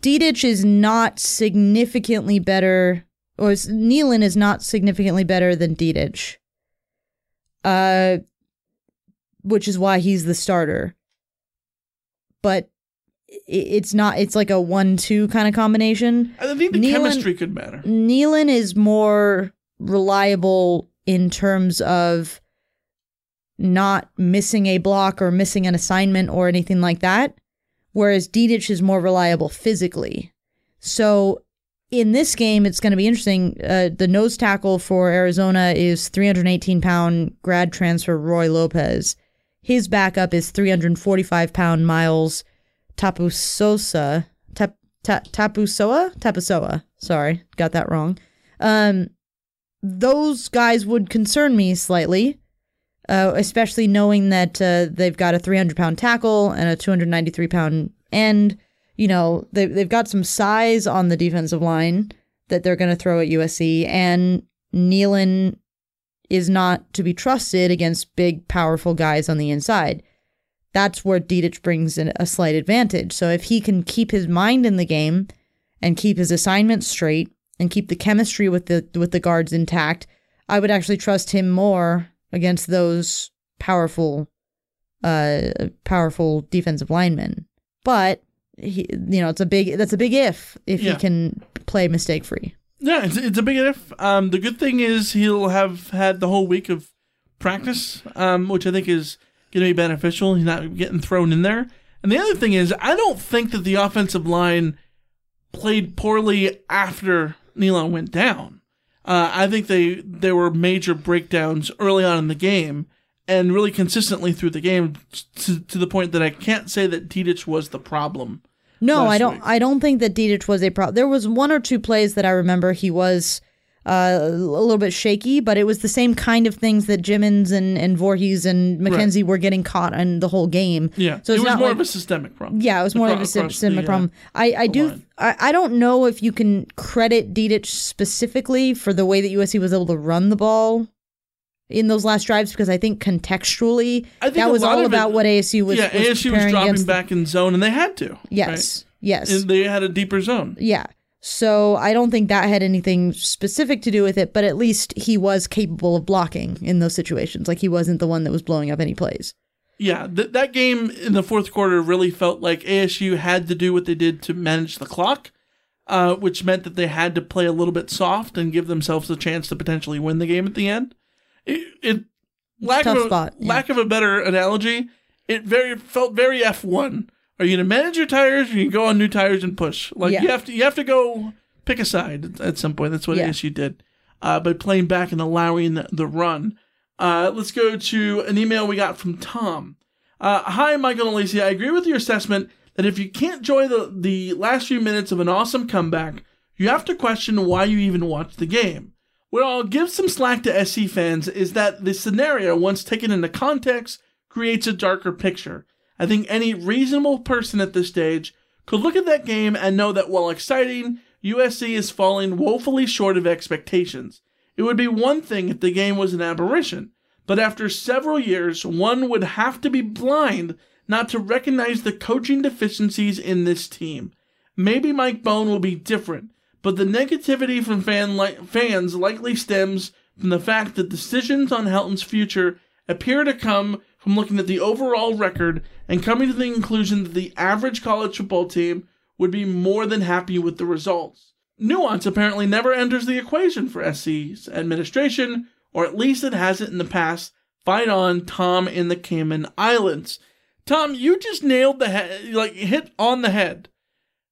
Dedich 0.00 0.44
is 0.44 0.64
not 0.64 1.18
significantly 1.18 2.38
better, 2.38 3.04
or 3.36 3.50
Neilon 3.50 4.22
is 4.22 4.36
not 4.36 4.62
significantly 4.62 5.24
better 5.24 5.54
than 5.54 5.76
Dedich. 5.76 6.36
Uh, 7.64 8.18
which 9.42 9.68
is 9.68 9.78
why 9.78 9.98
he's 9.98 10.24
the 10.24 10.34
starter. 10.34 10.94
But 12.42 12.70
it's 13.46 13.94
not. 13.94 14.18
It's 14.18 14.36
like 14.36 14.50
a 14.50 14.60
one-two 14.60 15.28
kind 15.28 15.48
of 15.48 15.54
combination. 15.54 16.34
I 16.38 16.54
think 16.54 16.72
the 16.72 16.80
Neilon- 16.80 16.92
chemistry 16.92 17.34
could 17.34 17.54
matter. 17.54 17.82
Neilon 17.84 18.48
is 18.48 18.76
more 18.76 19.52
reliable 19.78 20.88
in 21.06 21.30
terms 21.30 21.80
of 21.80 22.40
not 23.58 24.10
missing 24.16 24.66
a 24.66 24.78
block 24.78 25.22
or 25.22 25.30
missing 25.30 25.66
an 25.66 25.74
assignment 25.74 26.30
or 26.30 26.48
anything 26.48 26.80
like 26.80 27.00
that, 27.00 27.36
whereas 27.92 28.28
Dedich 28.28 28.70
is 28.70 28.82
more 28.82 29.00
reliable 29.00 29.48
physically. 29.48 30.32
So 30.80 31.42
in 31.90 32.12
this 32.12 32.34
game, 32.34 32.66
it's 32.66 32.80
going 32.80 32.90
to 32.90 32.96
be 32.96 33.06
interesting. 33.06 33.56
Uh, 33.62 33.90
the 33.96 34.08
nose 34.08 34.36
tackle 34.36 34.78
for 34.78 35.10
Arizona 35.10 35.74
is 35.76 36.08
318 36.08 36.80
pound 36.80 37.36
grad 37.42 37.72
transfer 37.72 38.18
Roy 38.18 38.50
Lopez. 38.50 39.14
His 39.62 39.86
backup 39.86 40.34
is 40.34 40.50
345 40.50 41.52
pound 41.52 41.86
Myles 41.86 42.44
Tapusoa. 42.96 44.26
Tap, 44.54 44.74
ta, 45.02 45.20
Tapusoa? 45.20 46.14
Tapusoa. 46.18 46.82
Sorry, 46.98 47.42
got 47.56 47.72
that 47.72 47.90
wrong. 47.90 48.18
Um, 48.60 49.10
those 49.82 50.48
guys 50.48 50.84
would 50.86 51.10
concern 51.10 51.56
me 51.56 51.74
slightly, 51.74 52.38
uh, 53.08 53.32
especially 53.36 53.86
knowing 53.86 54.30
that 54.30 54.60
uh, 54.60 54.86
they've 54.90 55.16
got 55.16 55.34
a 55.34 55.38
300 55.38 55.76
pound 55.76 55.98
tackle 55.98 56.50
and 56.50 56.68
a 56.68 56.76
293 56.76 57.48
pound 57.48 57.92
end. 58.12 58.58
You 58.96 59.08
know, 59.08 59.46
they, 59.52 59.66
they've 59.66 59.88
got 59.88 60.08
some 60.08 60.24
size 60.24 60.86
on 60.86 61.08
the 61.08 61.16
defensive 61.16 61.62
line 61.62 62.12
that 62.48 62.62
they're 62.62 62.76
going 62.76 62.90
to 62.90 62.96
throw 62.96 63.20
at 63.20 63.28
USC, 63.28 63.86
and 63.88 64.42
Neilon 64.74 65.56
is 66.30 66.48
not 66.48 66.92
to 66.94 67.02
be 67.02 67.12
trusted 67.14 67.70
against 67.70 68.14
big, 68.16 68.48
powerful 68.48 68.94
guys 68.94 69.28
on 69.28 69.38
the 69.38 69.50
inside. 69.50 70.02
That's 70.72 71.04
where 71.04 71.20
Dedich 71.20 71.60
brings 71.62 71.98
in 71.98 72.12
a 72.16 72.24
slight 72.26 72.54
advantage. 72.54 73.12
So 73.12 73.28
if 73.28 73.44
he 73.44 73.60
can 73.60 73.82
keep 73.82 74.10
his 74.10 74.26
mind 74.28 74.64
in 74.64 74.76
the 74.78 74.86
game 74.86 75.28
and 75.82 75.96
keep 75.96 76.16
his 76.16 76.30
assignments 76.30 76.86
straight 76.86 77.30
and 77.58 77.70
keep 77.70 77.88
the 77.88 77.96
chemistry 77.96 78.48
with 78.48 78.66
the 78.66 78.88
with 78.94 79.10
the 79.12 79.20
guards 79.20 79.52
intact, 79.52 80.06
I 80.48 80.60
would 80.60 80.70
actually 80.70 80.96
trust 80.96 81.32
him 81.32 81.50
more 81.50 82.08
against 82.32 82.68
those 82.68 83.30
powerful 83.58 84.28
uh 85.04 85.50
powerful 85.84 86.46
defensive 86.50 86.88
linemen. 86.88 87.46
But 87.84 88.22
he, 88.56 88.86
you 88.90 89.20
know, 89.20 89.28
it's 89.28 89.40
a 89.40 89.46
big 89.46 89.76
that's 89.76 89.92
a 89.92 89.98
big 89.98 90.14
if 90.14 90.56
if 90.66 90.80
Yeah. 90.82 90.92
he 90.92 90.98
can 90.98 91.42
play 91.66 91.88
mistake 91.88 92.24
free. 92.24 92.54
Yeah, 92.82 93.04
it's, 93.04 93.16
it's 93.16 93.38
a 93.38 93.42
big 93.42 93.58
if. 93.58 93.92
Um, 94.00 94.30
the 94.30 94.40
good 94.40 94.58
thing 94.58 94.80
is 94.80 95.12
he'll 95.12 95.48
have 95.48 95.90
had 95.90 96.18
the 96.18 96.28
whole 96.28 96.48
week 96.48 96.68
of 96.68 96.90
practice, 97.38 98.02
um, 98.16 98.48
which 98.48 98.66
I 98.66 98.72
think 98.72 98.88
is 98.88 99.18
going 99.52 99.64
to 99.64 99.70
be 99.70 99.72
beneficial. 99.72 100.34
He's 100.34 100.44
not 100.44 100.74
getting 100.76 101.00
thrown 101.00 101.32
in 101.32 101.42
there. 101.42 101.68
And 102.02 102.10
the 102.10 102.18
other 102.18 102.34
thing 102.34 102.54
is, 102.54 102.74
I 102.80 102.96
don't 102.96 103.20
think 103.20 103.52
that 103.52 103.62
the 103.62 103.76
offensive 103.76 104.26
line 104.26 104.76
played 105.52 105.96
poorly 105.96 106.58
after 106.68 107.36
Neilon 107.56 107.90
went 107.90 108.10
down. 108.10 108.62
Uh, 109.04 109.30
I 109.32 109.46
think 109.46 109.68
they 109.68 109.96
there 110.04 110.34
were 110.34 110.50
major 110.50 110.94
breakdowns 110.94 111.70
early 111.78 112.04
on 112.04 112.18
in 112.18 112.28
the 112.28 112.34
game 112.34 112.86
and 113.28 113.52
really 113.52 113.70
consistently 113.70 114.32
through 114.32 114.50
the 114.50 114.60
game 114.60 114.94
to, 115.36 115.60
to 115.60 115.78
the 115.78 115.86
point 115.86 116.12
that 116.12 116.22
I 116.22 116.30
can't 116.30 116.70
say 116.70 116.86
that 116.88 117.08
Dedich 117.08 117.46
was 117.46 117.68
the 117.68 117.78
problem. 117.78 118.42
No, 118.82 119.06
I 119.06 119.16
don't. 119.16 119.34
week. 119.34 119.42
I 119.44 119.58
don't 119.58 119.80
think 119.80 120.00
that 120.00 120.14
Dedich 120.14 120.48
was 120.48 120.62
a 120.62 120.70
problem. 120.70 120.94
There 120.94 121.08
was 121.08 121.26
one 121.28 121.52
or 121.52 121.60
two 121.60 121.78
plays 121.78 122.14
that 122.14 122.26
I 122.26 122.30
remember 122.30 122.72
he 122.72 122.90
was 122.90 123.40
uh, 123.86 124.18
a 124.22 124.28
little 124.28 124.78
bit 124.78 124.92
shaky, 124.92 125.40
but 125.40 125.56
it 125.56 125.64
was 125.64 125.80
the 125.80 125.88
same 125.88 126.14
kind 126.14 126.46
of 126.46 126.54
things 126.54 126.86
that 126.86 127.02
Jimmons 127.02 127.50
and 127.50 127.78
and 127.78 127.96
Vorhees 127.96 128.44
and 128.44 128.80
McKenzie 128.80 129.24
were 129.24 129.38
getting 129.38 129.62
caught 129.62 129.92
in 129.94 130.20
the 130.20 130.28
whole 130.28 130.46
game. 130.46 130.90
Yeah, 130.96 131.20
so 131.22 131.32
it 131.32 131.40
was 131.40 131.54
more 131.56 131.68
like- 131.68 131.72
of 131.72 131.80
a 131.80 131.84
systemic 131.84 132.36
problem. 132.36 132.60
Yeah, 132.60 132.80
it 132.80 132.84
was 132.84 132.94
more 132.94 133.08
like 133.08 133.20
a 133.20 133.26
systemic 133.26 133.78
the, 133.78 133.82
uh, 133.82 133.86
problem. 133.86 134.12
I, 134.34 134.54
I 134.58 134.66
do. 134.66 134.88
line. 134.88 135.06
I, 135.18 135.36
I 135.38 135.52
don't 135.52 135.74
know 135.74 136.06
if 136.06 136.22
you 136.22 136.32
can 136.32 136.66
credit 136.76 137.32
Dedich 137.32 137.66
specifically 137.66 138.74
for 138.74 138.92
the 138.92 139.06
way 139.06 139.20
that 139.20 139.28
USC 139.30 139.60
was 139.60 139.72
able 139.72 139.86
to 139.86 139.96
run 139.96 140.28
the 140.28 140.36
ball 140.36 140.86
in 141.72 141.88
those 141.88 142.04
last 142.04 142.24
drives 142.24 142.50
because 142.52 142.68
I 142.68 142.78
think 142.78 143.02
contextually 143.02 144.06
I 144.20 144.26
think 144.26 144.36
that 144.36 144.50
was 144.52 144.62
all 144.62 144.78
of 144.78 144.84
it- 144.84 144.86
about 144.86 145.12
what 145.12 145.26
ASU 145.26 145.64
was. 145.64 145.78
yeah, 145.78 145.96
was 145.96 146.08
ASU 146.08 146.32
was 146.32 146.50
dropping 146.50 146.84
back 146.84 147.10
in 147.10 147.26
zone, 147.26 147.54
and 147.54 147.62
they 147.62 147.70
had 147.70 147.96
to. 147.98 148.18
Yes, 148.30 148.48
right? 148.48 148.84
yes. 149.00 149.32
And 149.32 149.50
they 149.50 149.64
had 149.64 149.82
a 149.82 149.88
deeper 149.88 150.20
zone. 150.20 150.56
Yeah. 150.60 150.86
So 151.24 151.76
I 151.76 151.92
don't 151.92 152.10
think 152.10 152.28
that 152.28 152.48
had 152.48 152.64
anything 152.64 153.12
specific 153.12 153.82
to 153.82 153.90
do 153.92 154.02
with 154.02 154.18
it, 154.18 154.32
but 154.32 154.42
at 154.42 154.56
least 154.56 154.92
he 154.96 155.16
was 155.16 155.46
capable 155.46 155.94
of 155.94 156.04
blocking 156.04 156.58
in 156.60 156.80
those 156.80 156.94
situations. 156.94 157.46
Like 157.46 157.58
he 157.58 157.68
wasn't 157.68 158.00
the 158.00 158.08
one 158.08 158.24
that 158.24 158.32
was 158.32 158.42
blowing 158.42 158.72
up 158.72 158.80
any 158.80 158.94
plays. 158.94 159.32
Yeah, 159.78 160.08
th- 160.08 160.32
that 160.32 160.52
game 160.52 160.90
in 160.90 161.12
the 161.12 161.22
fourth 161.22 161.52
quarter 161.52 161.80
really 161.80 162.10
felt 162.10 162.40
like 162.40 162.62
ASU 162.62 163.16
had 163.18 163.46
to 163.48 163.54
do 163.54 163.72
what 163.72 163.84
they 163.84 163.94
did 163.94 164.20
to 164.22 164.34
manage 164.34 164.78
the 164.78 164.86
clock, 164.86 165.30
uh, 165.86 166.14
which 166.16 166.42
meant 166.44 166.64
that 166.64 166.74
they 166.74 166.88
had 166.88 167.14
to 167.14 167.20
play 167.22 167.46
a 167.46 167.52
little 167.52 167.72
bit 167.72 167.88
soft 167.90 168.36
and 168.36 168.52
give 168.52 168.66
themselves 168.66 169.08
a 169.08 169.16
chance 169.16 169.46
to 169.48 169.56
potentially 169.56 169.98
win 170.00 170.18
the 170.18 170.26
game 170.26 170.46
at 170.46 170.54
the 170.54 170.68
end. 170.68 170.94
It, 171.46 171.74
it 171.82 172.04
lack 172.60 172.84
tough 172.84 172.96
of 172.98 173.04
a, 173.04 173.06
spot, 173.06 173.34
yeah. 173.38 173.48
lack 173.48 173.68
of 173.68 173.78
a 173.78 173.84
better 173.84 174.20
analogy, 174.20 174.88
it 175.28 175.44
very 175.44 175.76
felt 175.76 176.14
very 176.14 176.44
F 176.44 176.64
one. 176.64 177.10
Are 177.38 177.44
you 177.44 177.56
gonna 177.56 177.68
manage 177.68 177.96
your 177.96 178.06
tires, 178.06 178.50
or 178.52 178.58
you 178.58 178.70
go 178.70 178.86
on 178.86 178.98
new 178.98 179.08
tires 179.08 179.42
and 179.42 179.56
push? 179.56 179.92
Like 179.96 180.12
Yeah. 180.12 180.22
you 180.22 180.28
have 180.28 180.44
to, 180.44 180.52
you 180.52 180.62
have 180.64 180.74
to 180.76 180.84
go 180.84 181.32
pick 181.64 181.78
a 181.78 181.84
side 181.84 182.40
at 182.40 182.58
some 182.58 182.74
point. 182.74 182.92
That's 182.92 183.08
what 183.08 183.16
Yeah. 183.16 183.28
ASU 183.28 183.52
did 183.52 183.82
uh, 184.20 184.40
by 184.40 184.52
playing 184.52 184.86
back 184.86 185.12
and 185.12 185.20
allowing 185.20 185.74
the, 185.74 186.06
run. 186.06 186.58
Uh, 186.98 187.32
let's 187.34 187.50
go 187.50 187.76
to 187.76 188.20
an 188.20 188.38
email 188.38 188.66
we 188.66 188.76
got 188.76 188.96
from 188.96 189.18
Tom. 189.18 189.76
Uh, 190.20 190.42
Hi, 190.42 190.76
Michael 190.76 191.08
and 191.08 191.16
Alicia. 191.16 191.44
I 191.44 191.48
agree 191.50 191.70
with 191.70 191.86
your 191.86 191.96
assessment 191.96 192.48
that 192.74 192.86
if 192.86 192.98
you 192.98 193.10
can't 193.10 193.38
enjoy 193.38 193.66
the, 193.66 193.92
the 193.94 194.34
last 194.34 194.68
few 194.68 194.80
minutes 194.80 195.10
of 195.10 195.18
an 195.18 195.28
awesome 195.28 195.66
comeback, 195.66 196.22
you 196.56 196.68
have 196.68 196.84
to 196.84 196.94
question 196.94 197.44
why 197.46 197.64
you 197.64 197.78
even 197.78 198.06
watched 198.06 198.38
the 198.38 198.46
game. 198.46 198.91
What 199.32 199.44
I'll 199.44 199.62
give 199.62 199.88
some 199.88 200.10
slack 200.10 200.42
to 200.42 200.66
SC 200.66 200.80
fans 200.90 201.26
is 201.26 201.54
that 201.54 201.86
the 201.86 201.94
scenario, 201.94 202.54
once 202.54 202.84
taken 202.84 203.10
into 203.10 203.30
context, 203.30 203.98
creates 204.28 204.66
a 204.66 204.74
darker 204.74 205.10
picture. 205.10 205.64
I 205.98 206.04
think 206.04 206.26
any 206.28 206.52
reasonable 206.52 207.20
person 207.20 207.58
at 207.62 207.72
this 207.72 207.88
stage 207.88 208.34
could 208.66 208.80
look 208.80 208.94
at 208.94 209.06
that 209.06 209.24
game 209.24 209.56
and 209.56 209.74
know 209.74 209.90
that 209.90 210.10
while 210.10 210.28
exciting, 210.28 210.98
USC 211.24 211.70
is 211.70 211.90
falling 211.90 212.36
woefully 212.36 212.84
short 212.84 213.16
of 213.16 213.26
expectations. 213.26 214.20
It 214.58 214.64
would 214.64 214.76
be 214.76 214.86
one 214.86 215.22
thing 215.22 215.48
if 215.48 215.60
the 215.60 215.70
game 215.70 215.96
was 215.96 216.12
an 216.12 216.20
aberration, 216.20 216.90
but 217.26 217.38
after 217.38 217.70
several 217.70 218.18
years, 218.18 218.66
one 218.66 219.08
would 219.08 219.24
have 219.24 219.62
to 219.62 219.70
be 219.70 219.80
blind 219.80 220.58
not 220.86 221.08
to 221.08 221.18
recognize 221.18 221.84
the 221.84 221.92
coaching 221.92 222.42
deficiencies 222.42 223.18
in 223.18 223.44
this 223.44 223.66
team. 223.66 224.12
Maybe 224.58 224.92
Mike 224.92 225.22
Bohn 225.22 225.48
will 225.48 225.58
be 225.58 225.74
different, 225.74 226.31
but 226.62 226.76
the 226.76 226.84
negativity 226.84 227.62
from 227.62 227.82
fan 227.82 228.16
li- 228.16 228.36
fans 228.46 228.94
likely 228.94 229.34
stems 229.34 229.92
from 230.18 230.30
the 230.30 230.40
fact 230.40 230.76
that 230.76 230.88
decisions 230.88 231.52
on 231.52 231.66
Helton's 231.66 232.02
future 232.02 232.58
appear 232.88 233.24
to 233.24 233.34
come 233.34 233.82
from 233.98 234.16
looking 234.16 234.38
at 234.38 234.46
the 234.46 234.60
overall 234.60 235.14
record 235.14 235.62
and 235.88 236.02
coming 236.02 236.28
to 236.28 236.34
the 236.34 236.52
conclusion 236.52 237.04
that 237.04 237.14
the 237.14 237.32
average 237.36 237.82
college 237.82 238.16
football 238.16 238.46
team 238.46 238.88
would 239.18 239.30
be 239.30 239.44
more 239.44 239.86
than 239.86 240.00
happy 240.00 240.38
with 240.38 240.58
the 240.58 240.66
results. 240.66 241.32
Nuance 241.58 242.06
apparently 242.06 242.46
never 242.46 242.72
enters 242.72 243.06
the 243.06 243.18
equation 243.18 243.68
for 243.68 243.82
SC's 243.92 244.48
administration, 244.48 245.48
or 245.72 245.84
at 245.86 245.96
least 245.96 246.24
it 246.24 246.34
hasn't 246.34 246.70
in 246.70 246.78
the 246.78 246.84
past. 246.84 247.32
Fight 247.64 247.88
on, 247.88 248.26
Tom 248.26 248.66
in 248.66 248.88
the 248.88 248.96
Cayman 248.96 249.46
Islands. 249.56 250.18
Tom, 250.66 250.94
you 250.94 251.18
just 251.18 251.44
nailed 251.44 251.78
the 251.78 251.88
head, 251.88 252.34
like 252.34 252.54
hit 252.54 252.90
on 252.98 253.22
the 253.22 253.30
head. 253.30 253.68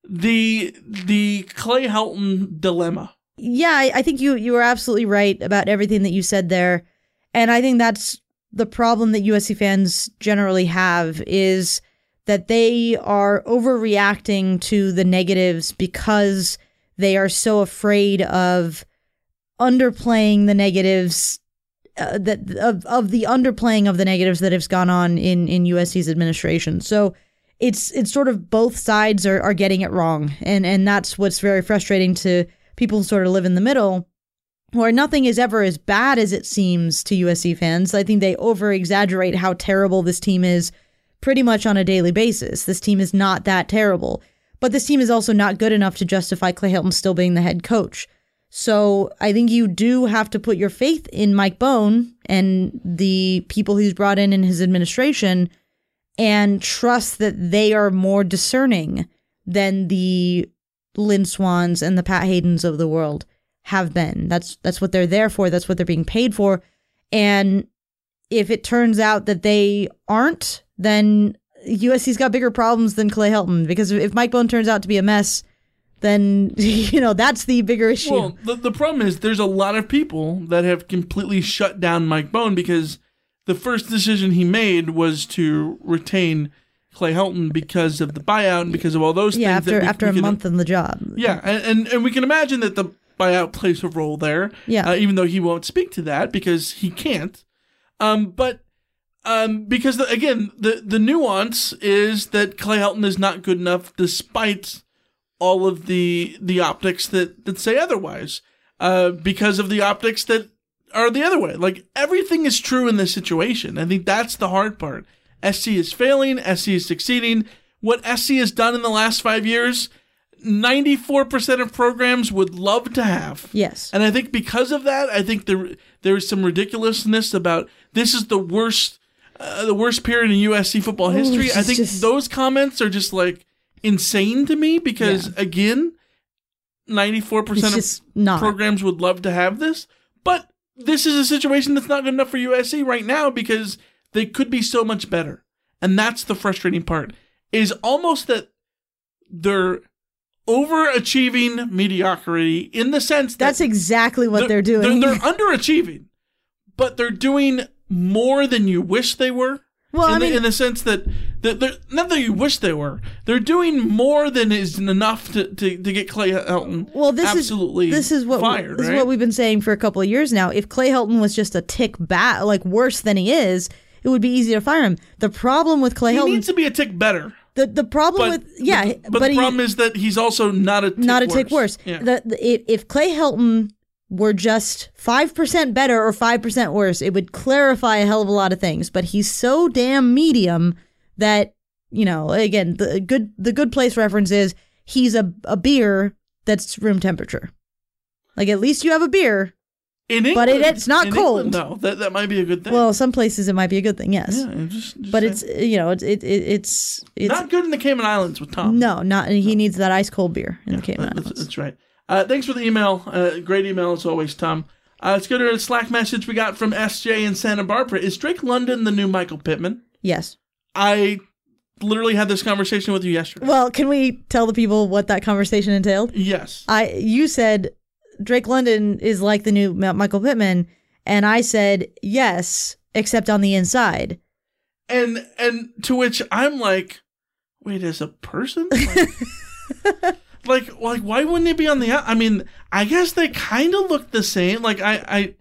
The 0.09 0.75
the 0.87 1.43
Clay 1.55 1.87
Helton 1.87 2.61
dilemma. 2.61 3.15
Yeah, 3.37 3.73
I, 3.73 3.93
I 3.97 4.03
think 4.03 4.21
you 4.21 4.35
you 4.35 4.53
were 4.53 4.63
absolutely 4.63 5.07
right 5.07 5.41
about 5.43 5.69
everything 5.69 6.03
that 6.03 6.13
you 6.13 6.23
said 6.23 6.49
there, 6.49 6.85
and 7.33 7.51
I 7.51 7.61
think 7.61 7.79
that's 7.79 8.21
the 8.53 8.67
problem 8.67 9.13
that 9.13 9.25
USC 9.25 9.57
fans 9.57 10.11
generally 10.19 10.67
have 10.67 11.23
is 11.27 11.81
that 12.27 12.49
they 12.49 12.97
are 12.97 13.43
overreacting 13.47 14.61
to 14.61 14.93
the 14.93 15.05
negatives 15.05 15.73
because 15.73 16.59
they 16.97 17.17
are 17.17 17.29
so 17.29 17.61
afraid 17.61 18.23
of 18.23 18.85
underplaying 19.61 20.47
the 20.47 20.55
negatives 20.55 21.39
uh, 21.97 22.19
that 22.19 22.41
of 22.57 22.85
of 22.87 23.11
the 23.11 23.25
underplaying 23.29 23.89
of 23.89 23.97
the 23.97 24.05
negatives 24.05 24.41
that 24.41 24.53
has 24.53 24.69
gone 24.69 24.91
on 24.91 25.19
in 25.19 25.49
in 25.49 25.65
USC's 25.65 26.09
administration. 26.09 26.81
So 26.81 27.15
it's 27.61 27.91
it's 27.93 28.13
sort 28.13 28.29
of 28.29 28.51
both 28.51 28.77
sides 28.77 29.27
are, 29.27 29.41
are 29.41 29.55
getting 29.55 29.83
it 29.83 29.91
wrong, 29.91 30.33
and 30.41 30.67
and 30.67 30.89
that's 30.89 31.19
what's 31.19 31.41
very 31.41 31.63
frustrating 31.63 32.15
to 32.17 32.47
people 32.77 32.99
who 32.99 33.05
sort 33.05 33.27
of 33.27 33.33
live 33.33 33.45
in 33.45 33.55
the 33.55 33.61
middle, 33.61 34.09
where 34.73 34.91
nothing 34.91 35.27
is 35.27 35.39
ever 35.39 35.63
as 35.63 35.77
bad 35.77 36.19
as 36.19 36.33
it 36.33 36.47
seems 36.47 37.05
to 37.05 37.15
USC 37.15 37.57
fans. 37.57 37.95
I 37.95 38.03
think 38.03 38.21
they 38.21 38.35
over 38.37 38.73
exaggerate 38.73 39.35
how 39.35 39.53
terrible 39.55 40.03
this 40.03 40.19
team 40.19 40.43
is 40.43 40.73
pretty 41.21 41.43
much 41.43 41.67
on 41.67 41.77
a 41.77 41.85
daily 41.85 42.13
basis. 42.13 42.65
This 42.65 42.81
team 42.81 42.99
is 42.99 43.13
not 43.13 43.45
that 43.45 43.69
terrible, 43.69 44.23
but 44.59 44.73
this 44.73 44.87
team 44.87 45.01
is 45.01 45.11
also 45.11 45.35
not 45.35 45.59
good 45.59 45.73
enough 45.73 45.97
to 45.99 46.07
justify 46.07 46.53
Clay 46.53 46.73
Helton 46.73 46.95
still 46.95 47.15
being 47.15 47.35
the 47.35 47.43
head 47.43 47.63
coach. 47.63 48.09
So 48.49 49.11
I 49.21 49.33
think 49.33 49.51
you 49.51 49.69
do 49.69 50.07
have 50.07 50.31
to 50.31 50.41
put 50.41 50.57
your 50.57 50.71
faith 50.71 51.07
in 51.13 51.35
Mike 51.35 51.59
Bohn 51.59 52.15
and 52.27 52.81
the 52.85 53.45
people 53.49 53.77
he's 53.77 53.95
brought 53.95 54.19
in 54.19 54.33
in 54.33 54.43
his 54.43 54.61
administration 54.63 55.51
and 56.21 56.61
trust 56.61 57.19
that 57.19 57.51
they 57.51 57.73
are 57.73 57.91
more 57.91 58.23
discerning 58.23 59.09
than 59.47 59.89
the 59.89 60.47
Lynn 60.95 61.25
Swanns 61.25 61.81
and 61.81 61.97
the 61.97 62.03
Pat 62.03 62.25
Haydens 62.25 62.63
of 62.63 62.77
the 62.77 62.87
world 62.87 63.25
have 63.63 63.95
been. 63.95 64.29
That's 64.29 64.57
that's 64.63 64.83
what 64.83 64.93
they're 64.93 65.07
there 65.07 65.31
for. 65.31 65.49
That's 65.49 65.67
what 65.67 65.79
they're 65.79 65.87
being 65.87 66.05
paid 66.05 66.35
for. 66.35 66.63
And 67.11 67.67
if 68.29 68.51
it 68.51 68.63
turns 68.63 69.01
out 69.01 69.25
that 69.27 69.43
they 69.43 69.89
aren't, 70.09 70.63
then 70.77 71.39
USC's 71.67 72.19
got 72.19 72.33
bigger 72.33 72.51
problems 72.51 72.97
than 72.97 73.09
Clay 73.09 73.31
Helton. 73.31 73.67
Because 73.67 73.91
if 73.91 74.13
Mike 74.13 74.31
Bohn 74.31 74.47
turns 74.47 74.69
out 74.69 74.83
to 74.83 74.89
be 74.89 74.99
a 74.99 75.03
mess, 75.03 75.43
then 76.01 76.53
you 76.59 77.01
know 77.01 77.15
that's 77.15 77.47
the 77.47 77.63
bigger 77.63 77.89
issue. 77.89 78.13
Well, 78.13 78.39
the, 78.45 78.57
the 78.57 78.73
problem 78.73 79.07
is 79.07 79.21
there's 79.21 79.39
a 79.39 79.47
lot 79.47 79.75
of 79.75 79.89
people 79.89 80.41
that 80.49 80.65
have 80.65 80.87
completely 80.87 81.41
shut 81.41 81.81
down 81.81 82.07
Mike 82.07 82.31
Bohn 82.31 82.55
because 82.55 82.99
the 83.51 83.55
first 83.69 83.85
decision 83.97 84.31
he 84.33 84.45
made 84.45 84.87
was 84.91 85.27
to 85.37 85.79
retain 85.97 86.51
Clay 86.95 87.13
Helton 87.13 87.53
because 87.53 88.01
of 88.01 88.15
the 88.15 88.21
buyout 88.21 88.63
and 88.63 88.73
because 88.73 88.95
of 88.97 89.03
all 89.03 89.13
those 89.13 89.37
yeah, 89.37 89.55
things. 89.61 89.67
that 89.67 89.75
after 89.75 89.81
we- 89.83 89.89
after 89.89 90.07
we 90.07 90.11
a 90.11 90.13
can- 90.15 90.23
month 90.23 90.45
in 90.45 90.57
the 90.57 90.65
job. 90.65 90.95
Yeah, 91.17 91.41
and, 91.45 91.63
and 91.71 91.89
and 91.93 92.05
we 92.05 92.11
can 92.11 92.25
imagine 92.25 92.61
that 92.61 92.75
the 92.75 92.87
buyout 93.19 93.53
plays 93.53 93.85
a 93.85 93.89
role 93.89 94.17
there. 94.17 94.51
Yeah. 94.67 94.89
uh, 94.91 94.95
even 94.95 95.15
though 95.17 95.27
he 95.35 95.41
won't 95.41 95.65
speak 95.65 95.91
to 95.93 96.03
that 96.03 96.33
because 96.33 96.73
he 96.83 96.91
can't. 96.91 97.37
Um, 98.01 98.31
but 98.43 98.61
um, 99.25 99.65
because 99.67 99.97
the, 99.99 100.07
again, 100.09 100.51
the 100.59 100.83
the 100.85 100.99
nuance 100.99 101.73
is 101.75 102.29
that 102.29 102.57
Clay 102.59 102.79
Helton 102.79 103.05
is 103.05 103.19
not 103.19 103.43
good 103.43 103.59
enough, 103.61 103.95
despite 103.97 104.83
all 105.39 105.67
of 105.67 105.87
the 105.87 106.37
the 106.41 106.61
optics 106.61 107.07
that 107.09 107.45
that 107.45 107.59
say 107.59 107.77
otherwise. 107.79 108.41
Uh, 108.89 109.11
because 109.11 109.59
of 109.59 109.69
the 109.69 109.83
optics 109.83 110.25
that 110.25 110.49
are 110.95 111.11
the 111.11 111.23
other 111.23 111.39
way. 111.39 111.55
Like 111.55 111.85
everything 111.97 112.47
is 112.47 112.61
true 112.61 112.89
in 112.89 112.97
this 112.97 113.13
situation. 113.13 113.79
I 113.79 113.85
think 113.87 114.07
that's 114.07 114.37
the 114.37 114.49
hard 114.49 114.79
part. 114.79 115.07
SC 115.49 115.69
is 115.69 115.93
failing. 115.93 116.39
SC 116.39 116.69
is 116.69 116.87
succeeding. 116.87 117.45
What 117.81 118.05
SC 118.05 118.33
has 118.35 118.53
done 118.53 118.75
in 118.75 118.83
the 118.83 118.91
last 118.91 119.23
five 119.23 119.47
years, 119.47 119.89
ninety-four 120.45 121.25
percent 121.25 121.61
of 121.61 121.73
programs 121.73 122.31
would 122.31 122.55
love 122.55 122.93
to 122.95 123.03
have. 123.03 123.49
Yes. 123.53 123.91
And 123.93 124.03
I 124.03 124.11
think 124.11 124.33
because 124.33 124.71
of 124.73 124.85
that, 124.85 125.09
I 125.09 125.23
think 125.23 125.47
there 125.47 125.77
there 126.03 126.17
is 126.17 126.29
some 126.29 126.45
ridiculousness 126.45 127.33
about 127.33 127.69
this 127.93 128.13
is 128.15 128.27
the 128.27 128.39
worst 128.39 128.99
uh, 129.39 129.65
the 129.65 129.75
worst 129.75 130.05
period 130.05 130.31
in 130.31 130.37
USC 130.51 130.83
football 130.83 131.11
history. 131.11 131.47
it's 131.47 131.57
I 131.57 131.63
think 131.63 131.79
just- 131.79 132.01
those 132.03 132.29
comments 132.29 132.81
are 132.83 132.91
just 132.91 133.13
like 133.13 133.47
insane 133.83 134.45
to 134.47 134.57
me 134.57 134.79
because 134.79 135.29
again, 135.39 135.95
94% 136.89 137.77
It's 137.79 138.01
of 138.17 138.39
programs 138.39 138.83
would 138.85 139.01
love 139.01 139.23
to 139.23 139.31
have 139.31 139.59
this, 139.59 139.87
but 140.25 140.51
this 140.77 141.07
is 141.07 141.15
a 141.15 141.25
situation 141.25 141.75
that's 141.75 141.89
not 141.89 142.05
good 142.05 142.15
enough 142.15 142.31
for 142.31 142.39
USC 142.39 142.85
right 142.85 143.05
now 143.05 143.31
because 143.31 143.79
they 144.13 144.27
could 144.27 144.51
be 144.51 144.63
so 144.63 144.85
much 144.85 145.11
better. 145.11 145.45
And 145.83 145.99
that's 145.99 146.25
the 146.25 146.35
frustrating 146.35 146.83
part 146.83 147.13
is 147.53 147.73
almost 147.83 148.27
that 148.29 148.49
they're 149.29 149.81
overachieving 150.47 151.71
mediocrity 151.71 152.61
in 152.61 152.91
the 152.91 153.01
sense 153.01 153.35
that 153.35 153.47
That's 153.47 153.61
exactly 153.61 154.29
what 154.29 154.49
they're, 154.49 154.63
doing. 154.63 155.01
They're, 155.01 155.15
they're 155.15 155.21
underachieving, 155.21 156.07
but 156.77 156.97
they're 156.97 157.11
doing 157.11 157.63
more 157.89 158.47
than 158.47 158.69
you 158.69 158.83
wish 158.83 159.15
they 159.15 159.31
were. 159.31 159.61
Well, 159.93 160.07
in 160.07 160.13
I 160.15 160.19
the, 160.19 160.25
mean- 160.27 160.37
in 160.37 160.43
the 160.45 160.53
sense 160.53 160.83
that, 160.83 161.05
they're 161.43 161.73
not 161.91 162.09
that 162.11 162.21
you 162.21 162.33
wish 162.33 162.59
they 162.59 162.73
were, 162.73 163.01
they're 163.25 163.41
doing 163.41 163.81
more 163.81 164.31
than 164.31 164.53
is 164.53 164.79
enough 164.79 165.33
to, 165.33 165.53
to, 165.55 165.77
to 165.79 165.93
get 165.93 166.09
Clay 166.09 166.31
Helton 166.33 166.89
well, 166.95 167.13
this 167.13 167.27
absolutely 167.29 167.89
is 167.89 167.95
this 167.97 168.13
is 168.13 168.25
what 168.27 168.41
fired. 168.41 168.77
this 168.79 168.87
right? 168.87 168.95
is 168.95 168.99
what 168.99 169.07
we've 169.07 169.19
been 169.19 169.33
saying 169.33 169.63
for 169.63 169.73
a 169.73 169.77
couple 169.77 170.01
of 170.03 170.09
years 170.09 170.33
now. 170.33 170.51
If 170.51 170.69
Clay 170.69 170.91
Helton 170.91 171.21
was 171.21 171.35
just 171.35 171.55
a 171.55 171.63
tick 171.63 171.97
bat, 171.99 172.47
like 172.47 172.65
worse 172.65 173.01
than 173.01 173.17
he 173.17 173.33
is, 173.33 173.69
it 174.03 174.09
would 174.11 174.23
be 174.23 174.29
easy 174.29 174.53
to 174.53 174.61
fire 174.61 174.83
him. 174.85 174.97
The 175.19 175.29
problem 175.31 175.81
with 175.81 175.95
Clay 175.95 176.13
he 176.13 176.19
Helton, 176.19 176.27
needs 176.27 176.47
to 176.47 176.55
be 176.55 176.67
a 176.67 176.71
tick 176.71 176.97
better. 176.99 177.33
the 177.55 177.67
the 177.67 177.85
problem 177.85 178.31
But, 178.31 178.41
with 178.45 178.53
yeah, 178.59 178.85
but, 179.05 179.13
but 179.13 179.19
the 179.21 179.29
he- 179.31 179.37
problem 179.37 179.61
is 179.61 179.77
that 179.77 179.97
he's 179.97 180.17
also 180.19 180.51
not 180.53 180.85
a 180.85 180.91
tick 180.91 180.99
not 180.99 181.23
a 181.23 181.27
worse. 181.27 181.35
tick 181.35 181.51
worse. 181.51 181.79
Yeah. 181.85 181.99
The, 181.99 182.23
the, 182.27 182.73
if 182.73 182.87
Clay 182.87 183.11
Helton 183.11 183.71
were 184.11 184.33
just 184.33 184.91
5% 185.01 185.73
better 185.73 186.03
or 186.05 186.13
5% 186.13 186.73
worse, 186.73 187.01
it 187.01 187.15
would 187.15 187.33
clarify 187.33 187.97
a 187.99 188.07
hell 188.07 188.21
of 188.23 188.29
a 188.29 188.33
lot 188.33 188.53
of 188.53 188.61
things. 188.61 188.91
But 188.91 189.05
he's 189.05 189.31
so 189.31 189.69
damn 189.69 190.13
medium 190.13 190.75
that, 191.17 191.55
you 191.91 192.05
know, 192.05 192.31
again, 192.31 192.75
the 192.77 193.01
good 193.01 193.33
the 193.39 193.53
good 193.53 193.71
place 193.73 193.97
reference 193.97 194.31
is 194.31 194.55
he's 194.85 195.15
a, 195.15 195.33
a 195.45 195.57
beer 195.57 196.17
that's 196.45 196.79
room 196.79 196.99
temperature. 197.01 197.51
Like 198.37 198.49
at 198.49 198.61
least 198.61 198.85
you 198.85 198.91
have 198.93 199.03
a 199.03 199.09
beer. 199.09 199.55
in 200.09 200.27
England, 200.27 200.35
but 200.35 200.49
it- 200.49 200.61
it's 200.63 200.89
not 200.89 201.13
cold. 201.13 201.47
England, 201.47 201.55
though, 201.55 201.77
that 201.89 201.99
that 202.01 202.13
might 202.13 202.29
be 202.29 202.41
a 202.41 202.45
good 202.45 202.65
thing. 202.65 202.73
Well, 202.73 202.93
some 202.93 203.13
places 203.13 203.47
it 203.49 203.55
might 203.55 203.71
be 203.71 203.77
a 203.77 203.81
good 203.83 203.97
thing, 203.97 204.13
yes. 204.13 204.45
yeah, 204.45 204.55
just, 204.67 205.01
just 205.01 205.13
but 205.13 205.21
saying. 205.23 205.33
it's 205.33 205.65
you 205.67 205.77
know, 205.77 205.91
it's 205.91 206.03
it, 206.03 206.25
it, 206.25 206.43
it's 206.49 207.01
it's 207.15 207.29
not 207.33 207.49
good 207.49 207.65
in 207.65 207.71
the 207.71 207.79
Cayman 207.79 208.05
Islands 208.07 208.41
with 208.41 208.51
Tom. 208.51 208.77
no, 208.79 209.03
not 209.03 209.29
he 209.29 209.55
needs 209.55 209.77
that 209.77 209.93
ice 209.93 210.11
cold 210.11 210.33
beer 210.33 210.59
in 210.67 210.75
the 210.77 210.83
Cayman 210.83 211.07
That's, 211.15 211.19
Islands. 211.27 211.45
that's 211.45 211.59
right. 211.59 211.77
Uh, 212.11 212.25
thanks 212.25 212.45
for 212.45 212.53
the 212.55 212.63
email. 212.63 213.05
Uh, 213.07 213.39
great 213.39 213.65
email 213.65 213.93
as 213.93 214.05
always, 214.05 214.35
Tom. 214.35 214.65
Uh, 215.01 215.13
let's 215.13 215.29
go 215.29 215.39
to 215.39 215.49
a 215.49 215.59
Slack 215.61 215.93
message 215.93 216.27
we 216.27 216.35
got 216.35 216.59
from 216.59 216.73
SJ 216.73 217.25
in 217.25 217.37
Santa 217.37 217.63
Barbara. 217.63 218.01
Is 218.01 218.17
Drake 218.17 218.43
London 218.43 218.83
the 218.83 218.91
new 218.91 219.07
Michael 219.07 219.39
Pittman? 219.39 219.85
Yes. 220.03 220.37
I 220.75 221.21
literally 221.81 222.17
had 222.17 222.29
this 222.29 222.43
conversation 222.43 222.93
with 222.93 223.05
you 223.05 223.13
yesterday. 223.13 223.47
Well, 223.47 223.71
can 223.71 223.89
we 223.89 224.25
tell 224.29 224.47
the 224.47 224.53
people 224.53 224.89
what 224.89 225.07
that 225.07 225.23
conversation 225.23 225.73
entailed? 225.73 226.13
Yes. 226.13 226.65
I 226.67 226.91
you 226.95 227.29
said 227.29 227.71
Drake 228.21 228.49
London 228.49 228.99
is 228.99 229.23
like 229.23 229.45
the 229.45 229.53
new 229.53 229.73
Michael 229.73 230.21
Pittman, 230.21 230.67
and 231.07 231.25
I 231.25 231.43
said 231.43 231.87
yes, 232.03 232.77
except 232.93 233.31
on 233.31 233.41
the 233.41 233.55
inside. 233.55 234.19
And 234.89 235.25
and 235.39 235.71
to 235.85 235.95
which 235.95 236.21
I'm 236.33 236.59
like, 236.59 237.03
wait, 237.63 237.85
as 237.85 238.01
a 238.01 238.09
person? 238.09 238.69
Like, 240.03 240.17
like, 240.47 240.81
like 240.81 241.03
why 241.03 241.25
wouldn't 241.25 241.49
it 241.49 241.57
be 241.57 241.69
on 241.69 241.81
the? 241.81 241.93
I 241.93 242.15
mean, 242.15 242.45
I 242.73 242.85
guess 242.85 243.13
they 243.13 243.29
kind 243.29 243.75
of 243.75 243.91
look 243.91 244.11
the 244.11 244.23
same. 244.23 244.63
Like 244.63 244.81
I, 244.81 245.05
I, 245.09 245.35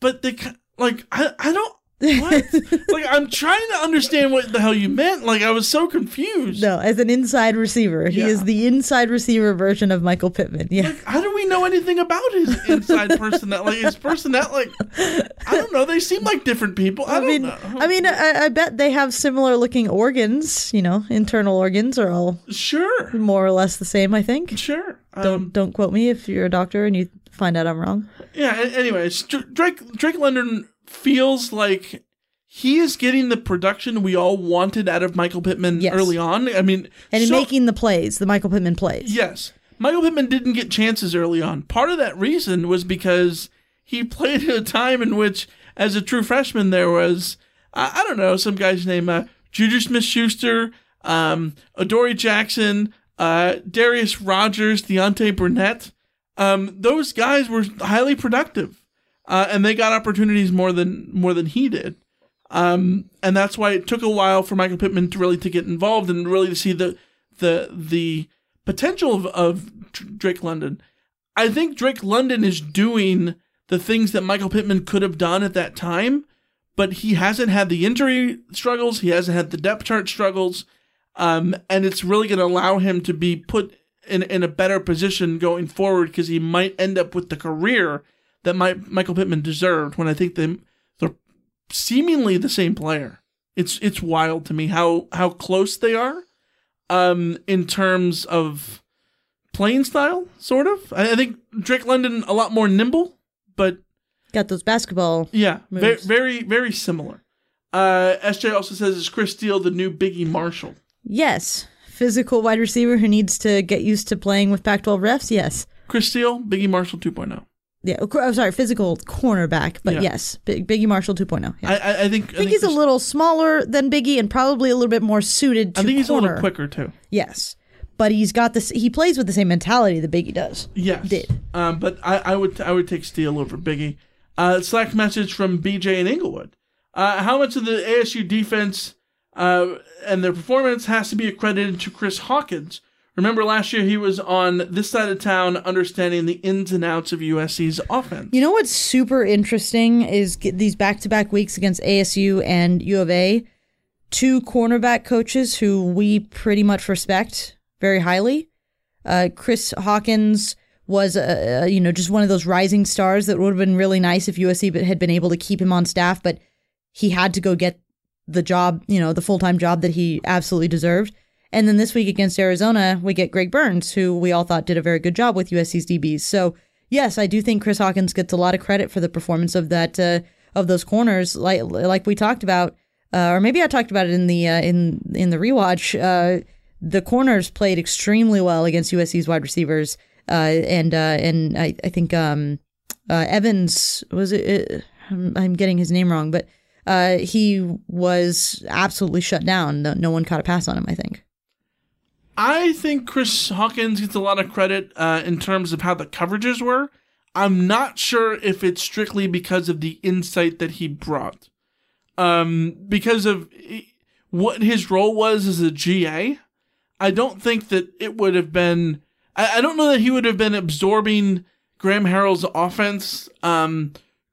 but 0.00 0.22
they 0.22 0.36
like 0.78 1.06
I, 1.12 1.32
I 1.38 1.52
don't. 1.52 1.76
What? 1.98 2.44
like 2.88 3.06
I'm 3.08 3.30
trying 3.30 3.66
to 3.70 3.76
understand 3.76 4.32
what 4.32 4.52
the 4.52 4.60
hell 4.60 4.74
you 4.74 4.88
meant. 4.88 5.24
Like 5.24 5.42
I 5.42 5.50
was 5.50 5.68
so 5.68 5.86
confused. 5.86 6.60
No, 6.60 6.78
as 6.78 6.98
an 6.98 7.08
inside 7.08 7.56
receiver, 7.56 8.08
he 8.08 8.22
is 8.22 8.44
the 8.44 8.66
inside 8.66 9.10
receiver 9.10 9.54
version 9.54 9.90
of 9.92 10.02
Michael 10.02 10.30
Pittman. 10.30 10.68
Yeah, 10.70 10.92
How 11.06 11.20
do 11.20 11.32
we 11.34 11.46
know 11.46 11.64
anything 11.64 11.98
about 11.98 12.32
his 12.32 12.68
inside 12.68 13.10
personnel? 13.18 13.64
Like 13.64 13.78
his 13.78 13.96
personnel, 13.96 14.50
like 14.52 14.70
I 14.98 15.56
don't 15.56 15.72
know. 15.72 15.84
They 15.84 16.00
seem 16.00 16.24
like 16.24 16.44
different 16.44 16.76
people. 16.76 17.04
I, 17.06 17.16
I 17.16 17.20
don't 17.20 17.28
mean, 17.28 17.42
know. 17.42 17.58
I 17.62 17.86
mean, 17.86 18.06
I, 18.06 18.44
I 18.44 18.48
bet 18.48 18.76
they 18.76 18.90
have 18.90 19.14
similar 19.14 19.56
looking 19.56 19.88
organs. 19.88 20.74
You 20.74 20.82
know, 20.82 21.04
internal 21.10 21.56
organs 21.56 21.98
are 21.98 22.10
all 22.10 22.40
sure, 22.50 23.12
more 23.12 23.46
or 23.46 23.52
less 23.52 23.76
the 23.76 23.84
same. 23.84 24.14
I 24.14 24.22
think. 24.22 24.58
Sure. 24.58 24.98
don't 25.14 25.26
um, 25.26 25.50
don't 25.50 25.72
quote 25.72 25.92
me 25.92 26.10
if 26.10 26.28
you're 26.28 26.46
a 26.46 26.50
doctor 26.50 26.86
and 26.86 26.96
you 26.96 27.08
find 27.30 27.56
out 27.56 27.66
I'm 27.66 27.78
wrong. 27.78 28.08
Yeah. 28.34 28.70
Anyways, 28.74 29.22
Dr- 29.22 29.54
Drake 29.54 29.92
Drake 29.92 30.18
London 30.18 30.68
feels 30.94 31.52
like 31.52 32.04
he 32.46 32.78
is 32.78 32.96
getting 32.96 33.28
the 33.28 33.36
production 33.36 34.02
we 34.02 34.14
all 34.14 34.36
wanted 34.36 34.88
out 34.88 35.02
of 35.02 35.16
Michael 35.16 35.42
Pittman 35.42 35.80
Yes. 35.80 35.92
early 35.94 36.16
on. 36.16 36.54
I 36.54 36.62
mean, 36.62 36.88
And 37.12 37.26
so- 37.26 37.34
making 37.34 37.66
the 37.66 37.72
plays, 37.72 38.18
the 38.18 38.26
Michael 38.26 38.50
Pittman 38.50 38.76
plays. 38.76 39.14
Yes. 39.14 39.52
Michael 39.78 40.02
Pittman 40.02 40.26
didn't 40.26 40.52
get 40.52 40.70
chances 40.70 41.14
early 41.16 41.42
on. 41.42 41.62
Part 41.62 41.90
of 41.90 41.98
that 41.98 42.16
reason 42.16 42.68
was 42.68 42.84
because 42.84 43.50
he 43.82 44.04
played 44.04 44.48
at 44.48 44.56
a 44.56 44.62
time 44.62 45.02
in 45.02 45.16
which, 45.16 45.48
as 45.76 45.96
a 45.96 46.00
true 46.02 46.22
freshman, 46.22 46.70
there 46.70 46.90
was, 46.90 47.36
I, 47.74 47.90
I 48.00 48.04
don't 48.04 48.16
know, 48.18 48.36
some 48.36 48.54
guy's 48.54 48.86
name, 48.86 49.08
uh, 49.08 49.24
Juju 49.50 49.80
Smith 49.80 50.04
Schuster, 50.04 50.70
um, 51.02 51.54
Adoree 51.76 52.14
Jackson, 52.14 52.94
uh, 53.18 53.56
Darreus 53.68 54.20
Rogers, 54.20 54.82
Deontay 54.82 55.34
Burnett. 55.36 55.90
Um, 56.36 56.74
those 56.78 57.12
guys 57.12 57.48
were 57.48 57.64
highly 57.80 58.14
productive. 58.14 58.80
Uh, 59.26 59.46
and 59.50 59.64
they 59.64 59.74
got 59.74 59.92
opportunities 59.92 60.52
more 60.52 60.72
than 60.72 61.08
more 61.12 61.34
than 61.34 61.46
he 61.46 61.68
did. 61.68 61.96
Um, 62.50 63.10
and 63.22 63.36
that's 63.36 63.56
why 63.56 63.72
it 63.72 63.86
took 63.86 64.02
a 64.02 64.08
while 64.08 64.42
for 64.42 64.54
Michael 64.54 64.76
Pittman 64.76 65.10
to 65.10 65.18
really 65.18 65.38
to 65.38 65.50
get 65.50 65.66
involved 65.66 66.10
and 66.10 66.28
really 66.28 66.48
to 66.48 66.56
see 66.56 66.72
the 66.72 66.96
the 67.38 67.68
the 67.72 68.28
potential 68.64 69.14
of, 69.14 69.26
of 69.26 69.92
Drake 70.18 70.42
London. 70.42 70.80
I 71.36 71.48
think 71.48 71.76
Drake 71.76 72.02
London 72.02 72.44
is 72.44 72.60
doing 72.60 73.34
the 73.68 73.78
things 73.78 74.12
that 74.12 74.22
Michael 74.22 74.50
Pittman 74.50 74.84
could 74.84 75.02
have 75.02 75.18
done 75.18 75.42
at 75.42 75.54
that 75.54 75.74
time, 75.74 76.26
but 76.76 76.94
he 76.94 77.14
hasn't 77.14 77.48
had 77.48 77.68
the 77.68 77.84
injury 77.86 78.38
struggles. 78.52 79.00
He 79.00 79.08
hasn't 79.08 79.36
had 79.36 79.50
the 79.50 79.56
depth 79.56 79.84
chart 79.84 80.08
struggles, 80.08 80.64
um, 81.16 81.56
and 81.70 81.84
it's 81.84 82.04
really 82.04 82.28
going 82.28 82.38
to 82.38 82.44
allow 82.44 82.78
him 82.78 83.00
to 83.02 83.14
be 83.14 83.36
put 83.36 83.74
in 84.06 84.22
in 84.22 84.42
a 84.42 84.48
better 84.48 84.78
position 84.80 85.38
going 85.38 85.66
forward 85.66 86.08
because 86.08 86.28
he 86.28 86.38
might 86.38 86.78
end 86.78 86.98
up 86.98 87.14
with 87.14 87.30
the 87.30 87.36
career 87.36 88.04
that 88.44 88.54
my, 88.54 88.74
Michael 88.86 89.14
Pittman 89.14 89.42
deserved. 89.42 89.96
When 89.96 90.08
I 90.08 90.14
think 90.14 90.34
they 90.34 90.56
they're 90.98 91.14
seemingly 91.70 92.36
the 92.36 92.48
same 92.48 92.74
player. 92.74 93.20
It's 93.56 93.78
it's 93.82 94.02
wild 94.02 94.46
to 94.46 94.54
me 94.54 94.68
how 94.68 95.08
how 95.12 95.30
close 95.30 95.76
they 95.76 95.94
are, 95.94 96.22
um, 96.90 97.38
in 97.46 97.66
terms 97.66 98.24
of 98.24 98.82
playing 99.52 99.84
style, 99.84 100.26
sort 100.38 100.66
of. 100.66 100.92
I, 100.92 101.12
I 101.12 101.16
think 101.16 101.36
Drake 101.60 101.86
London 101.86 102.24
a 102.26 102.32
lot 102.32 102.52
more 102.52 102.68
nimble, 102.68 103.18
but 103.56 103.78
Got 104.32 104.48
those 104.48 104.64
basketball. 104.64 105.28
yeah, 105.32 105.60
very 105.70 105.96
very 105.96 106.42
very 106.42 106.72
similar. 106.72 107.22
Uh, 107.72 108.16
SJ 108.22 108.52
also 108.54 108.74
says 108.74 108.96
is 108.96 109.08
Chris 109.08 109.32
Steele 109.32 109.60
the 109.60 109.70
new 109.70 109.90
Biggie 109.90 110.26
Marshall? 110.26 110.74
Yes, 111.04 111.66
physical 111.86 112.42
wide 112.42 112.58
receiver 112.58 112.96
who 112.98 113.06
needs 113.08 113.38
to 113.38 113.62
get 113.62 113.82
used 113.82 114.08
to 114.08 114.16
playing 114.16 114.50
with 114.50 114.62
Pac-12 114.64 115.00
refs. 115.00 115.30
Yes. 115.30 115.66
Chris 115.86 116.08
Steele, 116.08 116.40
Biggie 116.40 116.68
Marshall 116.68 116.98
2.0. 116.98 117.44
Yeah, 117.86 117.96
oh, 118.00 118.32
sorry, 118.32 118.50
physical 118.50 118.96
cornerback, 118.96 119.76
but 119.84 119.94
Yeah. 119.94 120.00
yes, 120.00 120.36
Big, 120.46 120.66
Biggie 120.66 120.86
Marshall 120.86 121.14
2.0. 121.14 121.54
Yeah. 121.62 121.70
I, 121.70 121.74
I 121.76 122.02
I 122.04 122.08
think 122.08 122.32
I 122.34 122.38
think 122.38 122.50
he's 122.50 122.62
a 122.62 122.70
little 122.70 122.98
smaller 122.98 123.64
than 123.66 123.90
Biggie 123.90 124.18
and 124.18 124.30
probably 124.30 124.70
a 124.70 124.74
little 124.74 124.88
bit 124.88 125.02
more 125.02 125.20
suited 125.20 125.74
to 125.74 125.82
I 125.82 125.84
think 125.84 125.98
he's 125.98 126.08
a 126.08 126.14
little 126.14 126.38
quicker 126.38 126.66
too. 126.66 126.92
Yes, 127.10 127.56
but 127.98 128.10
he's 128.10 128.32
got 128.32 128.54
this. 128.54 128.70
He 128.70 128.88
plays 128.90 129.18
with 129.18 129.26
the 129.26 129.32
same 129.34 129.48
mentality 129.48 130.00
that 130.00 130.10
Biggie 130.10 130.32
does. 130.34 130.68
Yes. 130.74 131.06
Did. 131.08 131.40
Um, 131.52 131.78
but 131.78 131.98
I, 132.02 132.18
I 132.18 132.36
would 132.36 132.60
I 132.60 132.72
would 132.72 132.88
take 132.88 133.04
Steele 133.04 133.38
over 133.38 133.56
Biggie. 133.58 133.96
Uh, 134.38 134.60
Slack 134.62 134.94
message 134.94 135.32
from 135.34 135.60
BJ 135.60 135.98
in 136.00 136.06
Inglewood. 136.06 136.56
Uh, 136.94 137.22
how 137.22 137.38
much 137.38 137.54
of 137.54 137.64
the 137.66 137.72
ASU 137.72 138.26
defense 138.26 138.94
uh, 139.36 139.74
and 140.06 140.24
their 140.24 140.32
performance 140.32 140.86
has 140.86 141.10
to 141.10 141.16
be 141.16 141.28
accredited 141.28 141.80
to 141.80 141.90
Chris 141.90 142.18
Hawkins? 142.18 142.80
Remember 143.16 143.44
last 143.44 143.72
year 143.72 143.84
he 143.84 143.96
was 143.96 144.18
on 144.18 144.66
this 144.70 144.90
side 144.90 145.08
of 145.08 145.20
town, 145.20 145.56
understanding 145.58 146.26
the 146.26 146.34
ins 146.34 146.72
and 146.72 146.84
outs 146.84 147.12
of 147.12 147.20
USC's 147.20 147.80
offense. 147.88 148.30
You 148.32 148.40
know 148.40 148.50
what's 148.50 148.72
super 148.72 149.24
interesting 149.24 150.02
is 150.02 150.36
these 150.36 150.74
back-to-back 150.74 151.32
weeks 151.32 151.56
against 151.56 151.80
ASU 151.82 152.44
and 152.44 152.82
U 152.82 153.00
of 153.00 153.10
A, 153.10 153.46
two 154.10 154.40
cornerback 154.40 155.04
coaches 155.04 155.56
who 155.58 155.92
we 155.92 156.20
pretty 156.20 156.64
much 156.64 156.88
respect 156.88 157.56
very 157.80 158.00
highly. 158.00 158.48
Uh, 159.04 159.28
Chris 159.34 159.72
Hawkins 159.78 160.56
was, 160.86 161.16
uh, 161.16 161.62
uh, 161.62 161.66
you 161.66 161.80
know, 161.80 161.92
just 161.92 162.10
one 162.10 162.22
of 162.22 162.28
those 162.28 162.46
rising 162.46 162.84
stars 162.84 163.26
that 163.26 163.38
would 163.38 163.50
have 163.50 163.58
been 163.58 163.76
really 163.76 164.00
nice 164.00 164.28
if 164.28 164.36
USC 164.36 164.74
had 164.84 164.98
been 164.98 165.10
able 165.10 165.30
to 165.30 165.36
keep 165.36 165.60
him 165.60 165.72
on 165.72 165.84
staff, 165.84 166.22
but 166.22 166.38
he 166.90 167.10
had 167.10 167.32
to 167.34 167.40
go 167.40 167.54
get 167.54 167.80
the 168.26 168.42
job, 168.42 168.82
you 168.88 168.98
know, 168.98 169.12
the 169.12 169.22
full-time 169.22 169.58
job 169.58 169.82
that 169.82 169.92
he 169.92 170.20
absolutely 170.24 170.68
deserved. 170.68 171.14
And 171.54 171.68
then 171.68 171.76
this 171.76 171.94
week 171.94 172.08
against 172.08 172.38
Arizona, 172.38 173.00
we 173.02 173.14
get 173.14 173.30
Greg 173.30 173.50
Burns, 173.50 173.92
who 173.92 174.18
we 174.18 174.32
all 174.32 174.44
thought 174.44 174.66
did 174.66 174.76
a 174.76 174.82
very 174.82 174.98
good 174.98 175.14
job 175.14 175.36
with 175.36 175.50
USC's 175.50 175.86
DBs. 175.86 176.20
So 176.22 176.54
yes, 176.90 177.16
I 177.16 177.26
do 177.26 177.40
think 177.40 177.62
Chris 177.62 177.78
Hawkins 177.78 178.12
gets 178.12 178.32
a 178.32 178.36
lot 178.36 178.54
of 178.54 178.60
credit 178.60 178.90
for 178.90 179.00
the 179.00 179.08
performance 179.08 179.54
of 179.54 179.68
that 179.68 179.98
uh, 179.98 180.20
of 180.54 180.66
those 180.66 180.84
corners, 180.84 181.36
like 181.36 181.62
like 181.64 182.06
we 182.06 182.14
talked 182.14 182.42
about, 182.42 182.74
uh, 183.12 183.30
or 183.30 183.40
maybe 183.40 183.62
I 183.62 183.66
talked 183.66 183.90
about 183.90 184.06
it 184.06 184.12
in 184.12 184.26
the 184.26 184.48
uh, 184.48 184.60
in 184.60 185.00
in 185.14 185.30
the 185.30 185.36
rewatch. 185.36 185.94
Uh, 185.98 186.44
the 186.80 187.02
corners 187.02 187.50
played 187.50 187.78
extremely 187.78 188.40
well 188.40 188.64
against 188.64 188.92
USC's 188.92 189.28
wide 189.28 189.42
receivers. 189.42 189.96
uh, 190.28 190.32
and 190.32 190.94
uh, 190.94 191.16
and 191.20 191.58
I, 191.58 191.74
I 191.84 191.88
think 191.88 192.14
um, 192.14 192.58
Evans 193.10 194.04
was 194.10 194.32
it. 194.32 194.84
I'm, 195.10 195.52
getting 195.52 195.76
his 195.76 195.92
name 195.92 196.10
wrong, 196.10 196.30
but 196.30 196.48
he 197.20 197.60
was 197.88 198.64
absolutely 198.68 199.20
shut 199.20 199.44
down. 199.44 199.82
No, 199.82 199.94
no 199.94 200.10
one 200.10 200.24
caught 200.24 200.40
a 200.40 200.44
pass 200.44 200.66
on 200.66 200.78
him. 200.78 200.86
I 200.88 200.94
think. 200.94 201.22
I 202.36 202.72
think 202.72 203.06
Chris 203.06 203.48
Hawkins 203.50 204.00
gets 204.00 204.14
a 204.14 204.20
lot 204.20 204.38
of 204.38 204.52
credit 204.52 204.92
uh, 204.96 205.22
in 205.24 205.38
terms 205.38 205.72
of 205.72 205.82
how 205.82 205.94
the 205.94 206.06
coverages 206.06 206.60
were. 206.60 206.90
I'm 207.34 207.66
not 207.66 207.98
sure 207.98 208.34
if 208.34 208.62
it's 208.62 208.82
strictly 208.82 209.26
because 209.26 209.68
of 209.68 209.80
the 209.80 209.98
insight 210.02 210.58
that 210.58 210.72
he 210.72 210.88
brought, 210.88 211.48
um, 212.16 212.76
because 212.88 213.26
of 213.26 213.48
what 214.30 214.62
his 214.62 214.90
role 214.90 215.14
was 215.14 215.46
as 215.46 215.60
a 215.60 215.70
GA. 215.70 216.38
I 217.00 217.10
don't 217.10 217.42
think 217.42 217.68
that 217.68 217.88
it 218.00 218.16
would 218.16 218.34
have 218.34 218.52
been. 218.52 219.02
I, 219.36 219.58
I 219.58 219.60
don't 219.60 219.76
know 219.76 219.90
that 219.90 220.00
he 220.00 220.10
would 220.10 220.24
have 220.24 220.36
been 220.36 220.54
absorbing 220.54 221.44
Graham 221.78 222.04
Harrell's 222.04 222.46
offense 222.54 223.28
um, 223.42 223.92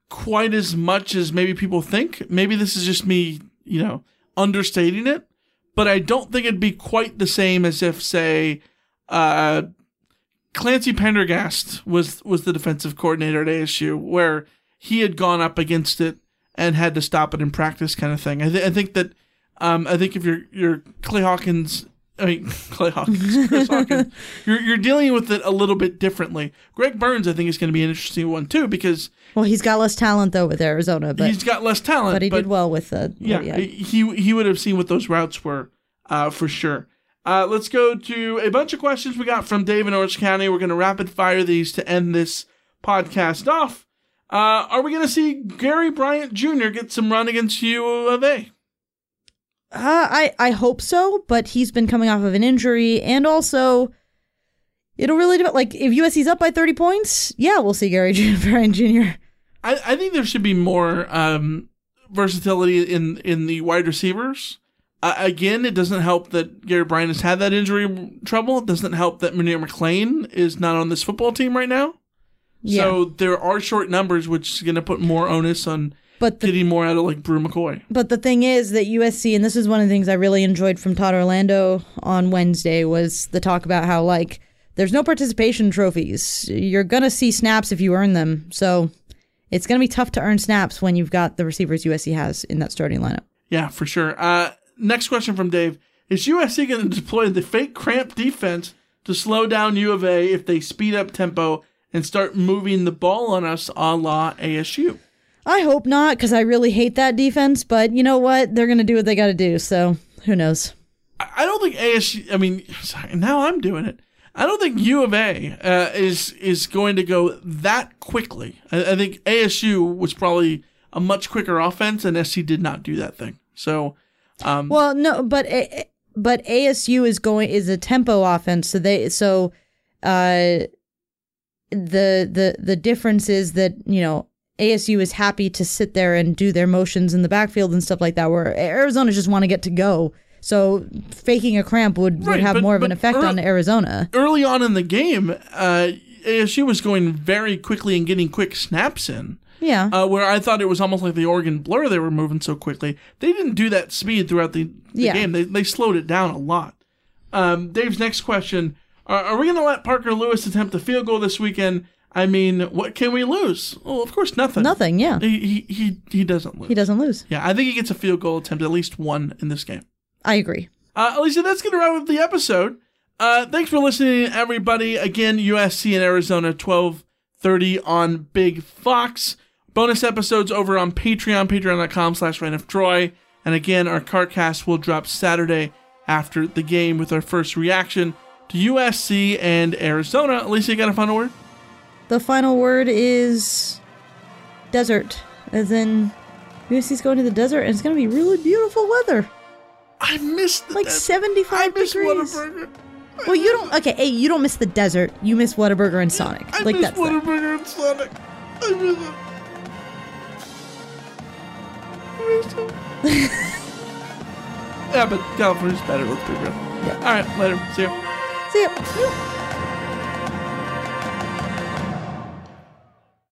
quite 0.10 0.54
as 0.54 0.76
much 0.76 1.16
as 1.16 1.34
maybe 1.34 1.54
people 1.54 1.82
think. 1.82 2.30
Maybe 2.30 2.56
this 2.56 2.76
is 2.76 2.86
just 2.86 3.06
me, 3.06 3.42
you 3.64 3.82
know, 3.82 4.04
understating 4.38 5.08
it 5.08 5.28
but 5.76 5.88
I 5.88 6.00
don't 6.00 6.32
think 6.32 6.46
it'd 6.46 6.60
be 6.60 6.72
quite 6.72 7.20
the 7.20 7.28
same 7.28 7.66
as 7.66 7.82
if, 7.82 8.02
say, 8.02 8.62
uh, 9.10 9.64
Clancy 10.54 10.94
Pendergast 10.94 11.86
was 11.88 12.24
was 12.24 12.44
the 12.44 12.54
defensive 12.54 12.96
coordinator 12.96 13.42
at 13.42 13.48
ASU, 13.48 13.98
where 13.98 14.46
he 14.78 15.00
had 15.00 15.16
gone 15.16 15.40
up 15.40 15.58
against 15.58 16.02
it 16.02 16.18
and 16.56 16.76
had 16.76 16.94
to 16.96 17.02
stop 17.02 17.34
it 17.34 17.42
in 17.42 17.52
practice, 17.52 17.96
kind 17.96 18.12
of 18.12 18.20
thing. 18.20 18.42
I, 18.42 18.50
th- 18.50 18.64
I 18.64 18.70
think 18.70 18.94
that 18.94 19.14
um, 19.62 19.88
I 19.88 19.96
think 19.98 20.16
if 20.16 20.26
you're 20.26 20.42
you're 20.52 20.84
Clay 21.02 21.22
Hawkins, 21.22 21.86
I 22.20 22.26
mean 22.26 22.50
Clay 22.72 22.90
Hawkins, 22.90 23.48
Chris 23.48 23.68
Hawkins, 23.68 24.14
you're 24.46 24.62
you're 24.62 24.78
dealing 24.78 25.14
with 25.14 25.32
it 25.32 25.42
a 25.44 25.52
little 25.52 25.76
bit 25.76 26.00
differently. 26.00 26.54
Greg 26.76 27.00
Burns, 27.00 27.28
I 27.28 27.34
think, 27.34 27.50
is 27.50 27.58
going 27.58 27.70
to 27.70 27.74
be 27.74 27.84
an 27.84 27.90
interesting 27.90 28.30
one 28.30 28.46
too 28.46 28.68
because 28.68 29.10
well, 29.36 29.46
he's 29.46 29.62
got 29.62 29.80
less 29.80 29.96
talent 29.96 30.34
though 30.34 30.48
with 30.48 30.62
Arizona, 30.62 31.14
but 31.14 31.28
he's 31.28 31.44
got 31.44 31.64
less 31.64 31.80
talent. 31.80 32.16
But 32.16 32.22
he 32.22 32.30
but, 32.30 32.38
did 32.38 32.48
well 32.48 32.70
with 32.70 32.90
the 32.90 33.16
yeah, 33.20 33.42
yeah. 33.42 33.58
He 33.58 34.16
he 34.16 34.34
would 34.34 34.46
have 34.46 34.60
seen 34.60 34.78
what 34.78 34.88
those 34.88 35.10
routes 35.10 35.44
were 35.44 35.72
uh, 36.10 36.30
for 36.30 36.48
sure. 36.48 36.88
Uh, 37.26 37.46
let's 37.48 37.70
go 37.70 37.96
to 37.96 38.40
a 38.40 38.50
bunch 38.50 38.74
of 38.74 38.80
questions 38.80 39.18
we 39.18 39.26
got 39.26 39.48
from 39.48 39.64
Dave 39.64 39.88
in 39.88 39.94
Orange 39.94 40.18
County. 40.18 40.50
We're 40.50 40.58
going 40.58 40.70
to 40.70 40.76
rapid 40.76 41.10
fire 41.10 41.44
these 41.44 41.72
to 41.74 41.88
end 41.88 42.16
this 42.16 42.46
podcast 42.84 43.48
off. 43.48 43.86
Uh, 44.32 44.66
are 44.70 44.82
we 44.82 44.92
going 44.92 45.04
to 45.04 45.12
see 45.12 45.36
Gary 45.36 45.92
Bryant 45.92 46.34
Jr. 46.34 46.70
get 46.70 46.92
some 46.92 47.12
run 47.12 47.28
against 47.28 47.62
U 47.62 47.86
of 47.86 48.24
A? 48.24 48.50
Uh, 49.72 50.08
I 50.10 50.34
I 50.38 50.52
hope 50.52 50.82
so, 50.82 51.24
but 51.28 51.50
he's 51.50 51.72
been 51.72 51.88
coming 51.88 52.10
off 52.10 52.24
of 52.24 52.34
an 52.34 52.44
injury, 52.44 53.02
and 53.02 53.26
also 53.26 53.92
it'll 54.98 55.18
really 55.18 55.38
depend. 55.38 55.56
Like 55.56 55.74
if 55.74 55.94
USC's 55.94 56.28
up 56.28 56.40
by 56.40 56.52
thirty 56.52 56.74
points, 56.74 57.34
yeah, 57.38 57.60
we'll 57.60 57.74
see 57.74 57.90
Gary 57.90 58.14
Bryant 58.44 58.76
Jr. 58.76 59.18
I, 59.64 59.80
I 59.86 59.96
think 59.96 60.14
there 60.14 60.26
should 60.26 60.44
be 60.44 60.54
more 60.54 61.08
um, 61.16 61.70
versatility 62.12 62.84
in 62.84 63.18
in 63.20 63.46
the 63.46 63.62
wide 63.62 63.88
receivers. 63.88 64.60
Uh, 65.04 65.16
again, 65.18 65.66
it 65.66 65.74
doesn't 65.74 66.02
help 66.02 66.30
that 66.30 66.66
Gary 66.66 66.84
Bryant 66.84 67.10
has 67.10 67.22
had 67.22 67.40
that 67.40 67.54
injury 67.54 68.20
trouble. 68.24 68.60
It 68.60 68.68
doesn't 68.68 68.94
help 68.94 69.20
that 69.20 69.34
Munir 69.34 69.64
McClain 69.64 70.32
is 70.32 70.60
not 70.60 70.76
on 70.76 70.90
this 70.90 71.02
football 71.02 71.32
team 71.32 71.58
right 71.58 71.70
now. 71.70 71.96
Yeah. 72.62 72.84
So 72.84 73.06
there 73.06 73.40
are 73.40 73.60
short 73.60 73.90
numbers, 73.90 74.28
which 74.28 74.52
is 74.54 74.62
going 74.62 74.76
to 74.76 74.82
put 74.82 75.00
more 75.00 75.28
onus 75.28 75.66
on 75.66 75.96
but 76.22 76.40
the, 76.40 76.48
getting 76.48 76.68
more 76.68 76.86
out 76.86 76.96
of 76.96 77.04
like 77.04 77.22
Bru 77.22 77.42
McCoy. 77.42 77.82
But 77.90 78.08
the 78.08 78.18
thing 78.18 78.44
is 78.44 78.72
that 78.72 78.86
USC, 78.86 79.36
and 79.36 79.44
this 79.44 79.58
is 79.58 79.68
one 79.68 79.82
of 79.82 79.90
the 79.90 79.94
things 79.94 80.08
I 80.08 80.14
really 80.14 80.44
enjoyed 80.44 80.80
from 80.80 80.96
Todd 80.96 81.14
Orlando 81.14 81.82
on 82.02 82.32
Wednesday, 82.32 82.86
was 82.86 83.28
the 83.28 83.42
talk 83.42 83.66
about 83.66 83.84
how 83.84 84.04
like 84.04 84.40
there's 84.76 84.94
no 84.94 85.04
participation 85.04 85.70
trophies. 85.72 86.48
You're 86.48 86.86
gonna 86.86 87.10
see 87.10 87.32
snaps 87.32 87.74
if 87.74 87.82
you 87.82 87.94
earn 87.94 88.14
them. 88.14 88.46
So 88.52 88.90
it's 89.50 89.68
gonna 89.68 89.80
be 89.80 89.90
tough 89.90 90.12
to 90.12 90.22
earn 90.22 90.38
snaps 90.38 90.82
when 90.82 90.96
you've 90.96 91.12
got 91.12 91.36
the 91.36 91.44
receivers 91.44 91.84
USC 91.84 92.14
has 92.14 92.46
in 92.46 92.60
that 92.60 92.72
starting 92.72 93.02
lineup. 93.02 93.26
Yeah, 93.50 93.68
for 93.68 93.86
sure. 93.86 94.16
Uh, 94.18 94.54
next 94.78 95.10
question 95.10 95.36
from 95.36 95.50
Dave. 95.50 95.78
Is 96.10 96.28
USC 96.28 96.68
going 96.68 96.90
to 96.90 97.02
deploy 97.02 97.30
the 97.30 97.42
fake 97.42 97.74
cramp 97.74 98.16
defense 98.16 98.74
to 99.06 99.14
slow 99.14 99.48
down 99.48 99.78
U 99.78 99.94
of 99.94 100.04
A 100.04 100.30
if 100.30 100.46
they 100.46 100.60
speed 100.60 100.94
up 100.94 101.12
tempo 101.12 101.64
and 101.94 102.06
start 102.06 102.36
moving 102.36 102.84
the 102.84 102.92
ball 102.92 103.32
on 103.32 103.46
us 103.46 103.70
a 103.78 103.96
la 103.96 104.34
ASU? 104.34 105.00
I 105.46 105.62
hope 105.62 105.86
not, 105.86 106.18
because 106.18 106.34
I 106.34 106.42
really 106.42 106.72
hate 106.72 106.96
that 106.96 107.16
defense. 107.16 107.64
But 107.64 107.94
you 107.94 108.04
know 108.04 108.18
what? 108.18 108.56
They're 108.56 108.68
going 108.68 108.78
to 108.78 108.84
do 108.84 108.96
what 108.96 109.06
they 109.06 109.16
got 109.16 109.28
to 109.28 109.34
do. 109.34 109.60
So 109.60 109.98
who 110.26 110.36
knows? 110.36 110.74
I 111.20 111.46
don't 111.46 111.62
think 111.62 111.76
ASU. 111.76 112.32
I 112.34 112.38
mean, 112.38 112.66
sorry, 112.82 113.16
now 113.16 113.42
I'm 113.42 113.62
doing 113.62 113.86
it. 113.86 114.00
I 114.34 114.46
don't 114.46 114.62
think 114.62 114.80
U 114.80 115.04
of 115.04 115.14
A 115.14 115.58
uh, 115.62 115.92
is 115.94 116.32
is 116.34 116.68
going 116.68 116.96
to 116.96 117.04
go 117.04 117.40
that 117.44 118.00
quickly. 118.00 118.62
I, 118.72 118.92
I, 118.92 118.96
think 118.96 119.22
ASU 119.24 119.96
was 119.96 120.14
probably 120.14 120.64
a 120.94 121.00
much 121.00 121.30
quicker 121.30 121.60
offense, 121.60 122.06
and 122.06 122.26
SC 122.26 122.46
did 122.46 122.62
not 122.62 122.82
do 122.82 122.96
that 122.96 123.18
thing. 123.18 123.40
So 123.56 123.96
um, 124.44 124.70
well, 124.70 124.96
no, 124.96 125.22
but 125.22 125.48
but 126.16 126.46
ASU 126.46 127.08
is 127.08 127.20
going 127.20 127.50
is 127.50 127.68
a 127.68 127.78
tempo 127.78 128.24
offense, 128.24 128.70
so 128.70 128.80
they 128.80 129.10
so 129.10 129.52
uh, 130.04 130.66
the 131.70 132.30
the 132.32 132.56
the 132.58 132.76
difference 132.76 133.30
is 133.30 133.54
that 133.54 133.74
you 133.86 134.02
know 134.02 134.28
ASU 134.62 135.02
is 135.02 135.14
happy 135.14 135.50
to 135.50 135.66
sit 135.66 135.94
there 135.94 136.16
and 136.16 136.36
do 136.36 136.52
their 136.52 136.68
motions 136.68 137.14
in 137.14 137.24
the 137.24 137.30
backfield 137.30 137.74
and 137.74 137.84
stuff 137.84 138.00
like 138.00 138.16
that, 138.16 138.30
where 138.30 138.56
Arizona 138.58 139.12
just 139.12 139.28
want 139.28 139.44
to 139.44 139.48
get 139.48 139.64
to 139.64 139.72
go. 139.72 140.14
So 140.40 140.86
faking 141.10 141.58
a 141.58 141.64
cramp 141.64 141.98
would, 141.98 142.26
right, 142.26 142.36
would 142.36 142.42
have 142.42 142.56
but, 142.56 142.64
more 142.64 142.76
of 142.76 142.84
an 142.84 142.92
effect 142.92 143.18
early, 143.18 143.28
on 143.28 143.40
Arizona. 143.40 144.10
Early 144.14 144.44
on 144.44 144.62
in 144.62 144.74
the 144.74 144.84
game, 144.84 145.32
uh, 145.52 145.92
ASU 146.26 146.66
was 146.66 146.82
going 146.82 147.14
very 147.14 147.58
quickly 147.58 147.98
and 147.98 148.06
getting 148.06 148.30
quick 148.30 148.56
snaps 148.56 149.10
in. 149.10 149.38
Yeah. 149.60 149.90
Uh, 149.94 150.08
where 150.08 150.26
I 150.26 150.40
thought 150.40 150.62
it 150.62 150.70
was 150.70 150.82
almost 150.82 151.04
like 151.04 151.14
the 151.14 151.26
Oregon 151.26 151.60
Blur, 151.60 151.88
they 151.88 152.00
were 152.00 152.12
moving 152.12 152.42
so 152.42 152.56
quickly. 152.56 152.98
They 153.20 153.32
didn't 153.32 153.54
do 153.54 153.70
that 153.70 153.92
speed 153.92 154.28
throughout 154.28 154.54
the, 154.54 154.64
the 154.94 155.04
yeah. 155.04 155.14
game. 155.14 155.32
They, 155.32 155.44
they 155.44 155.64
slowed 155.64 155.96
it 155.96 156.08
down 156.08 156.32
a 156.32 156.38
lot. 156.38 156.76
Um, 157.32 157.72
Dave's 157.72 158.00
next 158.00 158.22
question 158.22 158.76
Are, 159.06 159.24
are 159.24 159.38
we 159.38 159.46
going 159.46 159.56
to 159.56 159.64
let 159.64 159.84
Parker 159.84 160.14
Lewis 160.14 160.46
attempt 160.46 160.76
a 160.76 160.80
field 160.80 161.06
goal 161.06 161.20
this 161.20 161.40
weekend? 161.40 161.86
I 162.14 162.26
mean, 162.26 162.62
what 162.62 162.94
can 162.96 163.14
we 163.14 163.24
lose? 163.24 163.78
Well, 163.84 164.04
of 164.04 164.12
course, 164.12 164.36
nothing. 164.36 164.64
Nothing, 164.64 165.00
yeah. 165.00 165.20
He, 165.20 165.66
he, 165.70 165.98
he, 166.10 166.24
doesn't 166.24 166.60
lose. 166.60 166.68
He 166.68 166.76
doesn't 166.76 167.00
lose. 167.00 167.26
Yeah, 167.30 167.46
I 167.46 167.54
think 167.54 167.70
he 167.70 167.74
gets 167.74 167.90
a 167.90 167.96
field 167.96 168.20
goal 168.20 168.40
attempt, 168.40 168.64
at 168.64 168.72
least 168.72 169.00
one 169.00 169.34
in 169.40 169.48
this 169.48 169.64
game. 169.64 169.86
I 170.26 170.36
agree. 170.36 170.70
Uh, 170.96 171.16
Alicia, 171.18 171.42
that's 171.42 171.62
going 171.62 171.72
to 171.72 171.78
wrap 171.78 172.02
up 172.02 172.08
the 172.08 172.20
episode. 172.20 172.78
Uh, 173.20 173.46
thanks 173.46 173.70
for 173.70 173.80
listening, 173.80 174.26
everybody. 174.34 174.98
Again, 174.98 175.38
USC 175.38 175.94
and 175.94 176.04
Arizona, 176.04 176.50
1230 176.50 177.80
on 177.80 178.28
Big 178.34 178.64
Fox. 178.64 179.38
Bonus 179.74 180.04
episodes 180.04 180.52
over 180.52 180.78
on 180.78 180.92
Patreon, 180.92 181.48
patreon.com 181.48 182.16
slash 182.16 182.40
Troy. 182.68 183.14
And 183.46 183.56
again, 183.56 183.88
our 183.88 184.02
CartCast 184.02 184.68
will 184.68 184.78
drop 184.78 185.08
Saturday 185.08 185.72
after 186.08 186.46
the 186.46 186.64
game 186.64 186.98
with 186.98 187.14
our 187.14 187.22
first 187.22 187.56
reaction 187.56 188.14
to 188.50 188.58
USC 188.58 189.38
and 189.42 189.76
Arizona. 189.82 190.42
Alicia, 190.44 190.74
you 190.74 190.78
got 190.78 190.90
a 190.90 190.94
final 190.94 191.16
word? 191.16 191.32
The 192.12 192.20
final 192.20 192.58
word 192.58 192.90
is 192.90 193.80
desert. 194.72 195.22
As 195.54 195.72
in, 195.72 196.12
USC's 196.70 197.00
going 197.00 197.16
to 197.16 197.24
the 197.24 197.32
desert 197.32 197.62
and 197.62 197.70
it's 197.70 197.82
going 197.82 197.96
to 197.96 198.02
be 198.02 198.14
really 198.14 198.36
beautiful 198.36 198.86
weather. 198.90 199.30
I 200.02 200.18
missed 200.18 200.70
like 200.72 200.88
desert. 200.88 201.00
75 201.00 201.58
I 201.58 201.68
miss 201.70 201.94
degrees. 201.94 202.36
Whataburger. 202.36 202.70
I 203.18 203.24
well, 203.28 203.36
you 203.38 203.54
don't. 203.54 203.74
Okay, 203.76 203.94
hey, 203.94 204.08
you 204.08 204.28
don't 204.28 204.42
miss 204.42 204.58
the 204.58 204.66
desert. 204.66 205.14
You 205.22 205.38
miss 205.38 205.54
Whataburger 205.54 206.02
and 206.02 206.12
Sonic. 206.12 206.46
I 206.54 206.64
like 206.64 206.76
miss 206.76 206.88
that's 206.88 207.00
Whataburger 207.00 207.58
and 207.58 207.66
Sonic. 207.66 208.12
I 208.62 208.72
miss 208.72 208.98
it. 212.52 212.72
yeah, 214.94 215.06
but 215.06 215.22
California's 215.38 215.80
better. 215.88 216.04
Let's 216.04 216.28
be 216.28 216.34
real. 216.34 216.44
Yeah. 216.44 216.96
All 216.96 217.04
right, 217.04 217.40
later. 217.40 217.58
See 217.74 217.84
you. 217.84 217.90
See 218.52 218.60
you. 219.00 219.48